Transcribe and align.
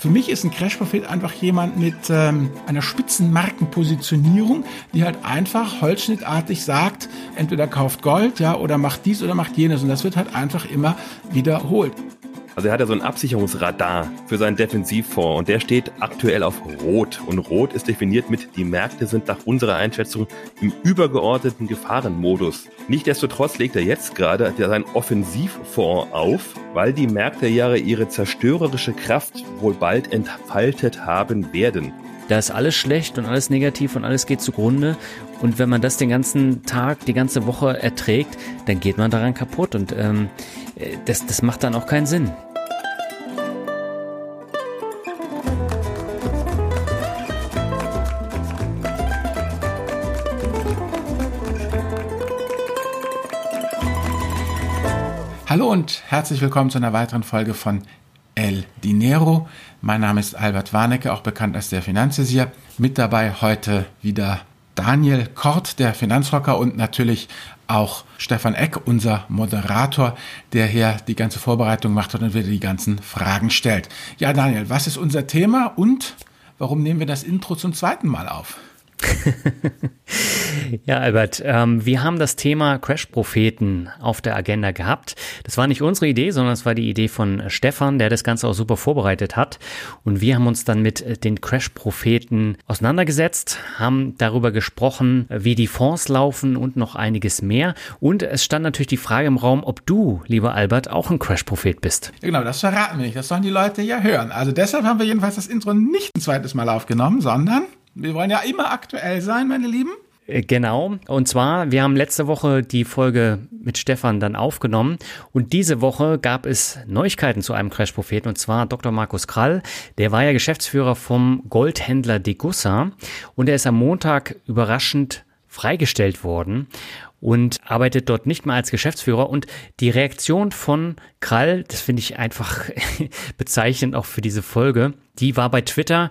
Für 0.00 0.10
mich 0.10 0.28
ist 0.28 0.44
ein 0.44 0.52
Crash-Prophet 0.52 1.06
einfach 1.08 1.32
jemand 1.32 1.76
mit 1.76 1.96
ähm, 2.08 2.50
einer 2.68 2.82
Spitzenmarkenpositionierung, 2.82 4.62
die 4.94 5.02
halt 5.02 5.24
einfach 5.24 5.80
holzschnittartig 5.80 6.64
sagt, 6.64 7.08
entweder 7.34 7.66
kauft 7.66 8.00
Gold, 8.00 8.38
ja, 8.38 8.54
oder 8.54 8.78
macht 8.78 9.06
dies 9.06 9.24
oder 9.24 9.34
macht 9.34 9.56
jenes. 9.56 9.82
Und 9.82 9.88
das 9.88 10.04
wird 10.04 10.16
halt 10.16 10.36
einfach 10.36 10.70
immer 10.70 10.96
wiederholt. 11.32 11.94
Also 12.58 12.66
er 12.66 12.72
hat 12.72 12.80
ja 12.80 12.86
so 12.86 12.92
ein 12.92 13.02
Absicherungsradar 13.02 14.10
für 14.26 14.36
seinen 14.36 14.56
Defensivfonds 14.56 15.38
und 15.38 15.46
der 15.46 15.60
steht 15.60 15.92
aktuell 16.00 16.42
auf 16.42 16.60
Rot. 16.82 17.20
Und 17.24 17.38
Rot 17.38 17.72
ist 17.72 17.86
definiert 17.86 18.30
mit, 18.30 18.56
die 18.56 18.64
Märkte 18.64 19.06
sind 19.06 19.28
nach 19.28 19.38
unserer 19.44 19.76
Einschätzung 19.76 20.26
im 20.60 20.72
übergeordneten 20.82 21.68
Gefahrenmodus. 21.68 22.66
Nichtsdestotrotz 22.88 23.58
legt 23.58 23.76
er 23.76 23.84
jetzt 23.84 24.16
gerade 24.16 24.52
seinen 24.58 24.82
Offensivfonds 24.94 26.12
auf, 26.12 26.56
weil 26.74 26.92
die 26.92 27.06
Märkte 27.06 27.46
ja 27.46 27.76
ihre 27.76 28.08
zerstörerische 28.08 28.92
Kraft 28.92 29.44
wohl 29.60 29.74
bald 29.74 30.12
entfaltet 30.12 31.06
haben 31.06 31.52
werden. 31.52 31.92
Da 32.26 32.38
ist 32.38 32.50
alles 32.50 32.74
schlecht 32.74 33.18
und 33.18 33.24
alles 33.24 33.50
negativ 33.50 33.94
und 33.94 34.04
alles 34.04 34.26
geht 34.26 34.40
zugrunde. 34.40 34.96
Und 35.40 35.60
wenn 35.60 35.68
man 35.68 35.80
das 35.80 35.96
den 35.96 36.08
ganzen 36.08 36.64
Tag, 36.64 37.04
die 37.06 37.14
ganze 37.14 37.46
Woche 37.46 37.80
erträgt, 37.80 38.36
dann 38.66 38.80
geht 38.80 38.98
man 38.98 39.12
daran 39.12 39.32
kaputt. 39.32 39.76
Und 39.76 39.94
ähm, 39.96 40.28
äh, 40.74 40.96
das, 41.06 41.24
das 41.24 41.42
macht 41.42 41.62
dann 41.62 41.74
auch 41.74 41.86
keinen 41.86 42.06
Sinn. 42.06 42.32
Hallo 55.48 55.72
und 55.72 56.02
herzlich 56.08 56.42
willkommen 56.42 56.68
zu 56.68 56.76
einer 56.76 56.92
weiteren 56.92 57.22
Folge 57.22 57.54
von 57.54 57.80
El 58.34 58.64
Dinero. 58.84 59.48
Mein 59.80 60.02
Name 60.02 60.20
ist 60.20 60.34
Albert 60.34 60.74
Warnecke, 60.74 61.10
auch 61.10 61.22
bekannt 61.22 61.56
als 61.56 61.70
der 61.70 61.80
Finanzisier. 61.80 62.52
Mit 62.76 62.98
dabei 62.98 63.32
heute 63.32 63.86
wieder 64.02 64.42
Daniel 64.74 65.26
Kort, 65.28 65.78
der 65.78 65.94
Finanzrocker 65.94 66.58
und 66.58 66.76
natürlich 66.76 67.28
auch 67.66 68.04
Stefan 68.18 68.54
Eck, 68.54 68.86
unser 68.86 69.24
Moderator, 69.30 70.18
der 70.52 70.66
hier 70.66 70.98
die 71.08 71.16
ganze 71.16 71.38
Vorbereitung 71.38 71.94
macht 71.94 72.14
und 72.14 72.34
wieder 72.34 72.46
die 72.46 72.60
ganzen 72.60 72.98
Fragen 72.98 73.48
stellt. 73.48 73.88
Ja, 74.18 74.34
Daniel, 74.34 74.68
was 74.68 74.86
ist 74.86 74.98
unser 74.98 75.26
Thema 75.26 75.72
und 75.76 76.14
warum 76.58 76.82
nehmen 76.82 77.00
wir 77.00 77.06
das 77.06 77.22
Intro 77.22 77.56
zum 77.56 77.72
zweiten 77.72 78.08
Mal 78.08 78.28
auf? 78.28 78.58
ja, 80.84 80.98
Albert, 80.98 81.42
ähm, 81.44 81.84
wir 81.84 82.02
haben 82.02 82.18
das 82.18 82.36
Thema 82.36 82.78
Crash-Propheten 82.78 83.88
auf 84.00 84.20
der 84.20 84.36
Agenda 84.36 84.72
gehabt. 84.72 85.14
Das 85.44 85.56
war 85.56 85.66
nicht 85.66 85.82
unsere 85.82 86.08
Idee, 86.08 86.30
sondern 86.30 86.52
es 86.52 86.66
war 86.66 86.74
die 86.74 86.88
Idee 86.88 87.08
von 87.08 87.44
Stefan, 87.48 87.98
der 87.98 88.10
das 88.10 88.24
Ganze 88.24 88.48
auch 88.48 88.54
super 88.54 88.76
vorbereitet 88.76 89.36
hat. 89.36 89.58
Und 90.04 90.20
wir 90.20 90.34
haben 90.34 90.46
uns 90.46 90.64
dann 90.64 90.82
mit 90.82 91.24
den 91.24 91.40
Crash-Propheten 91.40 92.56
auseinandergesetzt, 92.66 93.58
haben 93.78 94.14
darüber 94.18 94.50
gesprochen, 94.50 95.26
wie 95.28 95.54
die 95.54 95.66
Fonds 95.66 96.08
laufen 96.08 96.56
und 96.56 96.76
noch 96.76 96.94
einiges 96.94 97.42
mehr. 97.42 97.74
Und 98.00 98.22
es 98.22 98.44
stand 98.44 98.62
natürlich 98.62 98.88
die 98.88 98.96
Frage 98.96 99.28
im 99.28 99.36
Raum, 99.36 99.62
ob 99.64 99.86
du, 99.86 100.22
lieber 100.26 100.54
Albert, 100.54 100.90
auch 100.90 101.10
ein 101.10 101.18
Crash-Prophet 101.18 101.80
bist. 101.80 102.12
Genau, 102.20 102.42
das 102.42 102.60
verraten 102.60 102.98
wir 102.98 103.06
nicht. 103.06 103.16
Das 103.16 103.28
sollen 103.28 103.42
die 103.42 103.50
Leute 103.50 103.82
ja 103.82 104.00
hören. 104.00 104.32
Also 104.32 104.52
deshalb 104.52 104.84
haben 104.84 104.98
wir 104.98 105.06
jedenfalls 105.06 105.36
das 105.36 105.46
Intro 105.46 105.74
nicht 105.74 106.10
ein 106.16 106.20
zweites 106.20 106.54
Mal 106.54 106.68
aufgenommen, 106.68 107.20
sondern 107.20 107.64
wir 108.02 108.14
wollen 108.14 108.30
ja 108.30 108.38
immer 108.40 108.70
aktuell 108.70 109.20
sein, 109.20 109.48
meine 109.48 109.66
Lieben. 109.66 109.90
Äh, 110.26 110.42
genau. 110.42 110.98
Und 111.08 111.26
zwar, 111.26 111.70
wir 111.72 111.82
haben 111.82 111.96
letzte 111.96 112.26
Woche 112.26 112.62
die 112.62 112.84
Folge 112.84 113.40
mit 113.50 113.78
Stefan 113.78 114.20
dann 114.20 114.36
aufgenommen 114.36 114.98
und 115.32 115.52
diese 115.52 115.80
Woche 115.80 116.18
gab 116.18 116.46
es 116.46 116.78
Neuigkeiten 116.86 117.42
zu 117.42 117.52
einem 117.52 117.70
Crash-Propheten 117.70 118.28
und 118.28 118.38
zwar 118.38 118.66
Dr. 118.66 118.92
Markus 118.92 119.26
Krall. 119.26 119.62
Der 119.98 120.12
war 120.12 120.22
ja 120.22 120.32
Geschäftsführer 120.32 120.94
vom 120.94 121.42
Goldhändler 121.48 122.18
Degussa 122.18 122.92
und 123.34 123.48
er 123.48 123.56
ist 123.56 123.66
am 123.66 123.76
Montag 123.76 124.36
überraschend 124.46 125.24
freigestellt 125.48 126.22
worden 126.22 126.68
und 127.20 127.58
arbeitet 127.64 128.08
dort 128.08 128.26
nicht 128.26 128.46
mehr 128.46 128.54
als 128.54 128.70
Geschäftsführer. 128.70 129.28
Und 129.28 129.46
die 129.80 129.90
Reaktion 129.90 130.52
von 130.52 130.96
Krall, 131.20 131.64
das 131.64 131.80
finde 131.80 132.00
ich 132.00 132.18
einfach 132.18 132.70
bezeichnend 133.38 133.96
auch 133.96 134.04
für 134.04 134.20
diese 134.20 134.42
Folge, 134.42 134.92
die 135.18 135.36
war 135.36 135.50
bei 135.50 135.62
Twitter. 135.62 136.10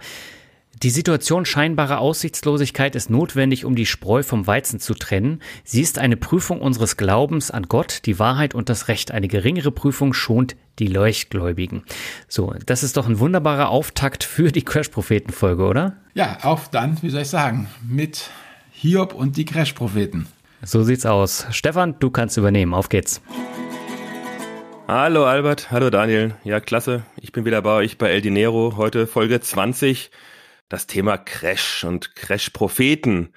Die 0.83 0.91
Situation 0.91 1.43
scheinbarer 1.43 1.97
Aussichtslosigkeit 1.97 2.95
ist 2.95 3.09
notwendig, 3.09 3.65
um 3.65 3.75
die 3.75 3.87
Spreu 3.87 4.21
vom 4.21 4.45
Weizen 4.45 4.79
zu 4.79 4.93
trennen. 4.93 5.41
Sie 5.63 5.81
ist 5.81 5.97
eine 5.97 6.17
Prüfung 6.17 6.61
unseres 6.61 6.97
Glaubens 6.97 7.49
an 7.49 7.63
Gott, 7.63 8.01
die 8.05 8.19
Wahrheit 8.19 8.53
und 8.53 8.69
das 8.69 8.87
Recht. 8.87 9.09
Eine 9.09 9.27
geringere 9.27 9.71
Prüfung 9.71 10.13
schont 10.13 10.55
die 10.77 10.85
Leuchtgläubigen. 10.85 11.81
So, 12.27 12.53
das 12.67 12.83
ist 12.83 12.95
doch 12.95 13.07
ein 13.07 13.17
wunderbarer 13.17 13.69
Auftakt 13.69 14.23
für 14.23 14.51
die 14.51 14.61
Crash-Propheten-Folge, 14.63 15.63
oder? 15.63 15.95
Ja, 16.13 16.37
auf 16.43 16.69
dann, 16.69 17.01
wie 17.01 17.09
soll 17.09 17.23
ich 17.23 17.29
sagen, 17.29 17.67
mit 17.81 18.29
Hiob 18.69 19.15
und 19.15 19.35
die 19.35 19.45
Crash-Propheten. 19.45 20.27
So 20.61 20.83
sieht's 20.83 21.07
aus. 21.07 21.47
Stefan, 21.49 21.95
du 21.97 22.11
kannst 22.11 22.37
übernehmen. 22.37 22.75
Auf 22.75 22.89
geht's. 22.89 23.23
Hallo 24.87 25.25
Albert, 25.25 25.71
hallo 25.71 25.89
Daniel. 25.89 26.35
Ja, 26.43 26.59
klasse. 26.59 27.01
Ich 27.19 27.31
bin 27.31 27.45
wieder 27.45 27.63
bei 27.63 27.71
euch 27.71 27.97
bei 27.97 28.11
El 28.11 28.21
Dinero. 28.21 28.77
Heute 28.77 29.07
Folge 29.07 29.41
20 29.41 30.11
das 30.69 30.87
Thema 30.87 31.17
Crash 31.17 31.83
und 31.83 32.15
Crash-Propheten. 32.15 33.33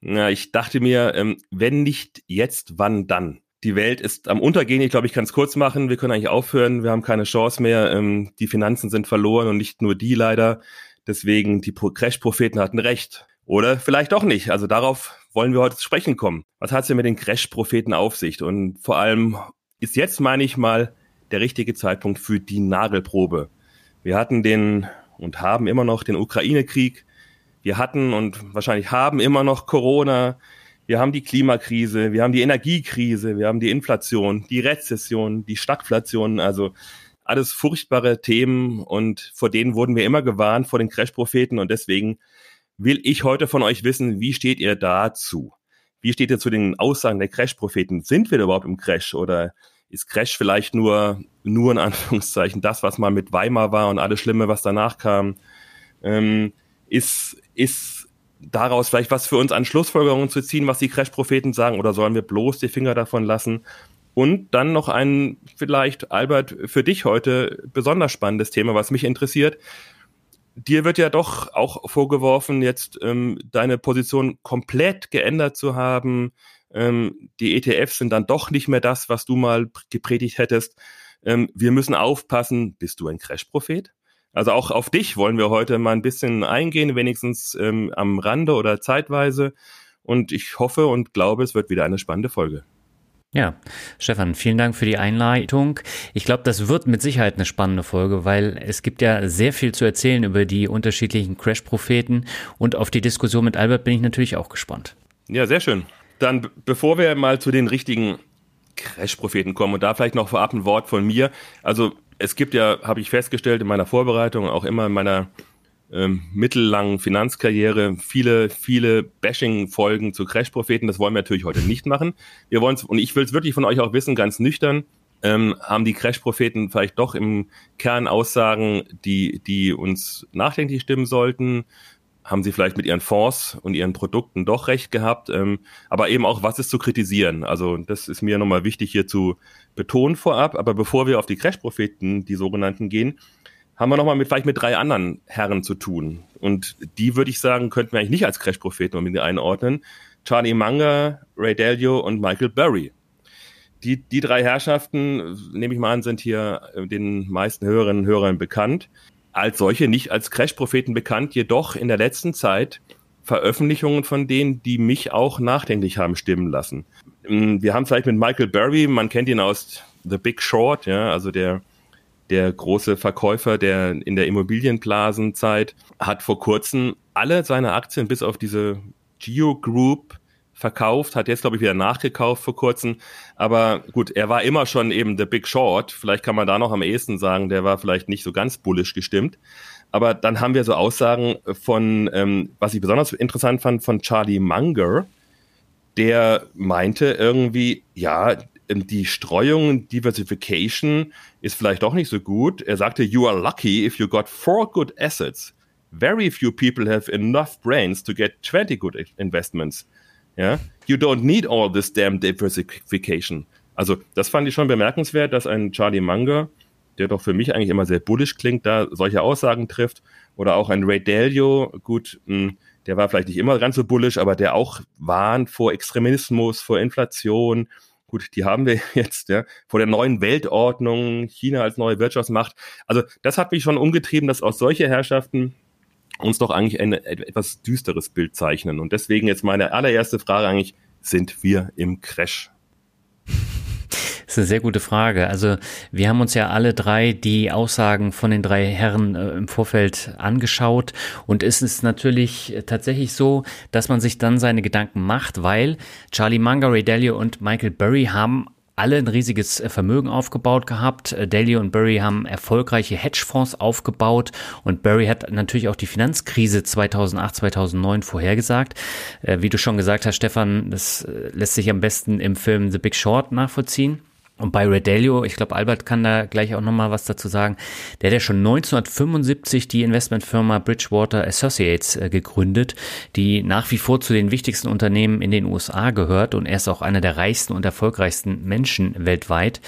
Ich 0.00 0.52
dachte 0.52 0.80
mir, 0.80 1.14
ähm, 1.14 1.38
wenn 1.50 1.82
nicht 1.82 2.22
jetzt, 2.26 2.78
wann 2.78 3.06
dann? 3.06 3.40
Die 3.64 3.74
Welt 3.74 4.00
ist 4.00 4.28
am 4.28 4.40
Untergehen. 4.40 4.80
Ich 4.80 4.90
glaube, 4.90 5.08
ich 5.08 5.12
kann 5.12 5.24
es 5.24 5.32
kurz 5.32 5.56
machen. 5.56 5.88
Wir 5.88 5.96
können 5.96 6.12
eigentlich 6.12 6.28
aufhören. 6.28 6.84
Wir 6.84 6.92
haben 6.92 7.02
keine 7.02 7.24
Chance 7.24 7.60
mehr. 7.60 7.90
Ähm, 7.90 8.30
die 8.38 8.46
Finanzen 8.46 8.90
sind 8.90 9.08
verloren 9.08 9.48
und 9.48 9.56
nicht 9.56 9.82
nur 9.82 9.96
die 9.96 10.14
leider. 10.14 10.60
Deswegen, 11.08 11.60
die 11.60 11.74
Crash-Propheten 11.74 12.60
hatten 12.60 12.78
recht. 12.78 13.26
Oder 13.44 13.78
vielleicht 13.78 14.14
auch 14.14 14.22
nicht. 14.22 14.50
Also 14.50 14.68
darauf 14.68 15.16
wollen 15.32 15.52
wir 15.52 15.60
heute 15.60 15.76
zu 15.76 15.82
sprechen 15.82 16.16
kommen. 16.16 16.44
Was 16.60 16.70
hat 16.70 16.82
es 16.82 16.88
denn 16.88 16.96
mit 16.96 17.06
den 17.06 17.16
Crash-Propheten 17.16 17.94
auf 17.94 18.14
sich? 18.14 18.40
Und 18.42 18.78
vor 18.78 18.98
allem 18.98 19.36
ist 19.80 19.96
jetzt, 19.96 20.20
meine 20.20 20.44
ich 20.44 20.56
mal, 20.56 20.94
der 21.32 21.40
richtige 21.40 21.74
Zeitpunkt 21.74 22.20
für 22.20 22.38
die 22.38 22.60
Nagelprobe. 22.60 23.50
Wir 24.04 24.16
hatten 24.16 24.44
den 24.44 24.86
und 25.18 25.40
haben 25.40 25.66
immer 25.66 25.84
noch 25.84 26.02
den 26.02 26.16
Ukraine-Krieg. 26.16 27.04
Wir 27.62 27.76
hatten 27.76 28.14
und 28.14 28.54
wahrscheinlich 28.54 28.90
haben 28.90 29.20
immer 29.20 29.44
noch 29.44 29.66
Corona. 29.66 30.38
Wir 30.86 30.98
haben 30.98 31.12
die 31.12 31.22
Klimakrise, 31.22 32.12
wir 32.12 32.22
haben 32.22 32.32
die 32.32 32.40
Energiekrise, 32.40 33.36
wir 33.36 33.46
haben 33.46 33.60
die 33.60 33.70
Inflation, 33.70 34.46
die 34.48 34.60
Rezession, 34.60 35.44
die 35.44 35.56
Stagflation, 35.56 36.40
also 36.40 36.72
alles 37.24 37.52
furchtbare 37.52 38.22
Themen 38.22 38.82
und 38.82 39.32
vor 39.34 39.50
denen 39.50 39.74
wurden 39.74 39.96
wir 39.96 40.06
immer 40.06 40.22
gewarnt, 40.22 40.66
vor 40.66 40.78
den 40.78 40.88
Crash-Propheten 40.88 41.58
und 41.58 41.70
deswegen 41.70 42.18
will 42.78 43.00
ich 43.02 43.22
heute 43.22 43.46
von 43.46 43.62
euch 43.62 43.84
wissen, 43.84 44.18
wie 44.18 44.32
steht 44.32 44.60
ihr 44.60 44.76
dazu? 44.76 45.52
Wie 46.00 46.12
steht 46.12 46.30
ihr 46.30 46.38
zu 46.38 46.48
den 46.48 46.78
Aussagen 46.78 47.18
der 47.18 47.28
Crash-Propheten? 47.28 48.02
Sind 48.02 48.30
wir 48.30 48.38
überhaupt 48.38 48.64
im 48.64 48.78
Crash 48.78 49.14
oder 49.14 49.52
ist 49.90 50.06
Crash 50.06 50.36
vielleicht 50.36 50.74
nur, 50.74 51.20
nur 51.42 51.72
in 51.72 51.78
Anführungszeichen 51.78 52.60
das, 52.60 52.82
was 52.82 52.98
mal 52.98 53.10
mit 53.10 53.32
Weimar 53.32 53.72
war 53.72 53.88
und 53.88 53.98
alles 53.98 54.20
Schlimme, 54.20 54.48
was 54.48 54.62
danach 54.62 54.98
kam? 54.98 55.36
Ähm, 56.02 56.52
ist, 56.88 57.36
ist 57.54 58.08
daraus 58.40 58.88
vielleicht 58.88 59.10
was 59.10 59.26
für 59.26 59.36
uns 59.36 59.52
an 59.52 59.64
Schlussfolgerungen 59.64 60.28
zu 60.28 60.42
ziehen, 60.42 60.66
was 60.66 60.78
die 60.78 60.88
Crash-Propheten 60.88 61.52
sagen, 61.52 61.78
oder 61.78 61.92
sollen 61.92 62.14
wir 62.14 62.22
bloß 62.22 62.58
die 62.58 62.68
Finger 62.68 62.94
davon 62.94 63.24
lassen? 63.24 63.64
Und 64.14 64.52
dann 64.52 64.72
noch 64.72 64.88
ein 64.88 65.38
vielleicht, 65.56 66.10
Albert, 66.10 66.56
für 66.66 66.82
dich 66.82 67.04
heute 67.04 67.62
besonders 67.72 68.10
spannendes 68.12 68.50
Thema, 68.50 68.74
was 68.74 68.90
mich 68.90 69.04
interessiert. 69.04 69.58
Dir 70.56 70.84
wird 70.84 70.98
ja 70.98 71.08
doch 71.08 71.52
auch 71.54 71.88
vorgeworfen, 71.88 72.62
jetzt 72.62 72.98
ähm, 73.00 73.38
deine 73.52 73.78
Position 73.78 74.38
komplett 74.42 75.12
geändert 75.12 75.56
zu 75.56 75.76
haben, 75.76 76.32
ähm, 76.72 77.30
die 77.40 77.56
ETFs 77.56 77.98
sind 77.98 78.10
dann 78.10 78.26
doch 78.26 78.50
nicht 78.50 78.68
mehr 78.68 78.80
das, 78.80 79.08
was 79.08 79.24
du 79.24 79.36
mal 79.36 79.70
gepredigt 79.90 80.38
hättest. 80.38 80.78
Ähm, 81.24 81.48
wir 81.54 81.72
müssen 81.72 81.94
aufpassen, 81.94 82.76
bist 82.76 83.00
du 83.00 83.08
ein 83.08 83.18
Crash-Prophet? 83.18 83.92
Also 84.32 84.52
auch 84.52 84.70
auf 84.70 84.90
dich 84.90 85.16
wollen 85.16 85.38
wir 85.38 85.50
heute 85.50 85.78
mal 85.78 85.92
ein 85.92 86.02
bisschen 86.02 86.44
eingehen, 86.44 86.94
wenigstens 86.94 87.56
ähm, 87.58 87.92
am 87.96 88.18
Rande 88.18 88.54
oder 88.54 88.80
zeitweise. 88.80 89.54
Und 90.02 90.32
ich 90.32 90.58
hoffe 90.58 90.86
und 90.86 91.12
glaube, 91.12 91.42
es 91.42 91.54
wird 91.54 91.70
wieder 91.70 91.84
eine 91.84 91.98
spannende 91.98 92.28
Folge. 92.28 92.64
Ja, 93.32 93.56
Stefan, 93.98 94.34
vielen 94.34 94.56
Dank 94.56 94.74
für 94.74 94.86
die 94.86 94.96
Einleitung. 94.96 95.80
Ich 96.14 96.24
glaube, 96.24 96.44
das 96.44 96.68
wird 96.68 96.86
mit 96.86 97.02
Sicherheit 97.02 97.34
eine 97.34 97.44
spannende 97.44 97.82
Folge, 97.82 98.24
weil 98.24 98.58
es 98.64 98.82
gibt 98.82 99.02
ja 99.02 99.28
sehr 99.28 99.52
viel 99.52 99.72
zu 99.72 99.84
erzählen 99.84 100.24
über 100.24 100.46
die 100.46 100.66
unterschiedlichen 100.66 101.36
Crash-Propheten 101.36 102.24
und 102.56 102.74
auf 102.74 102.90
die 102.90 103.02
Diskussion 103.02 103.44
mit 103.44 103.58
Albert 103.58 103.84
bin 103.84 103.94
ich 103.94 104.00
natürlich 104.00 104.36
auch 104.36 104.48
gespannt. 104.48 104.96
Ja, 105.28 105.46
sehr 105.46 105.60
schön. 105.60 105.84
Dann, 106.18 106.48
bevor 106.64 106.98
wir 106.98 107.14
mal 107.14 107.40
zu 107.40 107.50
den 107.50 107.68
richtigen 107.68 108.18
Crash-Propheten 108.76 109.54
kommen 109.54 109.74
und 109.74 109.82
da 109.82 109.94
vielleicht 109.94 110.14
noch 110.14 110.28
vorab 110.28 110.52
ein 110.52 110.64
Wort 110.64 110.88
von 110.88 111.06
mir. 111.06 111.30
Also 111.62 111.92
es 112.18 112.36
gibt 112.36 112.54
ja, 112.54 112.78
habe 112.82 113.00
ich 113.00 113.10
festgestellt 113.10 113.60
in 113.60 113.66
meiner 113.66 113.86
Vorbereitung, 113.86 114.48
auch 114.48 114.64
immer 114.64 114.86
in 114.86 114.92
meiner 114.92 115.28
ähm, 115.92 116.22
mittellangen 116.32 116.98
Finanzkarriere 116.98 117.96
viele, 117.96 118.50
viele 118.50 119.02
Bashing-Folgen 119.02 120.12
zu 120.12 120.24
Crash-Propheten. 120.24 120.86
Das 120.86 120.98
wollen 120.98 121.14
wir 121.14 121.22
natürlich 121.22 121.44
heute 121.44 121.60
nicht 121.60 121.86
machen. 121.86 122.14
Wir 122.48 122.60
wollen 122.60 122.76
und 122.86 122.98
ich 122.98 123.14
will 123.16 123.24
es 123.24 123.32
wirklich 123.32 123.54
von 123.54 123.64
euch 123.64 123.80
auch 123.80 123.92
wissen, 123.92 124.14
ganz 124.14 124.38
nüchtern. 124.38 124.84
ähm, 125.22 125.56
haben 125.60 125.84
die 125.84 125.94
Crash-Propheten 125.94 126.70
vielleicht 126.70 126.98
doch 126.98 127.14
im 127.14 127.48
Kern 127.78 128.06
Aussagen, 128.06 128.84
die, 129.04 129.40
die 129.44 129.72
uns 129.72 130.26
nachdenklich 130.32 130.82
stimmen 130.82 131.06
sollten? 131.06 131.64
Haben 132.28 132.42
sie 132.42 132.52
vielleicht 132.52 132.76
mit 132.76 132.86
ihren 132.86 133.00
Fonds 133.00 133.56
und 133.60 133.74
ihren 133.74 133.92
Produkten 133.92 134.44
doch 134.44 134.68
recht 134.68 134.90
gehabt? 134.90 135.30
Ähm, 135.30 135.60
aber 135.88 136.10
eben 136.10 136.26
auch, 136.26 136.42
was 136.42 136.58
ist 136.58 136.70
zu 136.70 136.78
kritisieren? 136.78 137.42
Also 137.42 137.76
das 137.78 138.08
ist 138.08 138.22
mir 138.22 138.38
nochmal 138.38 138.64
wichtig 138.64 138.92
hier 138.92 139.06
zu 139.06 139.36
betonen 139.74 140.14
vorab. 140.14 140.54
Aber 140.54 140.74
bevor 140.74 141.06
wir 141.06 141.18
auf 141.18 141.26
die 141.26 141.36
Crash-Propheten, 141.36 142.24
die 142.24 142.34
sogenannten, 142.34 142.88
gehen, 142.90 143.18
haben 143.76 143.90
wir 143.90 143.96
nochmal 143.96 144.16
mit, 144.16 144.28
vielleicht 144.28 144.46
mit 144.46 144.60
drei 144.60 144.76
anderen 144.76 145.20
Herren 145.26 145.62
zu 145.62 145.74
tun. 145.74 146.24
Und 146.38 146.76
die 146.98 147.16
würde 147.16 147.30
ich 147.30 147.40
sagen, 147.40 147.70
könnten 147.70 147.92
wir 147.92 148.00
eigentlich 148.00 148.10
nicht 148.10 148.26
als 148.26 148.40
Crash-Propheten 148.40 149.18
einordnen. 149.18 149.84
Charlie 150.24 150.54
Munger, 150.54 151.22
Ray 151.36 151.54
Dalio 151.54 152.00
und 152.00 152.20
Michael 152.20 152.50
Burry 152.50 152.92
die, 153.84 153.96
die 154.02 154.20
drei 154.20 154.42
Herrschaften, 154.42 155.36
nehme 155.52 155.74
ich 155.74 155.80
mal 155.80 155.92
an, 155.92 156.02
sind 156.02 156.20
hier 156.20 156.62
äh, 156.74 156.86
den 156.86 157.30
meisten 157.30 157.66
Hörerinnen 157.66 158.02
und 158.02 158.08
Hörern 158.08 158.38
bekannt. 158.38 158.88
Als 159.32 159.58
solche 159.58 159.88
nicht 159.88 160.10
als 160.10 160.30
Crash-Propheten 160.30 160.94
bekannt, 160.94 161.34
jedoch 161.34 161.76
in 161.76 161.88
der 161.88 161.98
letzten 161.98 162.34
Zeit 162.34 162.80
Veröffentlichungen 163.22 164.04
von 164.04 164.26
denen, 164.26 164.62
die 164.62 164.78
mich 164.78 165.12
auch 165.12 165.38
nachdenklich 165.38 165.98
haben 165.98 166.16
stimmen 166.16 166.48
lassen. 166.50 166.86
Mm, 167.28 167.60
wir 167.60 167.74
haben 167.74 167.84
vielleicht 167.84 168.06
mit 168.06 168.16
Michael 168.16 168.48
Burry, 168.48 168.86
man 168.86 169.10
kennt 169.10 169.28
ihn 169.28 169.38
aus 169.38 169.82
The 170.04 170.16
Big 170.16 170.40
Short, 170.40 170.86
ja, 170.86 171.12
also 171.12 171.30
der, 171.30 171.60
der 172.30 172.50
große 172.50 172.96
Verkäufer, 172.96 173.58
der 173.58 173.90
in 174.06 174.16
der 174.16 174.26
Immobilienblasenzeit, 174.26 175.76
hat 176.00 176.22
vor 176.22 176.38
kurzem 176.38 176.96
alle 177.12 177.44
seine 177.44 177.74
Aktien 177.74 178.08
bis 178.08 178.22
auf 178.22 178.38
diese 178.38 178.80
Geo 179.18 179.56
Group 179.56 180.17
verkauft, 180.58 181.14
hat 181.14 181.28
jetzt, 181.28 181.42
glaube 181.42 181.56
ich, 181.56 181.62
wieder 181.62 181.72
nachgekauft 181.72 182.42
vor 182.42 182.56
kurzem. 182.56 182.96
Aber 183.36 183.84
gut, 183.92 184.10
er 184.10 184.28
war 184.28 184.42
immer 184.42 184.66
schon 184.66 184.90
eben 184.90 185.16
The 185.16 185.24
Big 185.24 185.46
Short. 185.46 185.92
Vielleicht 185.92 186.24
kann 186.24 186.34
man 186.34 186.48
da 186.48 186.58
noch 186.58 186.72
am 186.72 186.82
ehesten 186.82 187.16
sagen, 187.18 187.48
der 187.48 187.62
war 187.62 187.78
vielleicht 187.78 188.08
nicht 188.08 188.24
so 188.24 188.32
ganz 188.32 188.58
bullisch 188.58 188.92
gestimmt. 188.92 189.38
Aber 189.92 190.14
dann 190.14 190.40
haben 190.40 190.54
wir 190.54 190.64
so 190.64 190.74
Aussagen 190.74 191.36
von, 191.62 192.10
ähm, 192.12 192.50
was 192.58 192.74
ich 192.74 192.80
besonders 192.80 193.12
interessant 193.12 193.62
fand, 193.62 193.84
von 193.84 194.00
Charlie 194.00 194.40
Munger, 194.40 195.06
der 195.96 196.46
meinte 196.54 197.12
irgendwie, 197.12 197.84
ja, 197.94 198.36
ähm, 198.68 198.84
die 198.86 199.04
Streuung, 199.04 199.86
Diversification 199.86 201.12
ist 201.40 201.54
vielleicht 201.54 201.84
doch 201.84 201.94
nicht 201.94 202.08
so 202.08 202.18
gut. 202.18 202.62
Er 202.62 202.76
sagte, 202.76 203.04
you 203.04 203.28
are 203.28 203.38
lucky 203.38 203.86
if 203.86 204.00
you 204.00 204.08
got 204.08 204.28
four 204.28 204.68
good 204.72 204.92
assets. 205.00 205.54
Very 205.92 206.32
few 206.32 206.50
people 206.50 206.92
have 206.92 207.10
enough 207.12 207.60
brains 207.62 208.02
to 208.02 208.12
get 208.12 208.42
20 208.42 208.76
good 208.76 208.96
investments. 209.18 209.86
Ja, 210.38 210.60
you 210.86 210.96
don't 210.96 211.22
need 211.22 211.48
all 211.48 211.70
this 211.70 211.92
damn 211.92 212.20
diversification. 212.20 213.44
Also, 213.74 213.96
das 214.14 214.28
fand 214.28 214.46
ich 214.46 214.54
schon 214.54 214.68
bemerkenswert, 214.68 215.32
dass 215.32 215.48
ein 215.48 215.72
Charlie 215.72 216.00
Munger, 216.00 216.48
der 216.96 217.08
doch 217.08 217.20
für 217.20 217.32
mich 217.32 217.54
eigentlich 217.54 217.70
immer 217.70 217.86
sehr 217.86 217.98
bullisch 217.98 218.36
klingt, 218.36 218.64
da 218.64 218.86
solche 218.92 219.20
Aussagen 219.20 219.66
trifft. 219.66 220.00
Oder 220.36 220.54
auch 220.54 220.70
ein 220.70 220.84
Ray 220.84 221.02
Dalio, 221.02 221.72
gut, 221.82 222.20
mh, 222.26 222.36
hm, 222.36 222.58
der 222.86 222.96
war 222.96 223.08
vielleicht 223.08 223.28
nicht 223.28 223.36
immer 223.36 223.58
ganz 223.58 223.74
so 223.74 223.82
bullisch, 223.84 224.16
aber 224.16 224.36
der 224.36 224.54
auch 224.54 224.80
warnt 224.96 225.50
vor 225.50 225.72
Extremismus, 225.72 226.60
vor 226.60 226.78
Inflation. 226.78 227.68
Gut, 228.06 228.28
die 228.36 228.44
haben 228.44 228.64
wir 228.64 228.80
jetzt, 228.94 229.28
ja, 229.28 229.44
vor 229.66 229.80
der 229.80 229.88
neuen 229.88 230.20
Weltordnung, 230.20 231.26
China 231.26 231.62
als 231.62 231.78
neue 231.78 231.98
Wirtschaftsmacht. 231.98 232.54
Also, 232.86 233.02
das 233.22 233.38
hat 233.38 233.50
mich 233.50 233.64
schon 233.64 233.76
umgetrieben, 233.76 234.28
dass 234.28 234.42
auch 234.42 234.52
solche 234.52 234.88
Herrschaften 234.88 235.56
uns 236.18 236.38
doch 236.38 236.50
eigentlich 236.50 236.80
ein 236.80 236.92
etwas 236.92 237.62
düsteres 237.62 238.08
Bild 238.08 238.34
zeichnen. 238.34 238.80
Und 238.80 238.92
deswegen 238.92 239.28
jetzt 239.28 239.44
meine 239.44 239.72
allererste 239.72 240.18
Frage 240.18 240.48
eigentlich, 240.48 240.74
sind 241.00 241.42
wir 241.42 241.72
im 241.76 242.00
Crash? 242.00 242.50
Das 244.26 244.36
ist 244.36 244.40
eine 244.40 244.46
sehr 244.48 244.60
gute 244.60 244.80
Frage. 244.80 245.26
Also 245.28 245.56
wir 245.90 246.10
haben 246.10 246.20
uns 246.20 246.34
ja 246.34 246.50
alle 246.50 246.74
drei 246.74 247.14
die 247.14 247.50
Aussagen 247.50 248.12
von 248.12 248.30
den 248.30 248.42
drei 248.42 248.66
Herren 248.66 249.14
äh, 249.14 249.30
im 249.30 249.48
Vorfeld 249.48 250.14
angeschaut 250.18 250.92
und 251.26 251.42
es 251.42 251.62
ist 251.62 251.82
natürlich 251.82 252.54
tatsächlich 252.66 253.14
so, 253.14 253.44
dass 253.70 253.88
man 253.88 254.02
sich 254.02 254.18
dann 254.18 254.38
seine 254.38 254.60
Gedanken 254.60 255.00
macht, 255.00 255.42
weil 255.42 255.78
Charlie 256.10 256.38
Munger, 256.38 256.70
Ray 256.70 256.84
Dalio 256.84 257.18
und 257.18 257.40
Michael 257.40 257.70
Burry 257.70 258.04
haben 258.12 258.48
alle 258.78 258.96
ein 258.96 259.08
riesiges 259.08 259.60
äh, 259.60 259.68
Vermögen 259.68 260.08
aufgebaut 260.08 260.66
gehabt. 260.66 261.12
Äh, 261.12 261.28
Daly 261.28 261.56
und 261.56 261.70
Burry 261.70 261.98
haben 261.98 262.26
erfolgreiche 262.26 262.96
Hedgefonds 262.96 263.54
aufgebaut 263.60 264.32
und 264.64 264.82
Burry 264.82 265.06
hat 265.06 265.30
natürlich 265.30 265.68
auch 265.68 265.76
die 265.76 265.86
Finanzkrise 265.86 266.62
2008, 266.62 267.36
2009 267.36 268.02
vorhergesagt. 268.02 268.74
Äh, 269.22 269.38
wie 269.40 269.48
du 269.48 269.58
schon 269.58 269.76
gesagt 269.76 270.06
hast, 270.06 270.16
Stefan, 270.16 270.70
das 270.70 271.06
lässt 271.32 271.54
sich 271.54 271.70
am 271.70 271.80
besten 271.80 272.20
im 272.20 272.36
Film 272.36 272.70
The 272.70 272.78
Big 272.78 272.94
Short 272.94 273.32
nachvollziehen. 273.32 274.00
Und 274.38 274.52
bei 274.52 274.66
Redelio, 274.66 275.24
ich 275.24 275.34
glaube, 275.34 275.56
Albert 275.56 275.84
kann 275.84 276.04
da 276.04 276.24
gleich 276.24 276.54
auch 276.54 276.60
nochmal 276.60 276.92
was 276.92 277.04
dazu 277.04 277.26
sagen, 277.26 277.56
der 278.00 278.08
hat 278.08 278.14
ja 278.14 278.20
schon 278.20 278.38
1975 278.38 279.66
die 279.66 279.82
Investmentfirma 279.82 280.60
Bridgewater 280.60 281.26
Associates 281.26 281.96
äh, 281.96 282.08
gegründet, 282.08 282.76
die 283.16 283.42
nach 283.42 283.70
wie 283.72 283.78
vor 283.78 284.00
zu 284.00 284.12
den 284.12 284.30
wichtigsten 284.30 284.68
Unternehmen 284.68 285.22
in 285.22 285.32
den 285.32 285.44
USA 285.44 285.90
gehört 285.90 286.36
und 286.36 286.46
er 286.46 286.56
ist 286.56 286.68
auch 286.68 286.82
einer 286.82 287.00
der 287.00 287.16
reichsten 287.16 287.52
und 287.52 287.64
erfolgreichsten 287.64 288.44
Menschen 288.44 288.94
weltweit. 288.96 289.60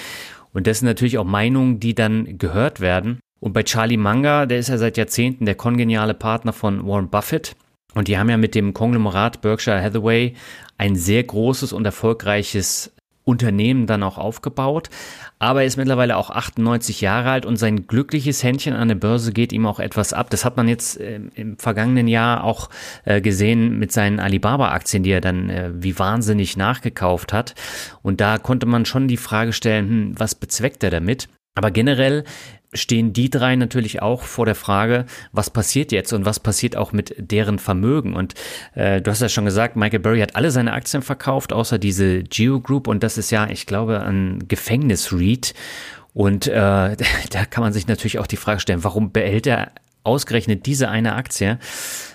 Und 0.52 0.66
das 0.66 0.78
sind 0.78 0.86
natürlich 0.86 1.18
auch 1.18 1.24
Meinungen, 1.24 1.80
die 1.80 1.94
dann 1.94 2.38
gehört 2.38 2.80
werden. 2.80 3.20
Und 3.40 3.52
bei 3.52 3.62
Charlie 3.62 3.96
Munger, 3.96 4.46
der 4.46 4.58
ist 4.58 4.68
ja 4.68 4.78
seit 4.78 4.96
Jahrzehnten 4.96 5.46
der 5.46 5.54
kongeniale 5.54 6.14
Partner 6.14 6.52
von 6.52 6.86
Warren 6.86 7.08
Buffett. 7.08 7.56
Und 7.94 8.06
die 8.06 8.18
haben 8.18 8.30
ja 8.30 8.36
mit 8.36 8.54
dem 8.54 8.74
Konglomerat 8.74 9.40
Berkshire 9.40 9.82
Hathaway 9.82 10.34
ein 10.78 10.94
sehr 10.94 11.24
großes 11.24 11.72
und 11.72 11.84
erfolgreiches 11.84 12.92
Unternehmen 13.30 13.86
dann 13.86 14.02
auch 14.02 14.18
aufgebaut. 14.18 14.90
Aber 15.38 15.60
er 15.60 15.66
ist 15.66 15.76
mittlerweile 15.76 16.16
auch 16.16 16.30
98 16.30 17.00
Jahre 17.00 17.30
alt 17.30 17.46
und 17.46 17.56
sein 17.56 17.86
glückliches 17.86 18.42
Händchen 18.42 18.74
an 18.74 18.88
der 18.88 18.96
Börse 18.96 19.32
geht 19.32 19.52
ihm 19.52 19.66
auch 19.66 19.78
etwas 19.78 20.12
ab. 20.12 20.28
Das 20.30 20.44
hat 20.44 20.56
man 20.56 20.68
jetzt 20.68 21.00
äh, 21.00 21.20
im 21.34 21.56
vergangenen 21.56 22.08
Jahr 22.08 22.44
auch 22.44 22.68
äh, 23.04 23.20
gesehen 23.20 23.78
mit 23.78 23.92
seinen 23.92 24.20
Alibaba-Aktien, 24.20 25.04
die 25.04 25.12
er 25.12 25.20
dann 25.20 25.48
äh, 25.48 25.70
wie 25.72 25.98
wahnsinnig 25.98 26.56
nachgekauft 26.56 27.32
hat. 27.32 27.54
Und 28.02 28.20
da 28.20 28.38
konnte 28.38 28.66
man 28.66 28.84
schon 28.84 29.08
die 29.08 29.16
Frage 29.16 29.52
stellen, 29.52 29.88
hm, 29.88 30.18
was 30.18 30.34
bezweckt 30.34 30.82
er 30.82 30.90
damit? 30.90 31.28
Aber 31.54 31.70
generell 31.70 32.24
stehen 32.72 33.12
die 33.12 33.30
drei 33.30 33.56
natürlich 33.56 34.00
auch 34.00 34.22
vor 34.22 34.46
der 34.46 34.54
Frage, 34.54 35.06
was 35.32 35.50
passiert 35.50 35.90
jetzt 35.92 36.12
und 36.12 36.24
was 36.24 36.38
passiert 36.38 36.76
auch 36.76 36.92
mit 36.92 37.14
deren 37.18 37.58
Vermögen. 37.58 38.14
Und 38.14 38.34
äh, 38.74 39.00
du 39.02 39.10
hast 39.10 39.20
ja 39.20 39.28
schon 39.28 39.44
gesagt, 39.44 39.76
Michael 39.76 40.00
Burry 40.00 40.20
hat 40.20 40.36
alle 40.36 40.50
seine 40.50 40.72
Aktien 40.72 41.02
verkauft, 41.02 41.52
außer 41.52 41.78
diese 41.78 42.22
Geo 42.22 42.60
Group. 42.60 42.86
Und 42.86 43.02
das 43.02 43.18
ist 43.18 43.30
ja, 43.30 43.48
ich 43.48 43.66
glaube, 43.66 44.00
ein 44.02 44.46
Gefängnis-Read. 44.46 45.54
Und 46.14 46.46
äh, 46.46 46.52
da 47.30 47.44
kann 47.48 47.64
man 47.64 47.72
sich 47.72 47.88
natürlich 47.88 48.18
auch 48.18 48.28
die 48.28 48.36
Frage 48.36 48.60
stellen, 48.60 48.84
warum 48.84 49.10
behält 49.12 49.46
er 49.46 49.72
ausgerechnet 50.04 50.66
diese 50.66 50.88
eine 50.88 51.14
Aktie? 51.14 51.58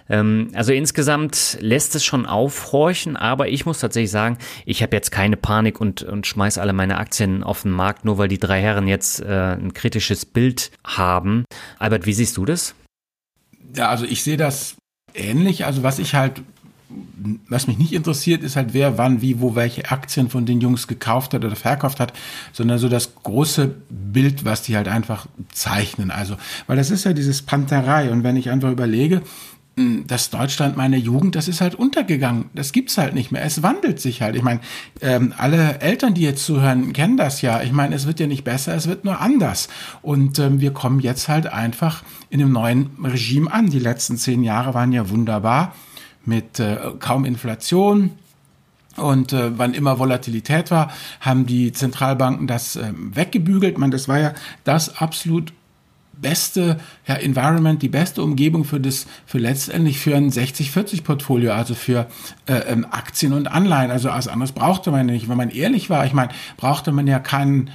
Ähm, 0.09 0.49
also 0.53 0.71
insgesamt 0.71 1.57
lässt 1.61 1.95
es 1.95 2.05
schon 2.05 2.25
aufhorchen, 2.25 3.17
aber 3.17 3.47
ich 3.49 3.65
muss 3.65 3.79
tatsächlich 3.79 4.11
sagen, 4.11 4.37
ich 4.65 4.83
habe 4.83 4.95
jetzt 4.95 5.11
keine 5.11 5.37
Panik 5.37 5.81
und, 5.81 6.03
und 6.03 6.27
schmeiß 6.27 6.57
alle 6.57 6.73
meine 6.73 6.97
Aktien 6.97 7.43
auf 7.43 7.63
den 7.63 7.71
Markt, 7.71 8.05
nur 8.05 8.17
weil 8.17 8.27
die 8.27 8.37
drei 8.37 8.61
Herren 8.61 8.87
jetzt 8.87 9.21
äh, 9.21 9.53
ein 9.53 9.73
kritisches 9.73 10.25
Bild 10.25 10.71
haben. 10.83 11.45
Albert, 11.79 12.05
wie 12.05 12.13
siehst 12.13 12.37
du 12.37 12.45
das? 12.45 12.75
Ja, 13.75 13.89
also 13.89 14.05
ich 14.05 14.23
sehe 14.23 14.37
das 14.37 14.75
ähnlich. 15.13 15.65
Also 15.65 15.83
was 15.83 15.99
ich 15.99 16.13
halt 16.13 16.41
was 17.49 17.67
mich 17.67 17.77
nicht 17.77 17.93
interessiert, 17.93 18.43
ist 18.43 18.55
halt, 18.55 18.73
wer 18.73 18.97
wann, 18.97 19.21
wie, 19.21 19.41
wo, 19.41 19.55
welche 19.55 19.89
Aktien 19.91 20.29
von 20.29 20.45
den 20.45 20.61
Jungs 20.61 20.87
gekauft 20.87 21.33
hat 21.33 21.43
oder 21.43 21.55
verkauft 21.55 21.99
hat, 21.99 22.13
sondern 22.53 22.77
so 22.77 22.89
das 22.89 23.15
große 23.15 23.73
Bild, 23.89 24.45
was 24.45 24.61
die 24.61 24.75
halt 24.75 24.87
einfach 24.87 25.27
zeichnen. 25.51 26.11
Also, 26.11 26.35
weil 26.67 26.77
das 26.77 26.91
ist 26.91 27.05
ja 27.05 27.13
dieses 27.13 27.41
Panterei. 27.41 28.11
Und 28.11 28.23
wenn 28.23 28.35
ich 28.35 28.49
einfach 28.49 28.71
überlege, 28.71 29.21
das 29.77 30.29
Deutschland 30.29 30.77
meiner 30.77 30.95
Jugend, 30.95 31.35
das 31.35 31.49
ist 31.49 31.59
halt 31.59 31.75
untergegangen. 31.75 32.49
Das 32.53 32.71
gibt's 32.71 32.97
halt 32.97 33.13
nicht 33.13 33.31
mehr. 33.31 33.43
Es 33.43 33.61
wandelt 33.61 33.99
sich 33.99 34.21
halt. 34.21 34.35
Ich 34.35 34.41
meine, 34.41 34.61
ähm, 35.01 35.33
alle 35.37 35.81
Eltern, 35.81 36.13
die 36.13 36.21
jetzt 36.21 36.45
zuhören, 36.45 36.93
kennen 36.93 37.17
das 37.17 37.41
ja. 37.41 37.61
Ich 37.61 37.73
meine, 37.73 37.95
es 37.95 38.07
wird 38.07 38.21
ja 38.21 38.27
nicht 38.27 38.45
besser, 38.45 38.73
es 38.73 38.87
wird 38.87 39.03
nur 39.03 39.19
anders. 39.19 39.67
Und 40.01 40.39
ähm, 40.39 40.61
wir 40.61 40.71
kommen 40.71 41.01
jetzt 41.01 41.27
halt 41.27 41.47
einfach 41.47 42.03
in 42.29 42.41
einem 42.41 42.53
neuen 42.53 42.91
Regime 43.03 43.51
an. 43.51 43.69
Die 43.69 43.79
letzten 43.79 44.17
zehn 44.17 44.43
Jahre 44.43 44.73
waren 44.73 44.93
ja 44.93 45.09
wunderbar 45.09 45.75
mit 46.23 46.59
äh, 46.59 46.77
kaum 46.99 47.25
Inflation, 47.25 48.11
und 48.97 49.33
äh, 49.33 49.57
wann 49.57 49.73
immer 49.73 49.99
Volatilität 49.99 50.71
war, 50.71 50.89
haben 51.19 51.45
die 51.45 51.73
Zentralbanken 51.73 52.47
das 52.47 52.77
äh, 52.77 52.93
weggebügelt. 52.95 53.77
Man, 53.77 53.91
das 53.91 54.07
war 54.07 54.19
ja 54.19 54.33
das 54.63 55.01
absolut 55.01 55.51
beste 56.25 56.79
ja, 57.07 57.15
Environment, 57.15 57.79
die 57.79 57.87
beste 57.87 58.23
Umgebung 58.23 58.63
für 58.63 58.79
das, 58.79 59.05
für 59.27 59.37
letztendlich 59.37 59.99
für 59.99 60.15
ein 60.15 60.31
60-40-Portfolio, 60.31 61.53
also 61.53 61.75
für 61.75 62.07
äh, 62.47 62.53
ähm, 62.67 62.87
Aktien 62.89 63.31
und 63.33 63.47
Anleihen. 63.47 63.91
Also 63.91 64.09
als 64.09 64.27
anderes 64.27 64.51
brauchte 64.51 64.89
man 64.89 65.05
nicht. 65.05 65.29
Wenn 65.29 65.37
man 65.37 65.51
ehrlich 65.51 65.91
war, 65.91 66.03
ich 66.03 66.13
meine, 66.13 66.31
brauchte 66.57 66.91
man 66.91 67.05
ja 67.05 67.19
keinen 67.19 67.69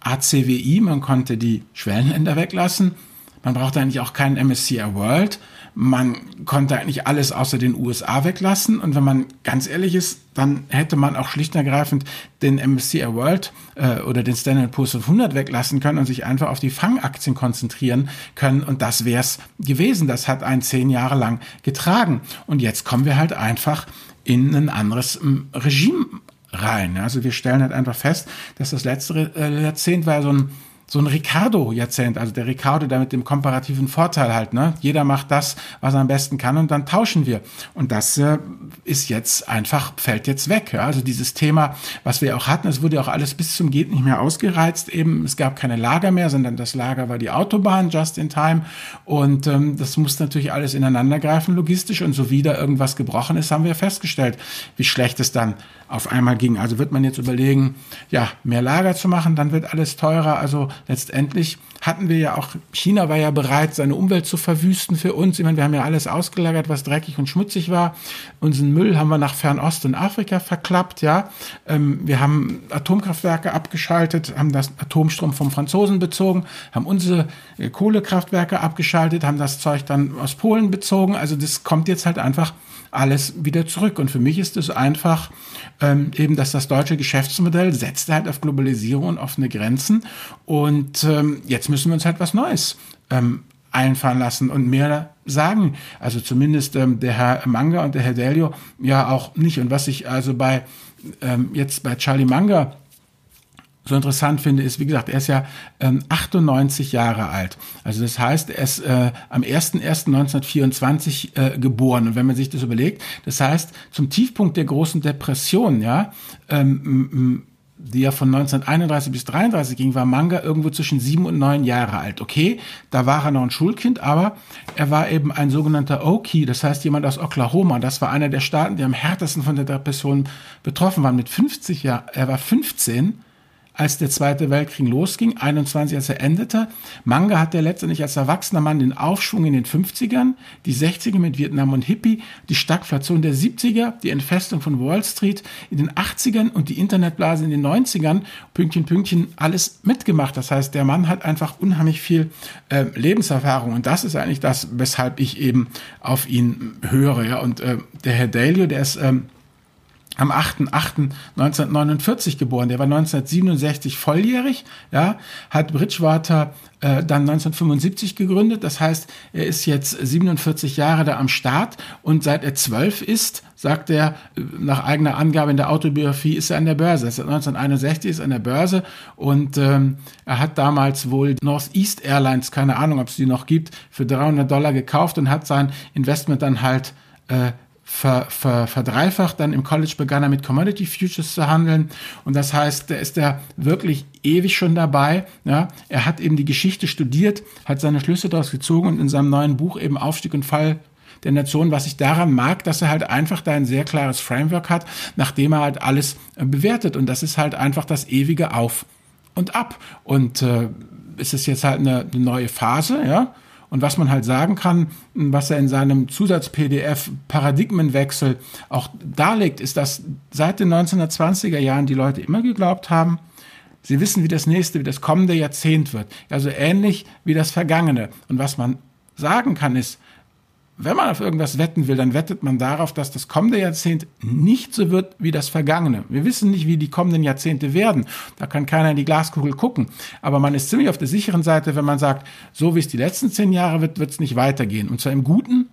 ACWI, 0.00 0.80
man 0.82 1.00
konnte 1.00 1.36
die 1.36 1.64
Schwellenländer 1.72 2.36
weglassen. 2.36 2.94
Man 3.42 3.54
brauchte 3.54 3.80
eigentlich 3.80 3.98
auch 3.98 4.12
keinen 4.12 4.36
MSCI 4.36 4.94
World. 4.94 5.40
Man 5.78 6.16
konnte 6.46 6.78
eigentlich 6.78 7.06
alles 7.06 7.32
außer 7.32 7.58
den 7.58 7.74
USA 7.74 8.24
weglassen. 8.24 8.80
Und 8.80 8.94
wenn 8.94 9.04
man 9.04 9.26
ganz 9.44 9.66
ehrlich 9.66 9.94
ist, 9.94 10.20
dann 10.32 10.64
hätte 10.68 10.96
man 10.96 11.16
auch 11.16 11.28
schlicht 11.28 11.54
und 11.54 11.66
ergreifend 11.66 12.06
den 12.40 12.56
MSCI 12.56 13.06
World 13.12 13.52
äh, 13.74 14.00
oder 14.00 14.22
den 14.22 14.34
Standard 14.34 14.70
Poor's 14.70 14.92
500 14.92 15.34
weglassen 15.34 15.80
können 15.80 15.98
und 15.98 16.06
sich 16.06 16.24
einfach 16.24 16.48
auf 16.48 16.60
die 16.60 16.70
Fangaktien 16.70 17.34
konzentrieren 17.34 18.08
können. 18.34 18.62
Und 18.62 18.80
das 18.80 19.04
wäre 19.04 19.20
es 19.20 19.38
gewesen. 19.58 20.08
Das 20.08 20.28
hat 20.28 20.42
einen 20.42 20.62
zehn 20.62 20.88
Jahre 20.88 21.14
lang 21.14 21.40
getragen. 21.62 22.22
Und 22.46 22.62
jetzt 22.62 22.86
kommen 22.86 23.04
wir 23.04 23.18
halt 23.18 23.34
einfach 23.34 23.86
in 24.24 24.54
ein 24.54 24.70
anderes 24.70 25.20
ähm, 25.22 25.48
Regime 25.52 26.06
rein. 26.54 26.96
Also 26.96 27.22
wir 27.22 27.32
stellen 27.32 27.60
halt 27.60 27.72
einfach 27.72 27.94
fest, 27.94 28.28
dass 28.56 28.70
das 28.70 28.84
letzte 28.84 29.30
äh, 29.36 29.62
Jahrzehnt 29.62 30.06
war 30.06 30.22
so 30.22 30.32
ein 30.32 30.50
so 30.88 31.00
ein 31.00 31.08
Ricardo-Jahrzehnt, 31.08 32.16
also 32.16 32.32
der 32.32 32.46
Ricardo, 32.46 32.86
der 32.86 33.00
mit 33.00 33.12
dem 33.12 33.24
komparativen 33.24 33.88
Vorteil 33.88 34.32
halt, 34.32 34.54
ne? 34.54 34.74
Jeder 34.80 35.02
macht 35.02 35.32
das, 35.32 35.56
was 35.80 35.94
er 35.94 36.00
am 36.00 36.06
besten 36.06 36.38
kann 36.38 36.56
und 36.56 36.70
dann 36.70 36.86
tauschen 36.86 37.26
wir. 37.26 37.40
Und 37.74 37.90
das 37.90 38.16
äh, 38.18 38.38
ist 38.84 39.08
jetzt 39.08 39.48
einfach, 39.48 39.94
fällt 39.96 40.28
jetzt 40.28 40.48
weg. 40.48 40.72
Ja? 40.72 40.86
Also 40.86 41.00
dieses 41.00 41.34
Thema, 41.34 41.74
was 42.04 42.22
wir 42.22 42.36
auch 42.36 42.46
hatten, 42.46 42.68
es 42.68 42.82
wurde 42.82 43.00
auch 43.00 43.08
alles 43.08 43.34
bis 43.34 43.56
zum 43.56 43.72
Geht 43.72 43.90
nicht 43.90 44.04
mehr 44.04 44.20
ausgereizt. 44.20 44.88
Eben, 44.88 45.24
es 45.24 45.36
gab 45.36 45.56
keine 45.56 45.74
Lager 45.74 46.12
mehr, 46.12 46.30
sondern 46.30 46.56
das 46.56 46.76
Lager 46.76 47.08
war 47.08 47.18
die 47.18 47.30
Autobahn, 47.30 47.90
just 47.90 48.16
in 48.16 48.28
time. 48.28 48.64
Und 49.04 49.48
ähm, 49.48 49.76
das 49.76 49.96
muss 49.96 50.20
natürlich 50.20 50.52
alles 50.52 50.74
ineinandergreifen, 50.74 51.56
logistisch. 51.56 52.02
Und 52.02 52.12
so 52.12 52.30
wie 52.30 52.42
da 52.42 52.56
irgendwas 52.56 52.94
gebrochen 52.94 53.36
ist, 53.36 53.50
haben 53.50 53.64
wir 53.64 53.74
festgestellt, 53.74 54.38
wie 54.76 54.84
schlecht 54.84 55.18
es 55.18 55.32
dann 55.32 55.54
auf 55.88 56.10
einmal 56.10 56.36
ging. 56.36 56.58
Also 56.58 56.78
wird 56.78 56.92
man 56.92 57.04
jetzt 57.04 57.18
überlegen, 57.18 57.76
ja, 58.10 58.28
mehr 58.44 58.62
Lager 58.62 58.94
zu 58.94 59.08
machen, 59.08 59.36
dann 59.36 59.52
wird 59.52 59.72
alles 59.72 59.96
teurer. 59.96 60.38
Also 60.38 60.68
letztendlich 60.88 61.58
hatten 61.80 62.08
wir 62.08 62.18
ja 62.18 62.36
auch, 62.36 62.48
China 62.72 63.08
war 63.08 63.16
ja 63.16 63.30
bereit, 63.30 63.74
seine 63.74 63.94
Umwelt 63.94 64.26
zu 64.26 64.36
verwüsten 64.36 64.96
für 64.96 65.14
uns. 65.14 65.38
Ich 65.38 65.44
meine, 65.44 65.56
wir 65.56 65.64
haben 65.64 65.74
ja 65.74 65.84
alles 65.84 66.06
ausgelagert, 66.08 66.68
was 66.68 66.82
dreckig 66.82 67.18
und 67.18 67.28
schmutzig 67.28 67.70
war. 67.70 67.94
Unseren 68.40 68.72
Müll 68.72 68.98
haben 68.98 69.08
wir 69.08 69.18
nach 69.18 69.34
Fernost 69.34 69.84
und 69.84 69.94
Afrika 69.94 70.40
verklappt, 70.40 71.02
ja. 71.02 71.30
Ähm, 71.66 72.00
wir 72.04 72.18
haben 72.18 72.62
Atomkraftwerke 72.70 73.52
abgeschaltet, 73.52 74.34
haben 74.36 74.52
das 74.52 74.72
Atomstrom 74.78 75.32
vom 75.32 75.50
Franzosen 75.50 75.98
bezogen, 75.98 76.44
haben 76.72 76.86
unsere 76.86 77.28
äh, 77.58 77.70
Kohlekraftwerke 77.70 78.60
abgeschaltet, 78.60 79.24
haben 79.24 79.38
das 79.38 79.60
Zeug 79.60 79.86
dann 79.86 80.18
aus 80.18 80.34
Polen 80.34 80.70
bezogen. 80.70 81.14
Also 81.14 81.36
das 81.36 81.62
kommt 81.62 81.86
jetzt 81.88 82.06
halt 82.06 82.18
einfach 82.18 82.52
alles 82.90 83.34
wieder 83.44 83.66
zurück. 83.66 83.98
Und 83.98 84.10
für 84.10 84.18
mich 84.18 84.38
ist 84.38 84.56
es 84.56 84.70
einfach 84.70 85.30
ähm, 85.80 86.10
eben, 86.16 86.36
dass 86.36 86.52
das 86.52 86.68
deutsche 86.68 86.96
Geschäftsmodell 86.96 87.72
setzt 87.72 88.08
halt 88.08 88.28
auf 88.28 88.40
Globalisierung 88.40 89.08
und 89.08 89.18
offene 89.18 89.48
Grenzen. 89.48 90.04
Und 90.44 91.04
ähm, 91.04 91.42
jetzt 91.46 91.68
müssen 91.68 91.90
wir 91.90 91.94
uns 91.94 92.04
halt 92.04 92.20
was 92.20 92.34
Neues 92.34 92.76
ähm, 93.10 93.44
einfallen 93.72 94.18
lassen 94.18 94.50
und 94.50 94.68
mehr 94.68 95.10
sagen. 95.24 95.74
Also 96.00 96.20
zumindest 96.20 96.76
ähm, 96.76 97.00
der 97.00 97.12
Herr 97.12 97.42
Manga 97.46 97.84
und 97.84 97.94
der 97.94 98.02
Herr 98.02 98.14
Delio 98.14 98.52
ja 98.80 99.08
auch 99.08 99.36
nicht. 99.36 99.58
Und 99.58 99.70
was 99.70 99.88
ich 99.88 100.08
also 100.08 100.34
bei 100.34 100.62
ähm, 101.20 101.50
jetzt 101.52 101.82
bei 101.82 101.94
Charlie 101.94 102.24
Manga 102.24 102.76
so 103.86 103.94
interessant 103.94 104.40
finde, 104.40 104.62
ist, 104.62 104.80
wie 104.80 104.86
gesagt, 104.86 105.08
er 105.08 105.18
ist 105.18 105.28
ja 105.28 105.44
ähm, 105.80 106.00
98 106.08 106.92
Jahre 106.92 107.28
alt. 107.28 107.56
Also 107.84 108.02
das 108.02 108.18
heißt, 108.18 108.50
er 108.50 108.62
ist 108.62 108.80
äh, 108.80 109.12
am 109.28 109.42
01.01.1924 109.42 111.36
äh, 111.36 111.58
geboren. 111.58 112.08
Und 112.08 112.14
wenn 112.16 112.26
man 112.26 112.36
sich 112.36 112.50
das 112.50 112.62
überlegt, 112.62 113.02
das 113.24 113.40
heißt, 113.40 113.70
zum 113.92 114.10
Tiefpunkt 114.10 114.56
der 114.56 114.64
großen 114.64 115.00
Depression, 115.00 115.80
ja, 115.80 116.12
ähm, 116.48 117.44
die 117.78 118.00
ja 118.00 118.10
von 118.10 118.34
1931 118.34 119.12
bis 119.12 119.24
33 119.24 119.76
ging, 119.76 119.94
war 119.94 120.06
Manga 120.06 120.40
irgendwo 120.40 120.70
zwischen 120.70 120.98
sieben 120.98 121.26
und 121.26 121.38
neun 121.38 121.62
Jahre 121.64 121.98
alt. 121.98 122.20
Okay, 122.20 122.58
da 122.90 123.04
war 123.06 123.24
er 123.24 123.30
noch 123.30 123.42
ein 123.42 123.50
Schulkind, 123.50 124.00
aber 124.00 124.36
er 124.76 124.90
war 124.90 125.10
eben 125.10 125.30
ein 125.30 125.50
sogenannter 125.50 126.04
Okie, 126.06 126.46
das 126.46 126.64
heißt 126.64 126.84
jemand 126.84 127.04
aus 127.04 127.18
Oklahoma. 127.18 127.78
Das 127.78 128.00
war 128.00 128.10
einer 128.10 128.30
der 128.30 128.40
Staaten, 128.40 128.76
die 128.76 128.82
am 128.82 128.94
härtesten 128.94 129.42
von 129.42 129.56
der 129.56 129.66
Depression 129.66 130.24
betroffen 130.62 131.04
waren. 131.04 131.16
Mit 131.16 131.28
50 131.28 131.82
Jahren, 131.82 132.04
er 132.14 132.28
war 132.28 132.38
15 132.38 133.20
als 133.76 133.98
der 133.98 134.10
Zweite 134.10 134.50
Weltkrieg 134.50 134.88
losging, 134.88 135.36
21 135.36 135.96
als 135.96 136.08
er 136.08 136.20
endete. 136.20 136.68
Manga 137.04 137.38
hat 137.38 137.54
er 137.54 137.62
letztendlich 137.62 138.02
als 138.02 138.16
erwachsener 138.16 138.60
Mann 138.60 138.78
den 138.78 138.96
Aufschwung 138.96 139.44
in 139.44 139.52
den 139.52 139.64
50ern, 139.64 140.34
die 140.64 140.74
60er 140.74 141.18
mit 141.18 141.38
Vietnam 141.38 141.72
und 141.72 141.82
Hippie, 141.82 142.22
die 142.48 142.54
Stagflation 142.54 143.22
der 143.22 143.34
70er, 143.34 143.92
die 144.02 144.10
Entfestung 144.10 144.60
von 144.60 144.80
Wall 144.80 145.04
Street 145.04 145.42
in 145.70 145.76
den 145.76 145.90
80ern 145.90 146.50
und 146.50 146.68
die 146.68 146.78
Internetblase 146.78 147.44
in 147.44 147.50
den 147.50 147.64
90ern, 147.64 148.22
Pünktchen, 148.54 148.84
Pünktchen, 148.84 149.28
alles 149.36 149.80
mitgemacht. 149.82 150.36
Das 150.36 150.50
heißt, 150.50 150.74
der 150.74 150.84
Mann 150.84 151.08
hat 151.08 151.24
einfach 151.24 151.60
unheimlich 151.60 152.00
viel 152.00 152.30
äh, 152.70 152.86
Lebenserfahrung 152.94 153.74
und 153.74 153.86
das 153.86 154.04
ist 154.04 154.16
eigentlich 154.16 154.40
das, 154.40 154.68
weshalb 154.72 155.20
ich 155.20 155.38
eben 155.38 155.68
auf 156.00 156.28
ihn 156.28 156.76
höre. 156.82 157.24
Ja. 157.24 157.40
Und 157.40 157.60
äh, 157.60 157.78
der 158.04 158.12
Herr 158.12 158.28
Dalio, 158.28 158.66
der 158.66 158.80
ist 158.80 158.96
ähm, 158.96 159.24
am 160.16 160.32
8.8.1949 160.32 162.38
geboren. 162.38 162.68
Der 162.68 162.78
war 162.78 162.84
1967 162.84 163.98
volljährig, 163.98 164.64
ja, 164.90 165.18
hat 165.50 165.72
Bridgewater 165.72 166.54
äh, 166.80 167.04
dann 167.04 167.22
1975 167.22 168.16
gegründet. 168.16 168.64
Das 168.64 168.80
heißt, 168.80 169.08
er 169.32 169.46
ist 169.46 169.64
jetzt 169.66 169.92
47 169.92 170.76
Jahre 170.76 171.04
da 171.04 171.18
am 171.18 171.28
Start 171.28 171.76
und 172.02 172.24
seit 172.24 172.44
er 172.44 172.54
zwölf 172.54 173.02
ist, 173.02 173.42
sagt 173.54 173.90
er 173.90 174.14
äh, 174.36 174.40
nach 174.58 174.84
eigener 174.84 175.16
Angabe 175.16 175.50
in 175.50 175.56
der 175.56 175.70
Autobiografie, 175.70 176.34
ist 176.34 176.50
er 176.50 176.58
an 176.58 176.66
der 176.66 176.74
Börse. 176.74 177.10
Seit 177.10 177.26
1961 177.26 178.10
ist 178.10 178.18
er 178.18 178.24
an 178.24 178.30
der 178.30 178.38
Börse 178.38 178.82
und 179.16 179.56
ähm, 179.58 179.96
er 180.24 180.38
hat 180.38 180.56
damals 180.58 181.10
wohl 181.10 181.36
Northeast 181.42 182.04
Airlines, 182.04 182.50
keine 182.50 182.76
Ahnung, 182.76 183.00
ob 183.00 183.08
es 183.08 183.16
die 183.16 183.26
noch 183.26 183.46
gibt, 183.46 183.70
für 183.90 184.06
300 184.06 184.50
Dollar 184.50 184.72
gekauft 184.72 185.18
und 185.18 185.28
hat 185.30 185.46
sein 185.46 185.72
Investment 185.94 186.42
dann 186.42 186.62
halt 186.62 186.94
äh, 187.28 187.52
ver, 187.88 188.26
ver, 188.28 188.66
verdreifacht. 188.66 189.40
Dann 189.40 189.52
im 189.52 189.62
College 189.62 189.94
begann 189.96 190.24
er 190.24 190.28
mit 190.28 190.44
Commodity 190.44 190.84
Futures 190.84 191.34
zu 191.34 191.46
handeln. 191.46 191.88
Und 192.24 192.34
das 192.36 192.52
heißt, 192.52 192.90
da 192.90 192.96
ist 192.96 193.16
er 193.16 193.40
wirklich 193.56 194.04
ewig 194.22 194.56
schon 194.56 194.74
dabei. 194.74 195.24
Ja, 195.44 195.68
er 195.88 196.04
hat 196.04 196.20
eben 196.20 196.36
die 196.36 196.44
Geschichte 196.44 196.88
studiert, 196.88 197.42
hat 197.64 197.80
seine 197.80 198.00
Schlüsse 198.00 198.28
daraus 198.28 198.50
gezogen 198.50 198.88
und 198.88 199.00
in 199.00 199.08
seinem 199.08 199.30
neuen 199.30 199.56
Buch 199.56 199.78
eben 199.80 199.96
Aufstieg 199.96 200.34
und 200.34 200.44
Fall 200.44 200.80
der 201.22 201.32
Nation, 201.32 201.70
was 201.70 201.86
ich 201.86 201.96
daran 201.96 202.32
mag, 202.32 202.64
dass 202.64 202.82
er 202.82 202.90
halt 202.90 203.08
einfach 203.08 203.40
da 203.40 203.52
ein 203.52 203.64
sehr 203.64 203.84
klares 203.84 204.20
Framework 204.20 204.68
hat, 204.68 204.84
nachdem 205.14 205.52
er 205.52 205.60
halt 205.60 205.80
alles 205.80 206.16
äh, 206.34 206.44
bewertet. 206.44 206.96
Und 206.96 207.06
das 207.06 207.22
ist 207.22 207.38
halt 207.38 207.54
einfach 207.54 207.84
das 207.84 208.08
ewige 208.08 208.52
Auf 208.52 208.84
und 209.34 209.54
Ab. 209.54 209.78
Und 210.02 210.42
äh, 210.42 210.68
es 211.16 211.32
ist 211.32 211.46
jetzt 211.46 211.64
halt 211.64 211.78
eine, 211.78 212.00
eine 212.00 212.22
neue 212.22 212.48
Phase, 212.48 213.00
ja. 213.06 213.32
Und 213.68 213.82
was 213.82 213.98
man 213.98 214.10
halt 214.10 214.24
sagen 214.24 214.54
kann, 214.54 214.88
was 215.14 215.50
er 215.50 215.58
in 215.58 215.68
seinem 215.68 216.08
Zusatz-PDF 216.08 217.10
Paradigmenwechsel 217.28 218.38
auch 218.68 218.88
darlegt, 219.04 219.60
ist, 219.60 219.76
dass 219.76 220.02
seit 220.30 220.60
den 220.60 220.72
1920er 220.72 221.58
Jahren 221.58 221.86
die 221.86 221.94
Leute 221.94 222.20
immer 222.20 222.42
geglaubt 222.42 222.90
haben, 222.90 223.18
sie 223.82 224.00
wissen, 224.00 224.22
wie 224.22 224.28
das 224.28 224.46
nächste, 224.46 224.78
wie 224.78 224.84
das 224.84 225.00
kommende 225.00 225.34
Jahrzehnt 225.34 225.92
wird. 225.92 226.06
Also 226.30 226.48
ähnlich 226.48 227.06
wie 227.24 227.34
das 227.34 227.50
vergangene. 227.50 228.10
Und 228.28 228.38
was 228.38 228.56
man 228.56 228.78
sagen 229.16 229.54
kann, 229.54 229.76
ist, 229.76 229.98
wenn 230.78 230.96
man 230.96 231.08
auf 231.08 231.20
irgendwas 231.20 231.56
wetten 231.56 231.88
will, 231.88 231.96
dann 231.96 232.12
wettet 232.12 232.42
man 232.42 232.58
darauf, 232.58 232.92
dass 232.92 233.10
das 233.10 233.28
kommende 233.28 233.58
Jahrzehnt 233.58 234.06
nicht 234.22 234.74
so 234.74 234.90
wird 234.90 235.16
wie 235.18 235.30
das 235.30 235.48
vergangene. 235.48 236.04
Wir 236.10 236.24
wissen 236.26 236.50
nicht, 236.50 236.66
wie 236.66 236.76
die 236.76 236.90
kommenden 236.90 237.22
Jahrzehnte 237.22 237.72
werden. 237.72 238.04
Da 238.36 238.46
kann 238.46 238.66
keiner 238.66 238.90
in 238.90 238.96
die 238.96 239.06
Glaskugel 239.06 239.52
gucken. 239.52 239.88
Aber 240.20 240.38
man 240.38 240.54
ist 240.54 240.68
ziemlich 240.68 240.90
auf 240.90 240.98
der 240.98 241.08
sicheren 241.08 241.42
Seite, 241.42 241.76
wenn 241.76 241.84
man 241.84 241.98
sagt, 241.98 242.26
so 242.52 242.74
wie 242.74 242.80
es 242.80 242.88
die 242.88 242.98
letzten 242.98 243.30
zehn 243.30 243.52
Jahre 243.52 243.80
wird, 243.80 243.98
wird 243.98 244.10
es 244.10 244.20
nicht 244.20 244.36
weitergehen. 244.36 244.88
Und 244.88 245.00
zwar 245.00 245.12
im 245.12 245.24
Guten 245.24 245.68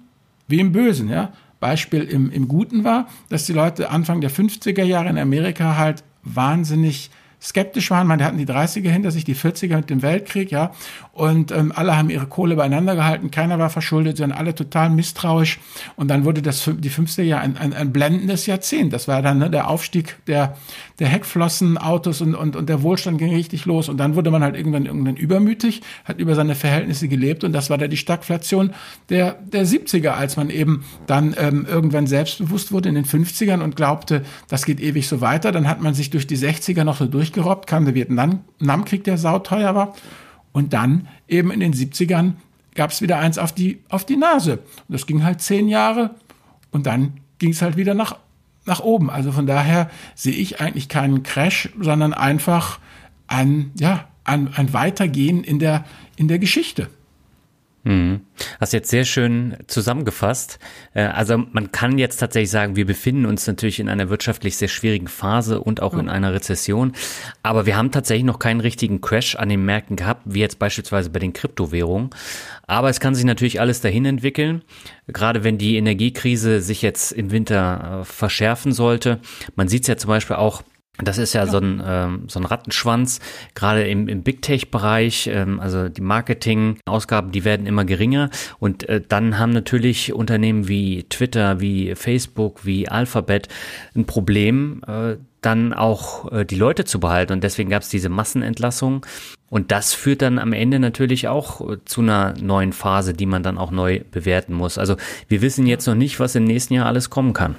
wie 0.47 0.59
im 0.59 0.71
Bösen. 0.71 1.09
Ja? 1.09 1.33
Beispiel 1.59 2.03
im, 2.03 2.31
im 2.31 2.47
Guten 2.47 2.85
war, 2.85 3.07
dass 3.27 3.45
die 3.45 3.53
Leute 3.53 3.89
Anfang 3.89 4.21
der 4.21 4.31
50er 4.31 4.83
Jahre 4.83 5.09
in 5.09 5.17
Amerika 5.17 5.75
halt 5.75 6.03
wahnsinnig 6.23 7.09
skeptisch 7.43 7.91
waren. 7.91 8.07
Man, 8.07 8.19
die 8.19 8.25
hatten 8.25 8.37
die 8.37 8.45
30er 8.45 8.89
hinter 8.89 9.11
sich, 9.11 9.25
die 9.25 9.35
40er 9.35 9.75
mit 9.75 9.89
dem 9.89 10.01
Weltkrieg, 10.01 10.51
ja. 10.51 10.71
Und 11.11 11.51
ähm, 11.51 11.71
alle 11.75 11.95
haben 11.97 12.09
ihre 12.09 12.25
Kohle 12.25 12.55
beieinander 12.55 12.95
gehalten. 12.95 13.29
Keiner 13.29 13.59
war 13.59 13.69
verschuldet, 13.69 14.17
sondern 14.17 14.39
alle 14.39 14.55
total 14.55 14.89
misstrauisch. 14.89 15.59
Und 15.95 16.07
dann 16.07 16.25
wurde 16.25 16.41
das 16.41 16.63
die 16.65 16.89
50er 16.89 17.21
Jahre 17.21 17.43
ein, 17.43 17.57
ein, 17.57 17.73
ein 17.73 17.91
blendendes 17.91 18.45
Jahrzehnt. 18.45 18.93
Das 18.93 19.07
war 19.07 19.21
dann 19.21 19.39
ne, 19.39 19.49
der 19.49 19.69
Aufstieg 19.69 20.17
der, 20.25 20.57
der 20.99 21.09
Heckflossenautos 21.09 22.21
und, 22.21 22.33
und, 22.33 22.55
und 22.55 22.69
der 22.69 22.81
Wohlstand 22.81 23.17
ging 23.17 23.33
richtig 23.35 23.65
los. 23.65 23.89
Und 23.89 23.97
dann 23.97 24.15
wurde 24.15 24.31
man 24.31 24.41
halt 24.41 24.55
irgendwann 24.55 24.85
irgendwann 24.85 25.17
übermütig, 25.17 25.81
hat 26.05 26.19
über 26.19 26.35
seine 26.35 26.55
Verhältnisse 26.55 27.07
gelebt. 27.07 27.43
Und 27.43 27.51
das 27.51 27.69
war 27.69 27.77
dann 27.77 27.89
die 27.89 27.97
Stagflation 27.97 28.73
der, 29.09 29.33
der 29.33 29.67
70er, 29.67 30.11
als 30.11 30.37
man 30.37 30.49
eben 30.49 30.85
dann 31.07 31.35
ähm, 31.37 31.67
irgendwann 31.69 32.07
selbstbewusst 32.07 32.71
wurde 32.71 32.89
in 32.89 32.95
den 32.95 33.05
50ern 33.05 33.61
und 33.61 33.75
glaubte, 33.75 34.23
das 34.47 34.65
geht 34.65 34.79
ewig 34.79 35.07
so 35.07 35.19
weiter. 35.19 35.51
Dann 35.51 35.67
hat 35.67 35.81
man 35.81 35.93
sich 35.93 36.09
durch 36.09 36.25
die 36.25 36.37
60er 36.37 36.85
noch 36.85 36.97
so 36.97 37.05
durch 37.05 37.32
durchgerobbt, 37.33 37.67
kam 37.67 37.85
der 37.85 37.95
Vietnamkrieg, 37.95 39.03
der 39.03 39.17
sauteuer 39.17 39.75
war. 39.75 39.95
Und 40.51 40.73
dann 40.73 41.07
eben 41.27 41.51
in 41.51 41.59
den 41.59 41.73
70ern 41.73 42.33
gab 42.75 42.91
es 42.91 43.01
wieder 43.01 43.19
eins 43.19 43.37
auf 43.37 43.51
die, 43.51 43.81
auf 43.89 44.05
die 44.05 44.17
Nase. 44.17 44.59
Und 44.87 44.93
das 44.93 45.05
ging 45.05 45.23
halt 45.23 45.41
zehn 45.41 45.67
Jahre 45.67 46.11
und 46.71 46.85
dann 46.85 47.19
ging 47.39 47.51
es 47.51 47.61
halt 47.61 47.77
wieder 47.77 47.93
nach, 47.93 48.17
nach 48.65 48.79
oben. 48.79 49.09
Also 49.09 49.31
von 49.31 49.47
daher 49.47 49.89
sehe 50.15 50.33
ich 50.33 50.61
eigentlich 50.61 50.89
keinen 50.89 51.23
Crash, 51.23 51.69
sondern 51.79 52.13
einfach 52.13 52.79
ein, 53.27 53.71
ja, 53.79 54.05
ein, 54.23 54.53
ein 54.55 54.73
Weitergehen 54.73 55.43
in 55.43 55.59
der, 55.59 55.85
in 56.15 56.27
der 56.27 56.39
Geschichte. 56.39 56.89
Mhm. 57.85 58.21
Hast 58.61 58.71
jetzt 58.71 58.89
sehr 58.89 59.03
schön 59.03 59.57
zusammengefasst. 59.67 60.57
Äh, 60.93 61.03
also 61.03 61.37
man 61.37 61.71
kann 61.71 61.97
jetzt 61.97 62.17
tatsächlich 62.17 62.49
sagen, 62.49 62.77
wir 62.77 62.85
befinden 62.85 63.25
uns 63.25 63.45
natürlich 63.45 63.79
in 63.79 63.89
einer 63.89 64.09
wirtschaftlich 64.09 64.55
sehr 64.55 64.69
schwierigen 64.69 65.09
Phase 65.09 65.59
und 65.59 65.81
auch 65.81 65.95
in 65.95 66.07
einer 66.07 66.33
Rezession. 66.33 66.93
Aber 67.41 67.65
wir 67.65 67.75
haben 67.75 67.91
tatsächlich 67.91 68.23
noch 68.23 68.39
keinen 68.39 68.61
richtigen 68.61 69.01
Crash 69.01 69.35
an 69.35 69.49
den 69.49 69.65
Märkten 69.65 69.97
gehabt, 69.97 70.21
wie 70.25 70.39
jetzt 70.39 70.59
beispielsweise 70.59 71.09
bei 71.09 71.19
den 71.19 71.33
Kryptowährungen. 71.33 72.11
Aber 72.67 72.89
es 72.89 73.01
kann 73.01 73.15
sich 73.15 73.25
natürlich 73.25 73.59
alles 73.59 73.81
dahin 73.81 74.05
entwickeln. 74.05 74.61
Gerade 75.07 75.43
wenn 75.43 75.57
die 75.57 75.75
Energiekrise 75.75 76.61
sich 76.61 76.81
jetzt 76.81 77.11
im 77.11 77.31
Winter 77.31 78.01
äh, 78.01 78.05
verschärfen 78.05 78.71
sollte. 78.71 79.19
Man 79.55 79.67
sieht 79.67 79.81
es 79.81 79.87
ja 79.89 79.97
zum 79.97 80.07
Beispiel 80.07 80.37
auch 80.37 80.63
das 80.99 81.17
ist 81.17 81.33
ja, 81.33 81.45
ja. 81.45 81.51
so 81.51 81.57
ein 81.57 81.81
ähm, 81.83 82.25
so 82.27 82.39
ein 82.39 82.45
Rattenschwanz, 82.45 83.19
gerade 83.55 83.87
im, 83.87 84.07
im 84.07 84.21
Big 84.21 84.43
Tech-Bereich, 84.43 85.27
ähm, 85.27 85.59
also 85.59 85.89
die 85.89 86.01
Marketing-Ausgaben, 86.01 87.31
die 87.31 87.43
werden 87.45 87.65
immer 87.65 87.83
geringer. 87.83 88.29
Und 88.59 88.87
äh, 88.87 89.01
dann 89.01 89.39
haben 89.39 89.53
natürlich 89.53 90.13
Unternehmen 90.13 90.67
wie 90.67 91.03
Twitter, 91.09 91.59
wie 91.59 91.95
Facebook, 91.95 92.63
wie 92.63 92.89
Alphabet 92.89 93.47
ein 93.95 94.05
Problem, 94.05 94.83
äh, 94.85 95.15
dann 95.41 95.73
auch 95.73 96.31
äh, 96.31 96.45
die 96.45 96.55
Leute 96.55 96.85
zu 96.85 96.99
behalten. 96.99 97.33
Und 97.33 97.43
deswegen 97.43 97.71
gab 97.71 97.81
es 97.81 97.89
diese 97.89 98.09
Massenentlassung. 98.09 99.03
Und 99.49 99.71
das 99.71 99.93
führt 99.93 100.21
dann 100.21 100.37
am 100.37 100.53
Ende 100.53 100.79
natürlich 100.79 101.27
auch 101.27 101.69
äh, 101.69 101.77
zu 101.85 102.01
einer 102.01 102.35
neuen 102.39 102.71
Phase, 102.71 103.15
die 103.15 103.25
man 103.25 103.41
dann 103.41 103.57
auch 103.57 103.71
neu 103.71 104.01
bewerten 104.11 104.53
muss. 104.53 104.77
Also 104.77 104.95
wir 105.27 105.41
wissen 105.41 105.65
jetzt 105.65 105.87
noch 105.87 105.95
nicht, 105.95 106.19
was 106.19 106.35
im 106.35 106.43
nächsten 106.43 106.75
Jahr 106.75 106.85
alles 106.85 107.09
kommen 107.09 107.33
kann. 107.33 107.55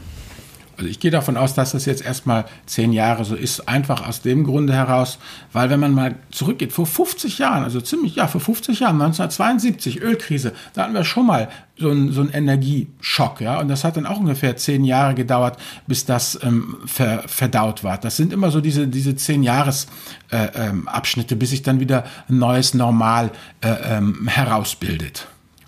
Also 0.76 0.88
ich 0.88 1.00
gehe 1.00 1.10
davon 1.10 1.36
aus, 1.36 1.54
dass 1.54 1.72
das 1.72 1.84
jetzt 1.84 2.04
erstmal 2.04 2.44
zehn 2.66 2.92
Jahre 2.92 3.24
so 3.24 3.34
ist, 3.34 3.68
einfach 3.68 4.06
aus 4.06 4.22
dem 4.22 4.44
Grunde 4.44 4.72
heraus, 4.72 5.18
weil 5.52 5.70
wenn 5.70 5.80
man 5.80 5.92
mal 5.92 6.16
zurückgeht, 6.30 6.72
vor 6.72 6.86
50 6.86 7.38
Jahren, 7.38 7.64
also 7.64 7.80
ziemlich, 7.80 8.16
ja, 8.16 8.26
vor 8.26 8.40
50 8.40 8.80
Jahren, 8.80 9.00
1972, 9.00 10.00
Ölkrise, 10.02 10.52
da 10.74 10.82
hatten 10.84 10.94
wir 10.94 11.04
schon 11.04 11.26
mal 11.26 11.48
so 11.76 11.90
einen, 11.90 12.12
so 12.12 12.20
einen 12.20 12.30
Energieschock, 12.30 13.40
ja, 13.40 13.60
und 13.60 13.68
das 13.68 13.84
hat 13.84 13.96
dann 13.96 14.06
auch 14.06 14.18
ungefähr 14.18 14.56
zehn 14.56 14.84
Jahre 14.84 15.14
gedauert, 15.14 15.58
bis 15.86 16.04
das 16.04 16.38
ähm, 16.42 16.76
ver, 16.86 17.24
verdaut 17.26 17.84
war. 17.84 17.98
Das 17.98 18.16
sind 18.16 18.32
immer 18.32 18.50
so 18.50 18.60
diese, 18.60 18.88
diese 18.88 19.16
zehn 19.16 19.42
Jahresabschnitte, 19.42 21.34
äh, 21.34 21.36
ähm, 21.36 21.38
bis 21.38 21.50
sich 21.50 21.62
dann 21.62 21.80
wieder 21.80 22.04
ein 22.28 22.38
neues 22.38 22.74
Normal 22.74 23.30
äh, 23.60 23.96
ähm, 23.96 24.28
herausbildet. 24.28 25.26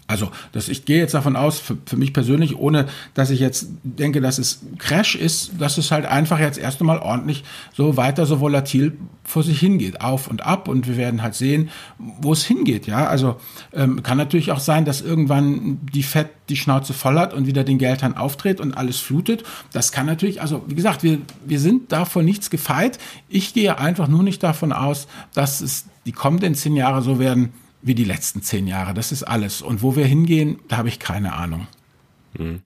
Also 0.09 0.31
das, 0.53 0.69
ich 0.69 0.85
gehe 0.85 0.99
jetzt 0.99 1.15
davon 1.15 1.35
aus, 1.35 1.59
für, 1.59 1.77
für, 1.85 1.97
mich 1.97 2.13
persönlich, 2.13 2.57
ohne 2.57 2.87
dass 3.15 3.31
ich 3.31 3.41
jetzt 3.41 3.69
denke, 3.83 4.21
dass 4.21 4.39
es 4.39 4.61
Crash 4.79 5.17
ist, 5.17 5.53
dass 5.59 5.79
es 5.79 5.91
halt 5.91 6.07
einfach 6.07 6.39
jetzt 6.39 6.59
erst 6.59 6.81
einmal 6.81 7.01
ordentlich 7.01 7.43
so 7.75 7.97
weiter 7.97 8.25
so 8.25 8.41
volatil 8.41 8.97
vor 9.25 9.43
sich 9.43 9.59
hingeht, 9.59 10.01
auf 10.01 10.29
und 10.29 10.47
ab 10.47 10.69
und 10.69 10.87
wir 10.87 10.97
werden 10.97 11.23
halt 11.23 11.35
sehen, 11.35 11.71
wo 11.99 12.33
es 12.33 12.45
hingeht. 12.45 12.87
Ja, 12.87 13.07
also 13.09 13.37
ähm, 13.73 14.05
kann 14.05 14.17
natürlich 14.17 14.53
auch 14.53 14.61
sein, 14.61 14.85
dass 14.85 15.01
irgendwann 15.01 15.81
die 15.93 16.05
Fed 16.05 16.29
die 16.49 16.57
Schnauze 16.57 16.93
voll 16.93 17.19
hat 17.19 17.35
und 17.35 17.47
wieder 17.49 17.65
den 17.65 17.79
Geldhahn 17.79 18.17
auftritt 18.17 18.61
und 18.61 18.77
alles 18.77 18.99
flutet. 19.01 19.43
Das 19.73 19.91
kann 19.91 20.07
natürlich, 20.07 20.41
also 20.41 20.63
wie 20.69 20.77
gesagt, 20.77 21.03
wir, 21.03 21.19
wir 21.45 21.59
sind 21.59 21.91
davon 21.91 22.25
nichts 22.25 22.51
gefeit. 22.51 23.01
Ich 23.29 23.53
gehe 23.53 23.79
einfach 23.79 24.07
nur 24.07 24.23
nicht 24.23 24.45
davon 24.45 24.73
aus, 24.73 25.09
dass 25.35 25.61
es 25.61 25.87
die 26.05 26.13
kommenden 26.13 26.55
zehn 26.55 26.77
Jahre 26.77 27.03
so 27.03 27.19
werden, 27.19 27.53
wie 27.83 27.95
die 27.95 28.05
letzten 28.05 28.43
zehn 28.43 28.67
Jahre. 28.67 28.95
Das 28.95 29.13
ist 29.13 29.23
alles. 29.23 29.63
Und 29.63 29.83
wo 29.83 29.97
wir 29.97 30.07
hingehen, 30.07 30.59
da 30.69 30.79
habe 30.79 30.89
ich 30.89 30.99
keine 30.99 31.35
Ahnung. 31.35 31.67
Hm. 32.37 32.63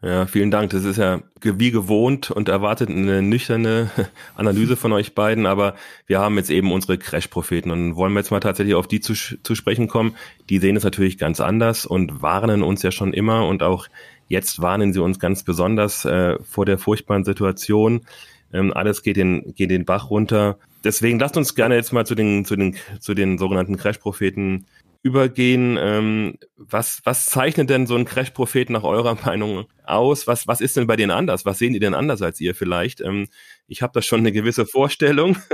Ja, 0.00 0.26
vielen 0.26 0.52
Dank. 0.52 0.70
Das 0.70 0.84
ist 0.84 0.96
ja 0.96 1.22
wie 1.42 1.72
gewohnt 1.72 2.30
und 2.30 2.48
erwartet 2.48 2.88
eine 2.88 3.20
nüchterne 3.20 3.90
Analyse 4.36 4.76
von 4.76 4.92
euch 4.92 5.16
beiden, 5.16 5.44
aber 5.44 5.74
wir 6.06 6.20
haben 6.20 6.36
jetzt 6.36 6.50
eben 6.50 6.70
unsere 6.70 6.98
Crash-Propheten 6.98 7.72
und 7.72 7.96
wollen 7.96 8.12
wir 8.12 8.20
jetzt 8.20 8.30
mal 8.30 8.38
tatsächlich 8.38 8.76
auf 8.76 8.86
die 8.86 9.00
zu, 9.00 9.14
zu 9.14 9.54
sprechen 9.56 9.88
kommen. 9.88 10.14
Die 10.50 10.58
sehen 10.58 10.76
es 10.76 10.84
natürlich 10.84 11.18
ganz 11.18 11.40
anders 11.40 11.84
und 11.84 12.22
warnen 12.22 12.62
uns 12.62 12.82
ja 12.82 12.92
schon 12.92 13.12
immer 13.12 13.48
und 13.48 13.64
auch 13.64 13.88
jetzt 14.28 14.62
warnen 14.62 14.92
sie 14.92 15.02
uns 15.02 15.18
ganz 15.18 15.42
besonders 15.42 16.04
äh, 16.04 16.38
vor 16.44 16.64
der 16.64 16.78
furchtbaren 16.78 17.24
Situation. 17.24 18.02
Ähm, 18.52 18.72
alles 18.72 19.02
geht 19.02 19.16
den, 19.16 19.54
geht 19.54 19.70
den 19.70 19.84
Bach 19.84 20.10
runter 20.10 20.58
deswegen 20.84 21.18
lasst 21.18 21.36
uns 21.36 21.54
gerne 21.54 21.74
jetzt 21.74 21.92
mal 21.92 22.06
zu 22.06 22.14
den, 22.14 22.44
zu 22.44 22.56
den, 22.56 22.76
zu 23.00 23.14
den 23.14 23.38
sogenannten 23.38 23.76
Crash-Propheten 23.76 24.66
übergehen. 25.02 25.78
Ähm, 25.80 26.38
was, 26.56 27.00
was 27.04 27.26
zeichnet 27.26 27.70
denn 27.70 27.86
so 27.86 27.94
ein 27.96 28.04
Crash-Prophet 28.04 28.70
nach 28.70 28.84
eurer 28.84 29.16
Meinung 29.24 29.66
aus? 29.84 30.26
Was, 30.26 30.46
was 30.46 30.60
ist 30.60 30.76
denn 30.76 30.86
bei 30.86 30.96
denen 30.96 31.10
anders? 31.10 31.44
Was 31.44 31.58
sehen 31.58 31.72
die 31.72 31.80
denn 31.80 31.94
anders 31.94 32.22
als 32.22 32.40
ihr 32.40 32.54
vielleicht? 32.54 33.00
Ähm, 33.00 33.28
ich 33.66 33.82
habe 33.82 33.92
da 33.94 34.02
schon 34.02 34.20
eine 34.20 34.32
gewisse 34.32 34.66
Vorstellung. 34.66 35.36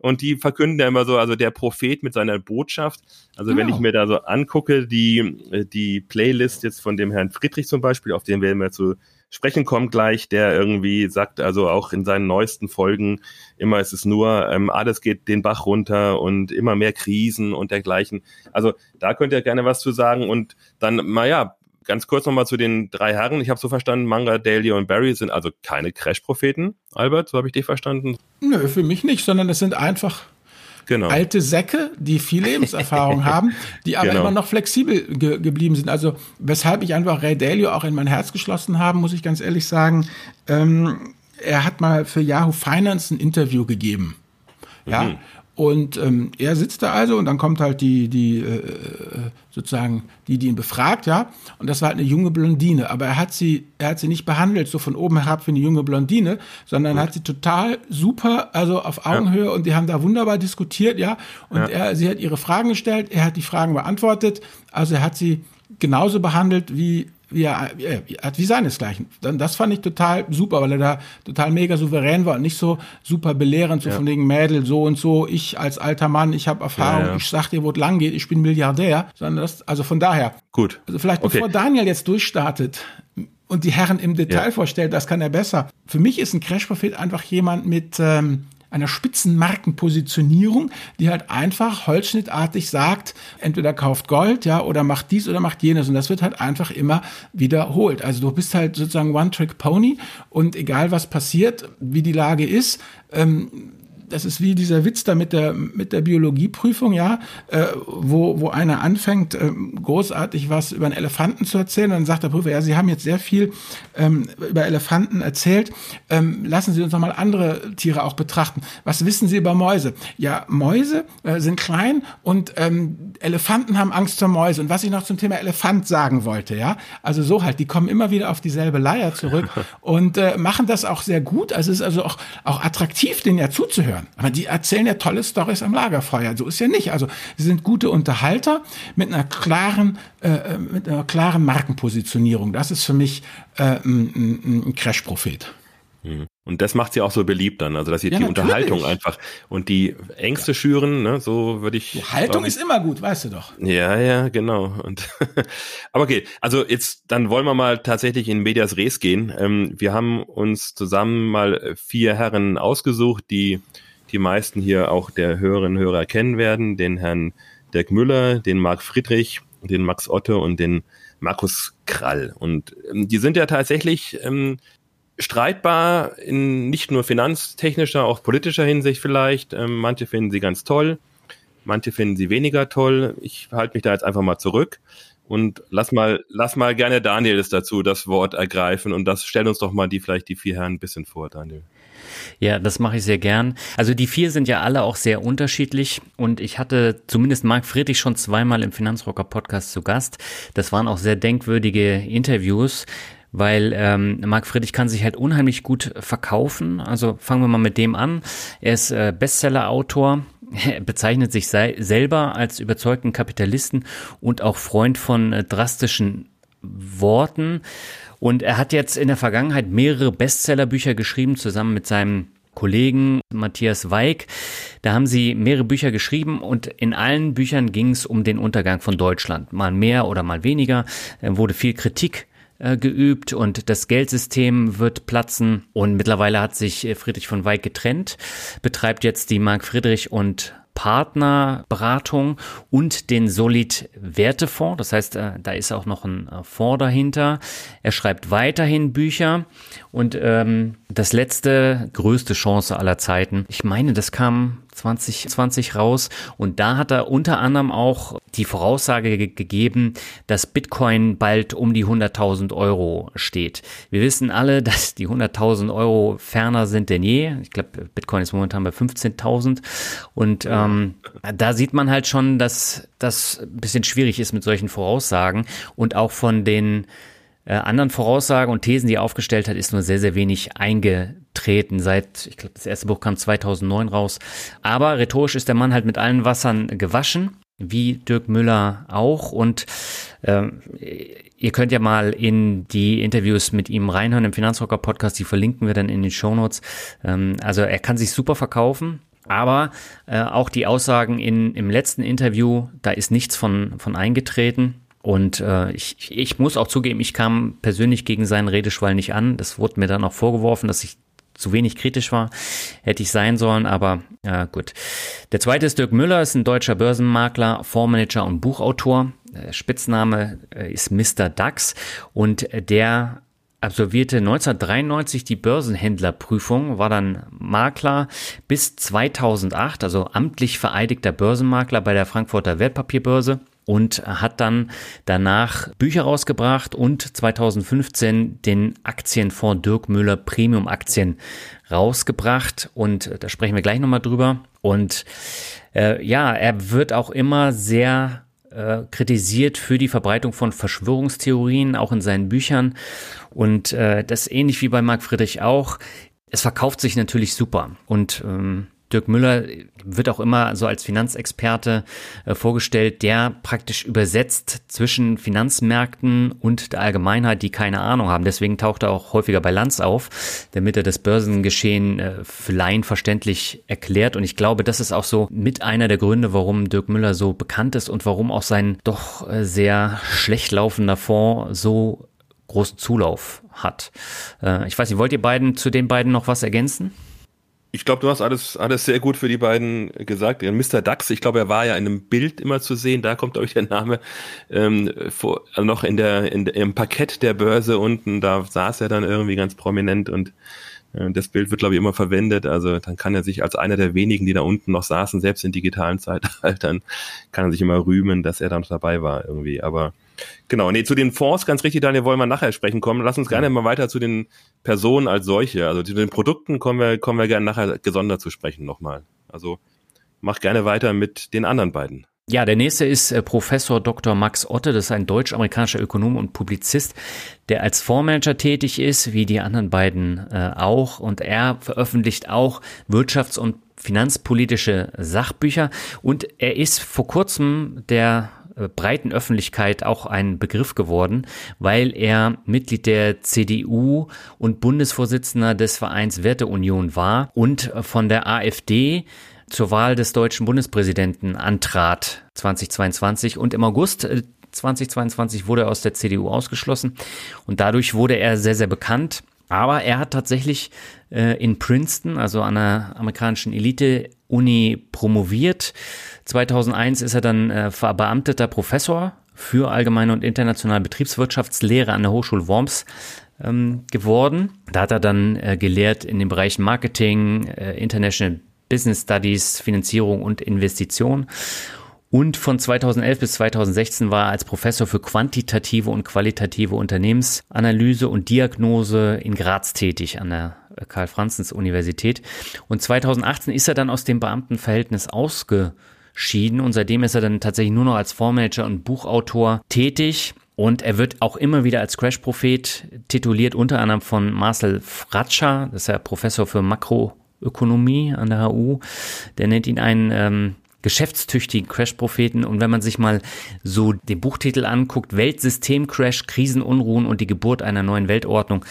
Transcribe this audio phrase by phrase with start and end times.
[0.00, 3.00] Und die verkünden ja immer so, also der Prophet mit seiner Botschaft.
[3.34, 3.60] Also genau.
[3.60, 5.36] wenn ich mir da so angucke, die,
[5.72, 8.94] die Playlist jetzt von dem Herrn Friedrich zum Beispiel, auf den werden wir zu
[9.30, 13.20] sprechen kommt gleich, der irgendwie sagt, also auch in seinen neuesten Folgen,
[13.56, 17.70] immer ist es nur, ähm, alles geht den Bach runter und immer mehr Krisen und
[17.70, 18.22] dergleichen.
[18.52, 22.56] Also da könnt ihr gerne was zu sagen und dann, naja, ganz kurz nochmal zu
[22.56, 23.40] den drei Herren.
[23.40, 26.74] Ich habe so verstanden, Manga, Dalio und Barry sind also keine Crash-Propheten.
[26.94, 28.18] Albert, so habe ich dich verstanden?
[28.40, 30.26] Nö, für mich nicht, sondern es sind einfach
[30.88, 31.08] genau.
[31.08, 33.52] alte Säcke, die viel Lebenserfahrung haben,
[33.86, 34.22] die aber genau.
[34.22, 35.88] immer noch flexibel ge geblieben sind.
[35.88, 39.40] Also weshalb ich einfach Ray Dalio auch in mein Herz geschlossen habe, muss ich ganz
[39.40, 40.08] ehrlich sagen.
[40.48, 44.16] Ähm, er hat mal für Yahoo Finance ein Interview gegeben.
[44.86, 45.18] Ja, mhm.
[45.58, 48.62] Und ähm, er sitzt da also und dann kommt halt die, die äh,
[49.50, 51.32] sozusagen die, die ihn befragt, ja.
[51.58, 52.90] Und das war halt eine junge Blondine.
[52.90, 55.58] Aber er hat sie, er hat sie nicht behandelt so von oben herab wie eine
[55.58, 57.02] junge Blondine, sondern Gut.
[57.02, 59.50] hat sie total super, also auf Augenhöhe ja.
[59.50, 61.18] und die haben da wunderbar diskutiert, ja.
[61.48, 61.66] Und ja.
[61.66, 64.40] er, sie hat ihre Fragen gestellt, er hat die Fragen beantwortet.
[64.70, 65.42] Also er hat sie
[65.80, 69.06] genauso behandelt wie wie er, wie hat wie seinesgleichen.
[69.20, 72.56] Dann, das fand ich total super, weil er da total mega souverän war und nicht
[72.56, 73.96] so super belehrend, so ja.
[73.96, 77.16] von wegen Mädel, so und so, ich als alter Mann, ich habe Erfahrung, ja, ja.
[77.16, 80.34] ich sag dir, wo es lang geht, ich bin Milliardär, sondern das, also von daher.
[80.52, 80.80] Gut.
[80.86, 81.34] Also vielleicht okay.
[81.34, 82.84] bevor Daniel jetzt durchstartet
[83.48, 85.68] und die Herren im Detail vorstellt, das kann er besser.
[85.86, 92.70] Für mich ist ein Crash-Prophet einfach jemand mit, ähm, einer Spitzenmarkenpositionierung, die halt einfach holzschnittartig
[92.70, 95.88] sagt, entweder kauft Gold, ja, oder macht dies oder macht jenes.
[95.88, 97.02] Und das wird halt einfach immer
[97.32, 98.02] wiederholt.
[98.02, 99.98] Also du bist halt sozusagen One-Trick-Pony
[100.30, 102.80] und egal was passiert, wie die Lage ist,
[103.12, 103.72] ähm,
[104.08, 108.48] das ist wie dieser Witz da mit der, mit der Biologieprüfung, ja, äh, wo, wo
[108.50, 109.50] einer anfängt, äh,
[109.82, 111.90] großartig was über einen Elefanten zu erzählen.
[111.90, 113.52] Und dann sagt der Prüfer, ja, Sie haben jetzt sehr viel
[113.96, 115.70] ähm, über Elefanten erzählt.
[116.10, 118.62] Ähm, lassen Sie uns noch mal andere Tiere auch betrachten.
[118.84, 119.94] Was wissen Sie über Mäuse?
[120.16, 124.60] Ja, Mäuse äh, sind klein und ähm, Elefanten haben Angst vor Mäuse.
[124.60, 127.88] Und was ich noch zum Thema Elefant sagen wollte, ja, also so halt, die kommen
[127.88, 129.48] immer wieder auf dieselbe Leier zurück
[129.80, 131.52] und äh, machen das auch sehr gut.
[131.52, 134.08] Also es ist also auch, auch attraktiv, denen ja zuzuhören hören.
[134.16, 136.36] Aber die erzählen ja tolle Stories am Lagerfeuer.
[136.36, 136.92] So ist ja nicht.
[136.92, 138.62] Also sie sind gute Unterhalter
[138.96, 142.52] mit einer klaren, äh, äh mit einer klaren Markenpositionierung.
[142.52, 143.22] Das ist für mich
[143.56, 145.52] äh, ein, ein Crash-Prophet.
[146.02, 146.26] Mhm.
[146.44, 148.44] Und das macht sie auch so beliebt dann, also dass sie ja, die natürlich.
[148.44, 151.92] Unterhaltung einfach und die Ängste ja, schüren, ne, so würde ich.
[151.92, 153.52] Die Haltung ist immer gut, weißt du doch.
[153.58, 154.72] Ja, ja, genau.
[154.82, 155.08] Und
[155.92, 159.32] aber okay, also jetzt dann wollen wir mal tatsächlich in Medias Res gehen.
[159.36, 163.60] Ähm, wir haben uns zusammen mal vier Herren ausgesucht, die
[164.12, 167.32] die meisten hier auch der Hörerinnen und Hörer kennen werden, den Herrn
[167.74, 170.82] Dirk Müller, den Marc Friedrich, den Max Otte und den
[171.20, 172.34] Markus Krall.
[172.38, 174.58] Und ähm, die sind ja tatsächlich ähm,
[175.18, 179.52] streitbar in nicht nur finanztechnischer, auch politischer Hinsicht vielleicht.
[179.52, 180.98] Ähm, manche finden sie ganz toll,
[181.64, 183.16] manche finden sie weniger toll.
[183.20, 184.80] Ich halte mich da jetzt einfach mal zurück
[185.26, 189.58] und lass mal, lass mal gerne Daniel dazu das Wort ergreifen und das stell uns
[189.58, 191.62] doch mal die vielleicht die vier Herren ein bisschen vor, Daniel.
[192.38, 193.54] Ja, das mache ich sehr gern.
[193.76, 197.98] Also die vier sind ja alle auch sehr unterschiedlich und ich hatte zumindest Marc Friedrich
[197.98, 200.18] schon zweimal im Finanzrocker Podcast zu Gast.
[200.54, 202.86] Das waren auch sehr denkwürdige Interviews
[203.32, 206.80] weil ähm, Marc Friedrich kann sich halt unheimlich gut verkaufen.
[206.80, 208.22] Also fangen wir mal mit dem an.
[208.60, 210.24] Er ist äh, Bestseller-Autor,
[210.64, 213.84] er bezeichnet sich selber als überzeugten Kapitalisten
[214.20, 216.28] und auch Freund von äh, drastischen
[216.62, 217.60] Worten.
[218.20, 223.88] Und er hat jetzt in der Vergangenheit mehrere Bestsellerbücher geschrieben, zusammen mit seinem Kollegen Matthias
[223.90, 224.26] Weig.
[224.82, 228.80] Da haben sie mehrere Bücher geschrieben und in allen Büchern ging es um den Untergang
[228.80, 229.52] von Deutschland.
[229.52, 230.84] Mal mehr oder mal weniger.
[231.20, 232.26] Er wurde viel Kritik
[232.58, 235.66] äh, geübt und das Geldsystem wird platzen.
[235.72, 238.18] Und mittlerweile hat sich äh, Friedrich von Weig getrennt,
[238.60, 242.36] betreibt jetzt die Mark Friedrich und Partnerberatung
[242.70, 244.78] und den Solid Wertefonds.
[244.78, 247.40] Das heißt, äh, da ist auch noch ein Fonds dahinter.
[247.82, 249.46] Er schreibt weiterhin Bücher
[249.90, 253.44] und ähm, das letzte größte Chance aller Zeiten.
[253.48, 259.16] Ich meine, das kam 2020 raus und da hat er unter anderem auch die Voraussage
[259.16, 259.94] ge gegeben,
[260.26, 263.62] dass Bitcoin bald um die 100.000 Euro steht.
[263.90, 267.34] Wir wissen alle, dass die 100.000 Euro ferner sind denn je.
[267.42, 269.60] Ich glaube, Bitcoin ist momentan bei 15.000
[270.14, 270.94] und ähm,
[271.34, 275.94] da sieht man halt schon, dass das ein bisschen schwierig ist mit solchen Voraussagen und
[275.94, 276.86] auch von den
[277.48, 281.80] äh, anderen Voraussagen und Thesen, die er aufgestellt hat, ist nur sehr, sehr wenig eingetreten.
[281.80, 284.18] Seit, ich glaube, das erste Buch kam 2009 raus.
[284.60, 289.32] Aber rhetorisch ist der Mann halt mit allen Wassern gewaschen, wie Dirk Müller auch.
[289.32, 289.64] Und
[290.20, 290.42] äh,
[291.38, 295.18] ihr könnt ja mal in die Interviews mit ihm reinhören im Finanzrocker Podcast.
[295.18, 296.60] Die verlinken wir dann in den Shownotes.
[297.02, 299.00] Ähm, also er kann sich super verkaufen.
[299.26, 299.70] Aber
[300.06, 304.74] äh, auch die Aussagen in, im letzten Interview, da ist nichts von, von eingetreten.
[305.08, 309.38] Und äh, ich, ich muss auch zugeben, ich kam persönlich gegen seinen Redeschwall nicht an.
[309.38, 310.98] Das wurde mir dann auch vorgeworfen, dass ich
[311.32, 312.28] zu wenig kritisch war,
[312.82, 314.74] hätte ich sein sollen, aber äh, gut.
[315.32, 319.12] Der zweite ist Dirk Müller, ist ein deutscher Börsenmakler, Fondsmanager und Buchautor.
[319.32, 321.30] Der Spitzname äh, ist Mr.
[321.30, 321.74] DAX
[322.12, 323.22] und der
[323.62, 328.08] absolvierte 1993 die Börsenhändlerprüfung, war dann Makler
[328.46, 334.70] bis 2008, also amtlich vereidigter Börsenmakler bei der Frankfurter Wertpapierbörse und hat dann
[335.04, 341.18] danach Bücher rausgebracht und 2015 den Aktienfonds Dirk Müller Premium Aktien
[341.70, 344.42] rausgebracht und da sprechen wir gleich nochmal drüber.
[344.62, 345.04] Und
[345.74, 351.92] äh, ja, er wird auch immer sehr äh, kritisiert für die Verbreitung von Verschwörungstheorien, auch
[351.92, 352.74] in seinen Büchern.
[353.28, 355.78] Und äh, das ähnlich wie bei Marc Friedrich auch.
[356.30, 357.72] Es verkauft sich natürlich super.
[357.84, 359.44] Und ähm, Dirk Müller
[359.84, 361.84] wird auch immer so als Finanzexperte
[362.24, 368.24] äh, vorgestellt, der praktisch übersetzt zwischen Finanzmärkten und der Allgemeinheit, die keine Ahnung haben.
[368.24, 372.82] Deswegen taucht er auch häufiger bei Lanz auf, damit er das Börsengeschehen äh, für Laien
[372.82, 374.16] verständlich erklärt.
[374.16, 377.34] Und ich glaube, das ist auch so mit einer der Gründe, warum Dirk Müller so
[377.34, 382.08] bekannt ist und warum auch sein doch äh, sehr schlecht laufender Fonds so
[382.46, 383.92] großen Zulauf hat.
[384.66, 386.92] Ich weiß nicht, wollt ihr beiden zu den beiden noch was ergänzen?
[387.78, 390.42] Ich glaube, du hast alles, alles sehr gut für die beiden gesagt.
[390.42, 390.82] Mr.
[390.82, 393.02] Dax, ich glaube, er war ja in einem Bild immer zu sehen.
[393.02, 394.00] Da kommt euch der Name
[394.50, 398.20] ähm, vor, also noch in der, in im Parkett der Börse unten.
[398.20, 400.32] Da saß er dann irgendwie ganz prominent und
[400.92, 402.46] äh, das Bild wird, glaube ich, immer verwendet.
[402.46, 405.44] Also dann kann er sich als einer der wenigen, die da unten noch saßen, selbst
[405.44, 406.82] in digitalen Zeitaltern,
[407.30, 409.62] kann er sich immer rühmen, dass er da noch dabei war irgendwie.
[409.62, 409.92] Aber
[410.48, 413.02] Genau, nee, zu den Fonds, ganz richtig, Daniel, wollen wir nachher sprechen kommen.
[413.04, 414.26] Lass uns gerne mal weiter zu den
[414.62, 415.68] Personen als solche.
[415.68, 419.04] Also zu den Produkten kommen wir, kommen wir gerne nachher gesondert zu sprechen nochmal.
[419.28, 419.58] Also
[420.20, 422.06] mach gerne weiter mit den anderen beiden.
[422.30, 424.14] Ja, der nächste ist äh, Professor Dr.
[424.14, 426.94] Max Otte, das ist ein deutsch-amerikanischer Ökonom und Publizist,
[427.48, 431.00] der als Fondsmanager tätig ist, wie die anderen beiden äh, auch.
[431.00, 435.70] Und er veröffentlicht auch Wirtschafts- und finanzpolitische Sachbücher.
[436.02, 438.30] Und er ist vor kurzem der
[438.74, 441.26] breiten Öffentlichkeit auch ein Begriff geworden,
[441.58, 449.04] weil er Mitglied der CDU und Bundesvorsitzender des Vereins Werteunion war und von der AfD
[449.48, 454.08] zur Wahl des deutschen Bundespräsidenten antrat 2022 und im August
[454.50, 456.94] 2022 wurde er aus der CDU ausgeschlossen
[457.46, 459.22] und dadurch wurde er sehr, sehr bekannt.
[459.48, 460.70] Aber er hat tatsächlich
[461.10, 465.72] äh, in Princeton, also an einer amerikanischen Elite-Uni, promoviert.
[466.26, 472.48] 2001 ist er dann äh, verbeamteter Professor für allgemeine und internationale Betriebswirtschaftslehre an der Hochschule
[472.48, 472.84] Worms
[473.42, 474.50] ähm, geworden.
[474.72, 480.22] Da hat er dann äh, gelehrt in den Bereichen Marketing, äh, International Business Studies, Finanzierung
[480.22, 481.26] und Investition.
[482.10, 488.30] Und von 2011 bis 2016 war er als Professor für quantitative und qualitative Unternehmensanalyse und
[488.30, 490.56] Diagnose in Graz tätig an der
[490.88, 492.22] Karl-Franzens-Universität.
[492.68, 497.74] Und 2018 ist er dann aus dem Beamtenverhältnis ausgeschieden und seitdem ist er dann tatsächlich
[497.74, 500.34] nur noch als Fondsmanager und Buchautor tätig.
[500.56, 505.82] Und er wird auch immer wieder als Crash-Prophet tituliert, unter anderem von Marcel Fratscher, das
[505.82, 508.80] ist ja Professor für Makroökonomie an der HU.
[509.36, 510.54] Der nennt ihn einen ähm,
[510.88, 512.46] geschäftstüchtigen Crash-Propheten.
[512.46, 513.20] Und wenn man sich mal
[513.62, 518.64] so den Buchtitel anguckt, Weltsystem-Crash, Krisenunruhen und die Geburt einer neuen Weltordnung,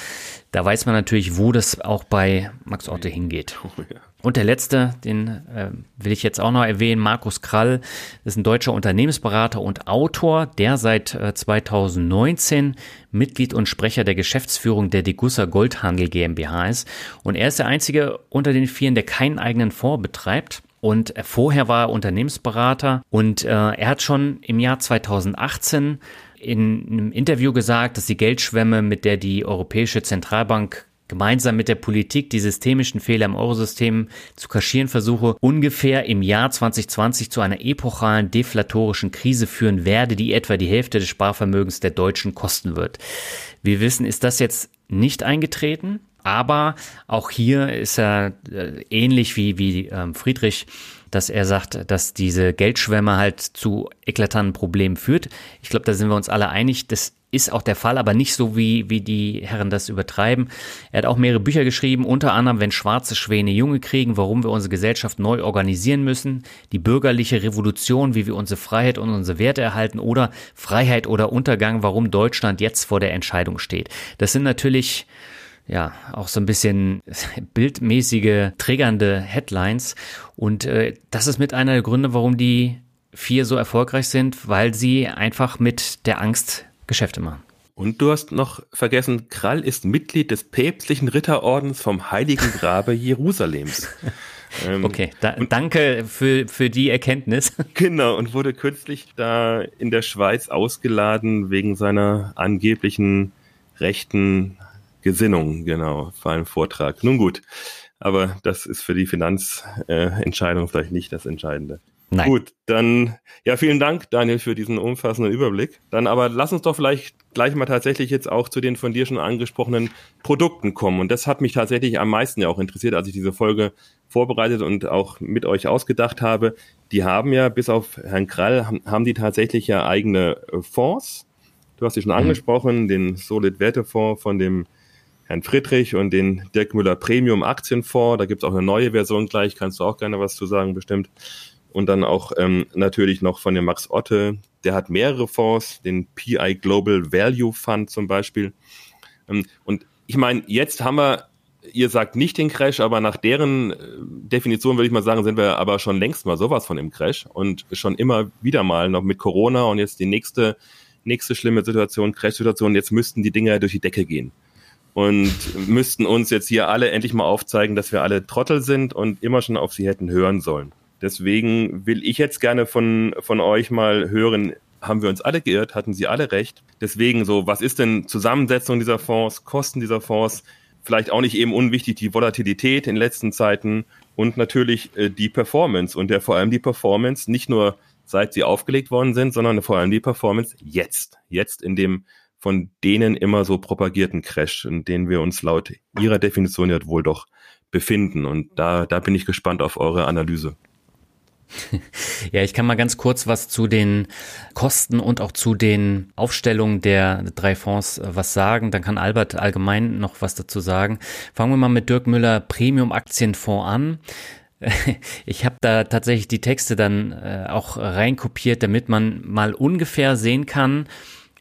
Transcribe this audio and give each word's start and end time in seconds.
da 0.52 0.66
weiß 0.66 0.88
man 0.88 0.96
natürlich, 0.96 1.38
wo 1.38 1.52
das 1.52 1.80
auch 1.80 2.04
bei 2.06 2.50
Max 2.66 2.90
Otte 2.90 3.08
hingeht. 3.08 3.60
Oh, 3.64 3.70
ja. 3.82 4.00
Und 4.24 4.36
der 4.36 4.46
letzte, 4.46 4.96
den 5.04 5.28
äh, 5.28 5.70
will 5.98 6.12
ich 6.12 6.24
jetzt 6.24 6.40
auch 6.40 6.50
noch 6.50 6.66
erwähnen, 6.66 7.00
Markus 7.00 7.42
Krall, 7.42 7.82
ist 8.26 8.36
ein 8.36 8.44
deutscher 8.44 8.74
Unternehmensberater 8.74 9.62
und 9.62 9.88
Autor, 9.88 10.48
der 10.48 10.78
seit 10.78 11.14
äh, 11.14 11.36
2019 11.36 12.76
Mitglied 13.12 13.54
und 13.54 13.70
Sprecher 13.70 14.04
der 14.04 14.16
Geschäftsführung 14.16 14.90
der 14.90 15.04
Degussa 15.04 15.46
Goldhandel 15.46 16.10
GmbH 16.10 16.68
ist. 16.68 16.88
Und 17.24 17.36
er 17.36 17.50
ist 17.50 17.60
der 17.60 17.68
einzige 17.68 18.18
unter 18.30 18.54
den 18.54 18.66
Vieren, 18.66 18.96
der 18.96 19.06
keinen 19.06 19.38
eigenen 19.38 19.70
Fonds 19.70 20.02
betreibt. 20.02 20.64
Und 20.88 21.14
vorher 21.22 21.68
war 21.68 21.88
er 21.88 21.90
Unternehmensberater 21.90 23.04
und 23.10 23.44
äh, 23.44 23.50
er 23.50 23.90
hat 23.90 24.02
schon 24.02 24.38
im 24.42 24.58
Jahr 24.58 24.80
2018 24.80 26.00
in 26.40 26.88
einem 26.90 27.12
Interview 27.12 27.52
gesagt, 27.52 27.98
dass 27.98 28.06
die 28.06 28.16
Geldschwemme, 28.16 28.82
mit 28.82 29.04
der 29.04 29.18
die 29.18 29.44
Europäische 29.44 30.02
Zentralbank 30.02 30.86
gemeinsam 31.10 31.58
mit 31.58 31.68
der 31.68 31.76
Politik 31.76 32.30
die 32.30 32.40
systemischen 32.40 33.02
Fehler 33.02 33.26
im 33.26 33.36
Eurosystem 33.36 34.08
zu 34.38 34.48
kaschieren 34.48 34.88
versuche, 34.88 35.36
ungefähr 35.42 36.06
im 36.06 36.22
Jahr 36.22 36.52
2020 36.52 37.32
zu 37.32 37.42
einer 37.42 37.60
epochalen 37.60 38.32
deflatorischen 38.32 39.12
Krise 39.12 39.46
führen 39.46 39.84
werde, 39.84 40.16
die 40.16 40.32
etwa 40.32 40.56
die 40.56 40.68
Hälfte 40.68 41.00
des 41.00 41.10
Sparvermögens 41.10 41.82
der 41.82 41.92
Deutschen 41.92 42.34
kosten 42.34 42.78
wird. 42.78 42.98
Wir 43.62 43.82
wissen, 43.82 44.06
ist 44.06 44.24
das 44.24 44.40
jetzt 44.40 44.70
nicht 44.88 45.22
eingetreten? 45.22 46.00
Aber 46.28 46.76
auch 47.08 47.30
hier 47.30 47.72
ist 47.72 47.98
er 47.98 48.34
äh, 48.52 48.82
ähnlich 48.90 49.38
wie, 49.38 49.58
wie 49.58 49.88
ähm, 49.88 50.14
Friedrich, 50.14 50.68
dass 51.10 51.30
er 51.30 51.46
sagt, 51.46 51.90
dass 51.90 52.14
diese 52.14 52.52
Geldschwemme 52.52 53.16
halt 53.16 53.40
zu 53.40 53.90
eklatanten 54.06 54.52
Problemen 54.52 54.98
führt. 54.98 55.30
Ich 55.62 55.70
glaube, 55.70 55.86
da 55.86 55.94
sind 55.94 56.10
wir 56.10 56.18
uns 56.18 56.28
alle 56.28 56.50
einig. 56.50 56.88
Das 56.88 57.14
ist 57.32 57.54
auch 57.54 57.62
der 57.62 57.78
Fall, 57.78 57.98
aber 57.98 58.14
nicht 58.14 58.36
so, 58.36 58.58
wie, 58.58 58.90
wie 58.90 59.00
die 59.00 59.40
Herren 59.46 59.70
das 59.70 59.88
übertreiben. 59.88 60.50
Er 60.92 60.98
hat 60.98 61.06
auch 61.06 61.16
mehrere 61.16 61.40
Bücher 61.40 61.64
geschrieben, 61.64 62.06
unter 62.06 62.34
anderem, 62.34 62.60
wenn 62.60 62.72
schwarze 62.72 63.16
Schwäne 63.16 63.52
Junge 63.52 63.80
kriegen, 63.80 64.18
warum 64.18 64.44
wir 64.44 64.50
unsere 64.50 64.70
Gesellschaft 64.70 65.20
neu 65.20 65.42
organisieren 65.42 66.04
müssen, 66.04 66.44
die 66.74 66.80
bürgerliche 66.80 67.42
Revolution, 67.42 68.16
wie 68.16 68.28
wir 68.28 68.36
unsere 68.36 68.60
Freiheit 68.60 68.98
und 68.98 69.12
unsere 69.12 69.40
Werte 69.40 69.62
erhalten 69.62 70.00
oder 70.00 70.32
Freiheit 70.56 71.08
oder 71.08 71.32
Untergang, 71.32 71.84
warum 71.84 72.12
Deutschland 72.12 72.60
jetzt 72.60 72.84
vor 72.84 73.00
der 73.00 73.14
Entscheidung 73.14 73.60
steht. 73.60 73.88
Das 74.18 74.34
sind 74.34 74.44
natürlich 74.44 75.08
ja, 75.68 75.94
auch 76.14 76.28
so 76.28 76.40
ein 76.40 76.46
bisschen 76.46 77.02
bildmäßige, 77.54 78.52
triggernde 78.58 79.20
Headlines. 79.20 79.96
Und 80.36 80.66
äh, 80.66 80.94
das 81.12 81.28
ist 81.28 81.40
mit 81.40 81.54
einer 81.54 81.74
der 81.74 81.82
Gründe, 81.82 82.14
warum 82.14 82.38
die 82.38 82.78
vier 83.14 83.46
so 83.46 83.56
erfolgreich 83.56 84.08
sind, 84.08 84.48
weil 84.48 84.74
sie 84.74 85.08
einfach 85.08 85.60
mit 85.60 86.06
der 86.06 86.22
Angst 86.22 86.66
Geschäfte 86.86 87.20
machen. 87.20 87.44
Und 87.76 88.02
du 88.02 88.12
hast 88.12 88.32
noch 88.32 88.64
vergessen, 88.74 89.30
Krall 89.30 89.60
ist 89.60 89.86
Mitglied 89.86 90.32
des 90.32 90.44
päpstlichen 90.44 91.10
Ritterordens 91.10 91.80
vom 91.82 92.10
Heiligen 92.12 92.52
Grabe 92.54 92.92
Jerusalems. 92.94 93.88
ähm, 94.66 94.84
okay, 94.84 95.12
da, 95.20 95.34
danke 95.34 96.06
für, 96.08 96.48
für 96.48 96.70
die 96.72 96.90
Erkenntnis. 96.90 97.54
Genau, 97.76 98.16
und 98.18 98.34
wurde 98.34 98.54
kürzlich 98.54 99.10
da 99.16 99.62
in 99.62 99.92
der 99.92 100.02
Schweiz 100.02 100.48
ausgeladen 100.50 101.52
wegen 101.52 101.76
seiner 101.76 102.34
angeblichen 102.36 103.32
rechten 103.80 104.58
Gesinnung, 105.08 105.64
genau, 105.64 106.12
vor 106.14 106.34
einem 106.34 106.46
Vortrag. 106.46 107.04
Nun 107.04 107.18
gut, 107.18 107.42
aber 107.98 108.36
das 108.44 108.66
ist 108.66 108.82
für 108.82 108.94
die 108.94 109.06
Finanzentscheidung 109.06 110.66
äh, 110.66 110.68
vielleicht 110.68 110.92
nicht 110.92 111.14
das 111.14 111.26
Entscheidende. 111.26 111.80
Nein. 112.10 112.30
Gut, 112.30 112.54
dann 112.68 113.18
ja, 113.44 113.58
vielen 113.58 113.80
Dank, 113.80 114.10
Daniel, 114.12 114.40
für 114.40 114.56
diesen 114.56 114.78
umfassenden 114.78 115.34
Überblick. 115.34 115.82
Dann 115.90 116.08
aber 116.08 116.30
lass 116.30 116.54
uns 116.54 116.62
doch 116.62 116.76
vielleicht 116.76 117.16
gleich 117.34 117.54
mal 117.54 117.66
tatsächlich 117.66 118.10
jetzt 118.10 118.32
auch 118.32 118.48
zu 118.48 118.62
den 118.62 118.78
von 118.78 118.94
dir 118.94 119.06
schon 119.06 119.18
angesprochenen 119.18 119.90
Produkten 120.24 120.74
kommen. 120.74 121.02
Und 121.02 121.12
das 121.12 121.28
hat 121.28 121.42
mich 121.42 121.52
tatsächlich 121.52 122.00
am 122.00 122.10
meisten 122.10 122.42
ja 122.42 122.48
auch 122.48 122.60
interessiert, 122.60 122.94
als 122.94 123.08
ich 123.08 123.14
diese 123.14 123.34
Folge 123.34 123.74
vorbereitet 124.08 124.62
und 124.62 124.86
auch 124.86 125.20
mit 125.20 125.46
euch 125.46 125.68
ausgedacht 125.68 126.22
habe. 126.22 126.56
Die 126.94 127.04
haben 127.04 127.34
ja, 127.34 127.50
bis 127.50 127.68
auf 127.68 127.98
Herrn 127.98 128.28
Krall, 128.28 128.68
haben 128.86 129.04
die 129.04 129.14
tatsächlich 129.14 129.68
ja 129.68 129.86
eigene 129.86 130.38
äh, 130.54 130.62
Fonds. 130.62 131.26
Du 131.76 131.86
hast 131.86 131.96
sie 131.96 132.02
schon 132.02 132.14
mhm. 132.14 132.20
angesprochen, 132.20 132.88
den 132.88 133.18
Solid 133.18 133.60
Wertefonds 133.60 134.22
von 134.22 134.40
dem 134.40 134.66
Herrn 135.28 135.44
Friedrich 135.44 135.94
und 135.94 136.12
den 136.12 136.50
Dirk 136.56 136.74
Müller 136.74 136.96
Premium 136.96 137.44
Aktienfonds. 137.44 138.18
Da 138.18 138.26
gibt's 138.26 138.46
auch 138.46 138.54
eine 138.54 138.62
neue 138.62 138.92
Version 138.92 139.28
gleich, 139.28 139.56
kannst 139.56 139.80
du 139.80 139.84
auch 139.84 139.98
gerne 139.98 140.20
was 140.20 140.36
zu 140.36 140.46
sagen, 140.46 140.74
bestimmt. 140.74 141.10
Und 141.74 141.88
dann 141.88 142.06
auch 142.06 142.32
ähm, 142.38 142.66
natürlich 142.74 143.22
noch 143.22 143.40
von 143.40 143.54
dem 143.54 143.66
Max 143.66 143.90
Otte, 143.90 144.38
der 144.64 144.74
hat 144.74 144.90
mehrere 144.90 145.28
Fonds, 145.28 145.82
den 145.82 146.08
PI 146.16 146.56
Global 146.56 147.12
Value 147.12 147.52
Fund 147.52 147.90
zum 147.90 148.08
Beispiel. 148.08 148.54
Ähm, 149.28 149.46
und 149.66 149.86
ich 150.08 150.16
meine, 150.16 150.44
jetzt 150.48 150.82
haben 150.82 150.96
wir, 150.96 151.26
ihr 151.74 151.90
sagt 151.90 152.16
nicht 152.16 152.38
den 152.38 152.48
Crash, 152.48 152.80
aber 152.80 153.02
nach 153.02 153.18
deren 153.18 153.72
äh, 153.72 153.76
Definition 154.00 154.78
würde 154.78 154.88
ich 154.88 154.94
mal 154.94 155.04
sagen, 155.04 155.26
sind 155.26 155.38
wir 155.38 155.58
aber 155.58 155.78
schon 155.78 156.00
längst 156.00 156.26
mal 156.26 156.38
sowas 156.38 156.66
von 156.66 156.78
im 156.78 156.90
Crash 156.90 157.26
und 157.34 157.66
schon 157.74 157.96
immer 157.96 158.32
wieder 158.42 158.64
mal 158.64 158.88
noch 158.88 159.04
mit 159.04 159.18
Corona 159.18 159.64
und 159.64 159.78
jetzt 159.78 160.00
die 160.00 160.06
nächste, 160.06 160.56
nächste 161.04 161.36
schlimme 161.36 161.66
Situation, 161.66 162.14
Crash-Situation, 162.14 162.76
jetzt 162.76 162.92
müssten 162.92 163.24
die 163.24 163.32
Dinge 163.32 163.60
durch 163.60 163.74
die 163.74 163.82
Decke 163.82 164.06
gehen 164.06 164.32
und 164.98 165.32
müssten 165.68 166.08
uns 166.08 166.32
jetzt 166.32 166.48
hier 166.48 166.70
alle 166.70 166.90
endlich 166.90 167.14
mal 167.14 167.24
aufzeigen, 167.24 167.76
dass 167.76 167.92
wir 167.92 168.02
alle 168.02 168.26
Trottel 168.26 168.64
sind 168.64 168.94
und 168.94 169.22
immer 169.22 169.44
schon 169.44 169.56
auf 169.56 169.72
sie 169.72 169.88
hätten 169.88 170.10
hören 170.10 170.42
sollen. 170.42 170.72
Deswegen 171.04 171.86
will 171.86 172.04
ich 172.04 172.18
jetzt 172.18 172.40
gerne 172.40 172.66
von, 172.66 173.14
von 173.20 173.40
euch 173.40 173.70
mal 173.70 174.10
hören, 174.10 174.54
haben 174.82 175.04
wir 175.04 175.10
uns 175.10 175.22
alle 175.22 175.40
geirrt, 175.40 175.76
hatten 175.76 175.94
sie 175.94 176.08
alle 176.08 176.32
recht. 176.32 176.64
Deswegen 176.82 177.26
so, 177.26 177.46
was 177.46 177.62
ist 177.62 177.78
denn 177.78 178.08
Zusammensetzung 178.08 178.80
dieser 178.80 178.98
Fonds, 178.98 179.46
Kosten 179.46 179.82
dieser 179.82 180.02
Fonds? 180.02 180.44
Vielleicht 180.82 181.12
auch 181.12 181.22
nicht 181.22 181.36
eben 181.36 181.54
unwichtig 181.54 181.98
die 181.98 182.16
Volatilität 182.16 182.88
in 182.88 182.96
letzten 182.96 183.32
Zeiten 183.32 183.86
und 184.16 184.36
natürlich 184.36 184.90
äh, 184.98 185.12
die 185.12 185.30
Performance 185.30 185.96
und 185.96 186.08
der 186.08 186.22
vor 186.22 186.38
allem 186.38 186.50
die 186.50 186.58
Performance 186.58 187.30
nicht 187.30 187.50
nur 187.50 187.78
seit 188.04 188.34
sie 188.34 188.44
aufgelegt 188.44 188.90
worden 188.90 189.14
sind, 189.14 189.32
sondern 189.32 189.62
vor 189.62 189.78
allem 189.78 189.92
die 189.92 190.00
Performance 190.00 190.56
jetzt. 190.60 191.20
Jetzt 191.30 191.62
in 191.62 191.76
dem 191.76 192.04
von 192.40 192.70
denen 192.84 193.16
immer 193.16 193.46
so 193.46 193.58
propagierten 193.58 194.22
Crash, 194.22 194.66
in 194.66 194.86
denen 194.86 195.10
wir 195.10 195.22
uns 195.22 195.42
laut 195.42 195.72
ihrer 196.00 196.20
Definition 196.20 196.70
ja 196.70 196.80
wohl 196.86 197.04
doch 197.04 197.26
befinden. 197.72 198.26
Und 198.26 198.58
da, 198.58 198.86
da 198.86 199.00
bin 199.00 199.16
ich 199.16 199.26
gespannt 199.26 199.62
auf 199.62 199.78
eure 199.78 200.06
Analyse. 200.06 200.56
Ja, 202.32 202.44
ich 202.44 202.54
kann 202.54 202.66
mal 202.66 202.76
ganz 202.76 202.98
kurz 202.98 203.26
was 203.26 203.48
zu 203.48 203.68
den 203.68 204.08
Kosten 204.54 205.00
und 205.00 205.22
auch 205.22 205.32
zu 205.32 205.56
den 205.56 206.12
Aufstellungen 206.16 206.82
der 206.82 207.24
drei 207.36 207.56
Fonds 207.56 208.00
äh, 208.00 208.16
was 208.16 208.34
sagen. 208.34 208.72
Dann 208.72 208.82
kann 208.82 208.98
Albert 208.98 209.36
allgemein 209.36 210.00
noch 210.00 210.16
was 210.20 210.36
dazu 210.36 210.60
sagen. 210.60 211.00
Fangen 211.34 211.54
wir 211.54 211.58
mal 211.58 211.70
mit 211.70 211.90
Dirk 211.90 212.08
Müller 212.08 212.42
Premium 212.42 212.92
Aktienfonds 212.92 213.68
an. 213.68 214.00
ich 215.26 215.46
habe 215.46 215.56
da 215.62 215.84
tatsächlich 215.84 216.28
die 216.28 216.42
Texte 216.42 216.76
dann 216.76 217.12
äh, 217.12 217.46
auch 217.50 217.78
reinkopiert, 217.78 218.64
damit 218.64 218.90
man 218.90 219.22
mal 219.26 219.54
ungefähr 219.54 220.18
sehen 220.18 220.46
kann, 220.46 220.88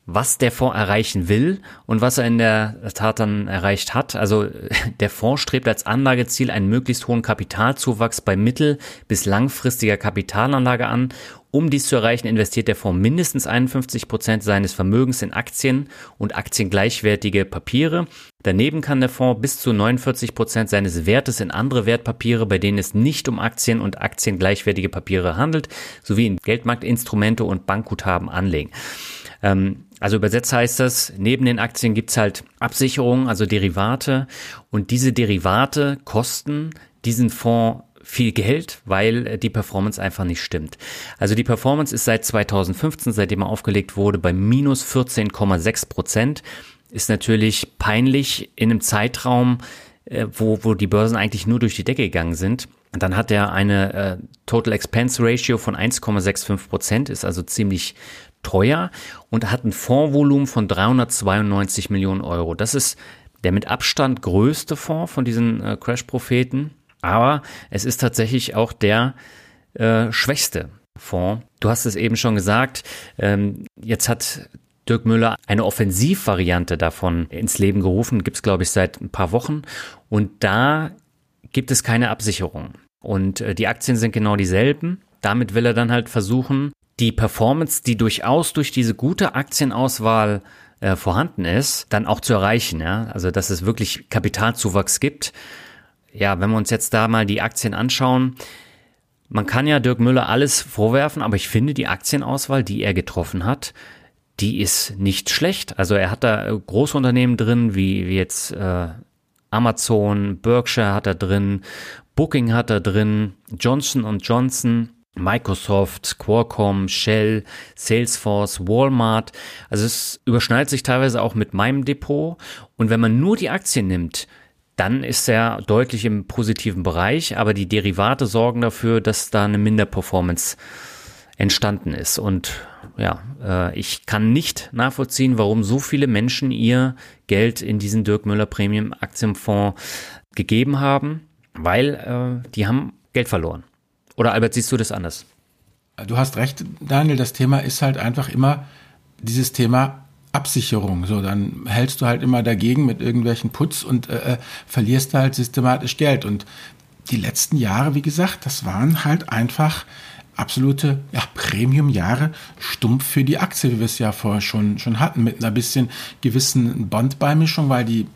was 0.06 0.38
der 0.38 0.52
Fonds 0.52 0.76
erreichen 0.76 1.28
will 1.28 1.60
und 1.84 2.00
was 2.00 2.18
er 2.18 2.26
in 2.26 2.38
der 2.38 2.76
Tat 2.94 3.18
dann 3.18 3.48
erreicht 3.48 3.92
hat. 3.92 4.14
Also 4.14 4.46
der 5.00 5.10
Fonds 5.10 5.42
strebt 5.42 5.68
als 5.68 5.84
Anlageziel 5.84 6.50
einen 6.50 6.68
möglichst 6.68 7.08
hohen 7.08 7.22
Kapitalzuwachs 7.22 8.20
bei 8.20 8.36
mittel- 8.36 8.78
bis 9.08 9.26
langfristiger 9.26 9.96
Kapitalanlage 9.96 10.86
an. 10.86 11.10
Um 11.50 11.70
dies 11.70 11.86
zu 11.86 11.96
erreichen, 11.96 12.26
investiert 12.26 12.68
der 12.68 12.76
Fonds 12.76 13.00
mindestens 13.00 13.46
51 13.46 14.08
Prozent 14.08 14.42
seines 14.42 14.74
Vermögens 14.74 15.22
in 15.22 15.32
Aktien 15.32 15.88
und 16.18 16.36
aktiengleichwertige 16.36 17.44
Papiere. 17.44 18.06
Daneben 18.42 18.82
kann 18.82 19.00
der 19.00 19.08
Fonds 19.08 19.40
bis 19.40 19.58
zu 19.58 19.72
49 19.72 20.34
Prozent 20.34 20.68
seines 20.68 21.06
Wertes 21.06 21.40
in 21.40 21.50
andere 21.50 21.86
Wertpapiere, 21.86 22.46
bei 22.46 22.58
denen 22.58 22.78
es 22.78 22.94
nicht 22.94 23.28
um 23.28 23.38
Aktien 23.38 23.80
und 23.80 24.02
aktiengleichwertige 24.02 24.88
Papiere 24.88 25.36
handelt, 25.36 25.68
sowie 26.02 26.26
in 26.26 26.36
Geldmarktinstrumente 26.36 27.42
und 27.42 27.66
Bankguthaben 27.66 28.28
anlegen. 28.28 28.70
Ähm, 29.42 29.84
also 30.00 30.16
übersetzt 30.16 30.52
heißt 30.52 30.80
das, 30.80 31.12
neben 31.16 31.44
den 31.46 31.58
Aktien 31.58 31.94
gibt's 31.94 32.16
halt 32.16 32.44
Absicherungen, 32.58 33.28
also 33.28 33.46
Derivate. 33.46 34.26
Und 34.70 34.90
diese 34.90 35.12
Derivate 35.12 35.98
kosten 36.04 36.70
diesen 37.04 37.30
Fonds 37.30 37.82
viel 38.06 38.32
Geld, 38.32 38.80
weil 38.84 39.36
die 39.38 39.50
Performance 39.50 40.00
einfach 40.00 40.24
nicht 40.24 40.40
stimmt. 40.40 40.78
Also 41.18 41.34
die 41.34 41.44
Performance 41.44 41.94
ist 41.94 42.04
seit 42.04 42.24
2015, 42.24 43.12
seitdem 43.12 43.42
er 43.42 43.48
aufgelegt 43.48 43.96
wurde, 43.96 44.18
bei 44.18 44.32
minus 44.32 44.84
14,6 44.84 45.88
Prozent. 45.88 46.42
Ist 46.90 47.08
natürlich 47.08 47.78
peinlich 47.78 48.50
in 48.54 48.70
einem 48.70 48.80
Zeitraum, 48.80 49.58
äh, 50.04 50.26
wo, 50.32 50.60
wo 50.62 50.74
die 50.74 50.86
Börsen 50.86 51.16
eigentlich 51.16 51.46
nur 51.48 51.58
durch 51.58 51.74
die 51.74 51.84
Decke 51.84 52.04
gegangen 52.04 52.34
sind. 52.34 52.68
Und 52.96 53.02
dann 53.02 53.14
hat 53.14 53.30
er 53.30 53.52
eine 53.52 53.92
äh, 53.92 54.16
Total 54.46 54.72
Expense 54.72 55.22
Ratio 55.22 55.58
von 55.58 55.76
1,65 55.76 56.70
Prozent, 56.70 57.10
ist 57.10 57.26
also 57.26 57.42
ziemlich 57.42 57.94
teuer 58.42 58.90
und 59.28 59.50
hat 59.50 59.64
ein 59.64 59.72
Fondsvolumen 59.72 60.46
von 60.46 60.66
392 60.66 61.90
Millionen 61.90 62.22
Euro. 62.22 62.54
Das 62.54 62.74
ist 62.74 62.98
der 63.44 63.52
mit 63.52 63.66
Abstand 63.66 64.22
größte 64.22 64.76
Fonds 64.76 65.12
von 65.12 65.26
diesen 65.26 65.62
äh, 65.62 65.76
Crash-Propheten, 65.78 66.70
aber 67.02 67.42
es 67.68 67.84
ist 67.84 68.00
tatsächlich 68.00 68.54
auch 68.54 68.72
der 68.72 69.12
äh, 69.74 70.10
schwächste 70.10 70.70
Fonds. 70.98 71.44
Du 71.60 71.68
hast 71.68 71.84
es 71.84 71.96
eben 71.96 72.16
schon 72.16 72.34
gesagt, 72.34 72.82
ähm, 73.18 73.66
jetzt 73.78 74.08
hat 74.08 74.48
Dirk 74.88 75.04
Müller 75.04 75.36
eine 75.46 75.66
Offensivvariante 75.66 76.78
davon 76.78 77.26
ins 77.26 77.58
Leben 77.58 77.82
gerufen, 77.82 78.24
gibt 78.24 78.38
es 78.38 78.42
glaube 78.42 78.62
ich 78.62 78.70
seit 78.70 79.02
ein 79.02 79.10
paar 79.10 79.32
Wochen 79.32 79.64
und 80.08 80.42
da 80.42 80.92
gibt 81.52 81.70
es 81.70 81.82
keine 81.82 82.10
Absicherung. 82.10 82.74
Und 83.06 83.40
äh, 83.40 83.54
die 83.54 83.68
Aktien 83.68 83.96
sind 83.96 84.10
genau 84.10 84.34
dieselben. 84.34 85.00
Damit 85.20 85.54
will 85.54 85.64
er 85.64 85.74
dann 85.74 85.92
halt 85.92 86.08
versuchen, 86.08 86.72
die 86.98 87.12
Performance, 87.12 87.82
die 87.84 87.96
durchaus 87.96 88.52
durch 88.52 88.72
diese 88.72 88.94
gute 88.94 89.36
Aktienauswahl 89.36 90.42
äh, 90.80 90.96
vorhanden 90.96 91.44
ist, 91.44 91.86
dann 91.90 92.06
auch 92.06 92.20
zu 92.20 92.34
erreichen. 92.34 92.80
Ja? 92.80 93.04
Also 93.12 93.30
dass 93.30 93.50
es 93.50 93.64
wirklich 93.64 94.10
Kapitalzuwachs 94.10 94.98
gibt. 94.98 95.32
Ja, 96.12 96.40
wenn 96.40 96.50
wir 96.50 96.56
uns 96.56 96.70
jetzt 96.70 96.94
da 96.94 97.06
mal 97.06 97.26
die 97.26 97.40
Aktien 97.40 97.74
anschauen, 97.74 98.34
man 99.28 99.46
kann 99.46 99.68
ja 99.68 99.78
Dirk 99.78 100.00
Müller 100.00 100.28
alles 100.28 100.60
vorwerfen, 100.62 101.22
aber 101.22 101.36
ich 101.36 101.48
finde 101.48 101.74
die 101.74 101.86
Aktienauswahl, 101.86 102.64
die 102.64 102.82
er 102.82 102.94
getroffen 102.94 103.44
hat, 103.44 103.72
die 104.40 104.60
ist 104.60 104.98
nicht 104.98 105.30
schlecht. 105.30 105.78
Also 105.78 105.94
er 105.94 106.10
hat 106.10 106.24
da 106.24 106.48
äh, 106.48 106.58
große 106.58 106.96
Unternehmen 106.96 107.36
drin, 107.36 107.76
wie, 107.76 108.08
wie 108.08 108.16
jetzt 108.16 108.50
äh, 108.50 108.88
Amazon, 109.50 110.38
Berkshire 110.38 110.92
hat 110.92 111.06
er 111.06 111.14
drin, 111.14 111.62
Booking 112.16 112.52
hat 112.52 112.70
er 112.70 112.80
drin, 112.80 113.34
Johnson 113.56 114.18
Johnson, 114.18 114.88
Microsoft, 115.14 116.18
Qualcomm, 116.18 116.88
Shell, 116.88 117.44
Salesforce, 117.74 118.60
Walmart. 118.66 119.32
Also 119.70 119.84
es 119.84 120.20
überschneidet 120.24 120.70
sich 120.70 120.82
teilweise 120.82 121.22
auch 121.22 121.34
mit 121.34 121.54
meinem 121.54 121.84
Depot. 121.84 122.36
Und 122.76 122.90
wenn 122.90 123.00
man 123.00 123.20
nur 123.20 123.36
die 123.36 123.50
Aktien 123.50 123.86
nimmt, 123.86 124.26
dann 124.76 125.04
ist 125.04 125.28
er 125.28 125.62
deutlich 125.62 126.04
im 126.04 126.26
positiven 126.26 126.82
Bereich, 126.82 127.38
aber 127.38 127.54
die 127.54 127.68
Derivate 127.68 128.26
sorgen 128.26 128.60
dafür, 128.60 129.00
dass 129.00 129.30
da 129.30 129.44
eine 129.44 129.58
Minderperformance 129.58 130.56
entstanden 131.38 131.94
ist. 131.94 132.18
Und 132.18 132.66
ja, 132.98 133.22
äh, 133.42 133.78
ich 133.78 134.04
kann 134.06 134.32
nicht 134.32 134.70
nachvollziehen, 134.72 135.38
warum 135.38 135.64
so 135.64 135.78
viele 135.78 136.06
Menschen 136.06 136.50
ihr 136.50 136.94
Geld 137.26 137.62
in 137.62 137.78
diesen 137.78 138.04
Dirk 138.04 138.26
Müller 138.26 138.46
Premium 138.46 138.92
Aktienfonds 138.92 139.80
gegeben 140.34 140.80
haben, 140.80 141.25
weil 141.58 142.42
äh, 142.44 142.48
die 142.50 142.66
haben 142.66 142.92
Geld 143.12 143.28
verloren. 143.28 143.64
Oder 144.16 144.32
Albert, 144.32 144.54
siehst 144.54 144.72
du 144.72 144.76
das 144.76 144.92
anders? 144.92 145.26
Du 146.06 146.16
hast 146.16 146.36
recht, 146.36 146.64
Daniel, 146.80 147.16
das 147.16 147.32
Thema 147.32 147.60
ist 147.60 147.80
halt 147.80 147.96
einfach 147.96 148.28
immer 148.28 148.66
dieses 149.22 149.52
Thema 149.52 150.04
Absicherung. 150.32 151.06
So, 151.06 151.22
dann 151.22 151.64
hältst 151.66 152.00
du 152.00 152.06
halt 152.06 152.22
immer 152.22 152.42
dagegen 152.42 152.84
mit 152.84 153.00
irgendwelchen 153.00 153.50
Putz 153.50 153.82
und 153.82 154.10
äh, 154.10 154.34
äh, 154.34 154.38
verlierst 154.66 155.14
halt 155.14 155.34
systematisch 155.34 155.96
Geld. 155.96 156.24
Und 156.24 156.44
die 157.10 157.16
letzten 157.16 157.56
Jahre, 157.56 157.94
wie 157.94 158.02
gesagt, 158.02 158.44
das 158.44 158.64
waren 158.64 159.04
halt 159.04 159.30
einfach 159.30 159.86
absolute 160.36 161.00
ja, 161.12 161.22
Premium-Jahre 161.34 162.32
stumpf 162.58 163.06
für 163.06 163.24
die 163.24 163.38
Aktie, 163.38 163.72
wie 163.72 163.78
wir 163.78 163.86
es 163.86 163.98
ja 163.98 164.12
vorher 164.12 164.42
schon, 164.42 164.78
schon 164.78 165.00
hatten, 165.00 165.24
mit 165.24 165.42
einer 165.42 165.50
bisschen 165.50 165.88
gewissen 166.20 166.88
Bondbeimischung, 166.88 167.70
weil 167.70 167.86
die 167.86 168.06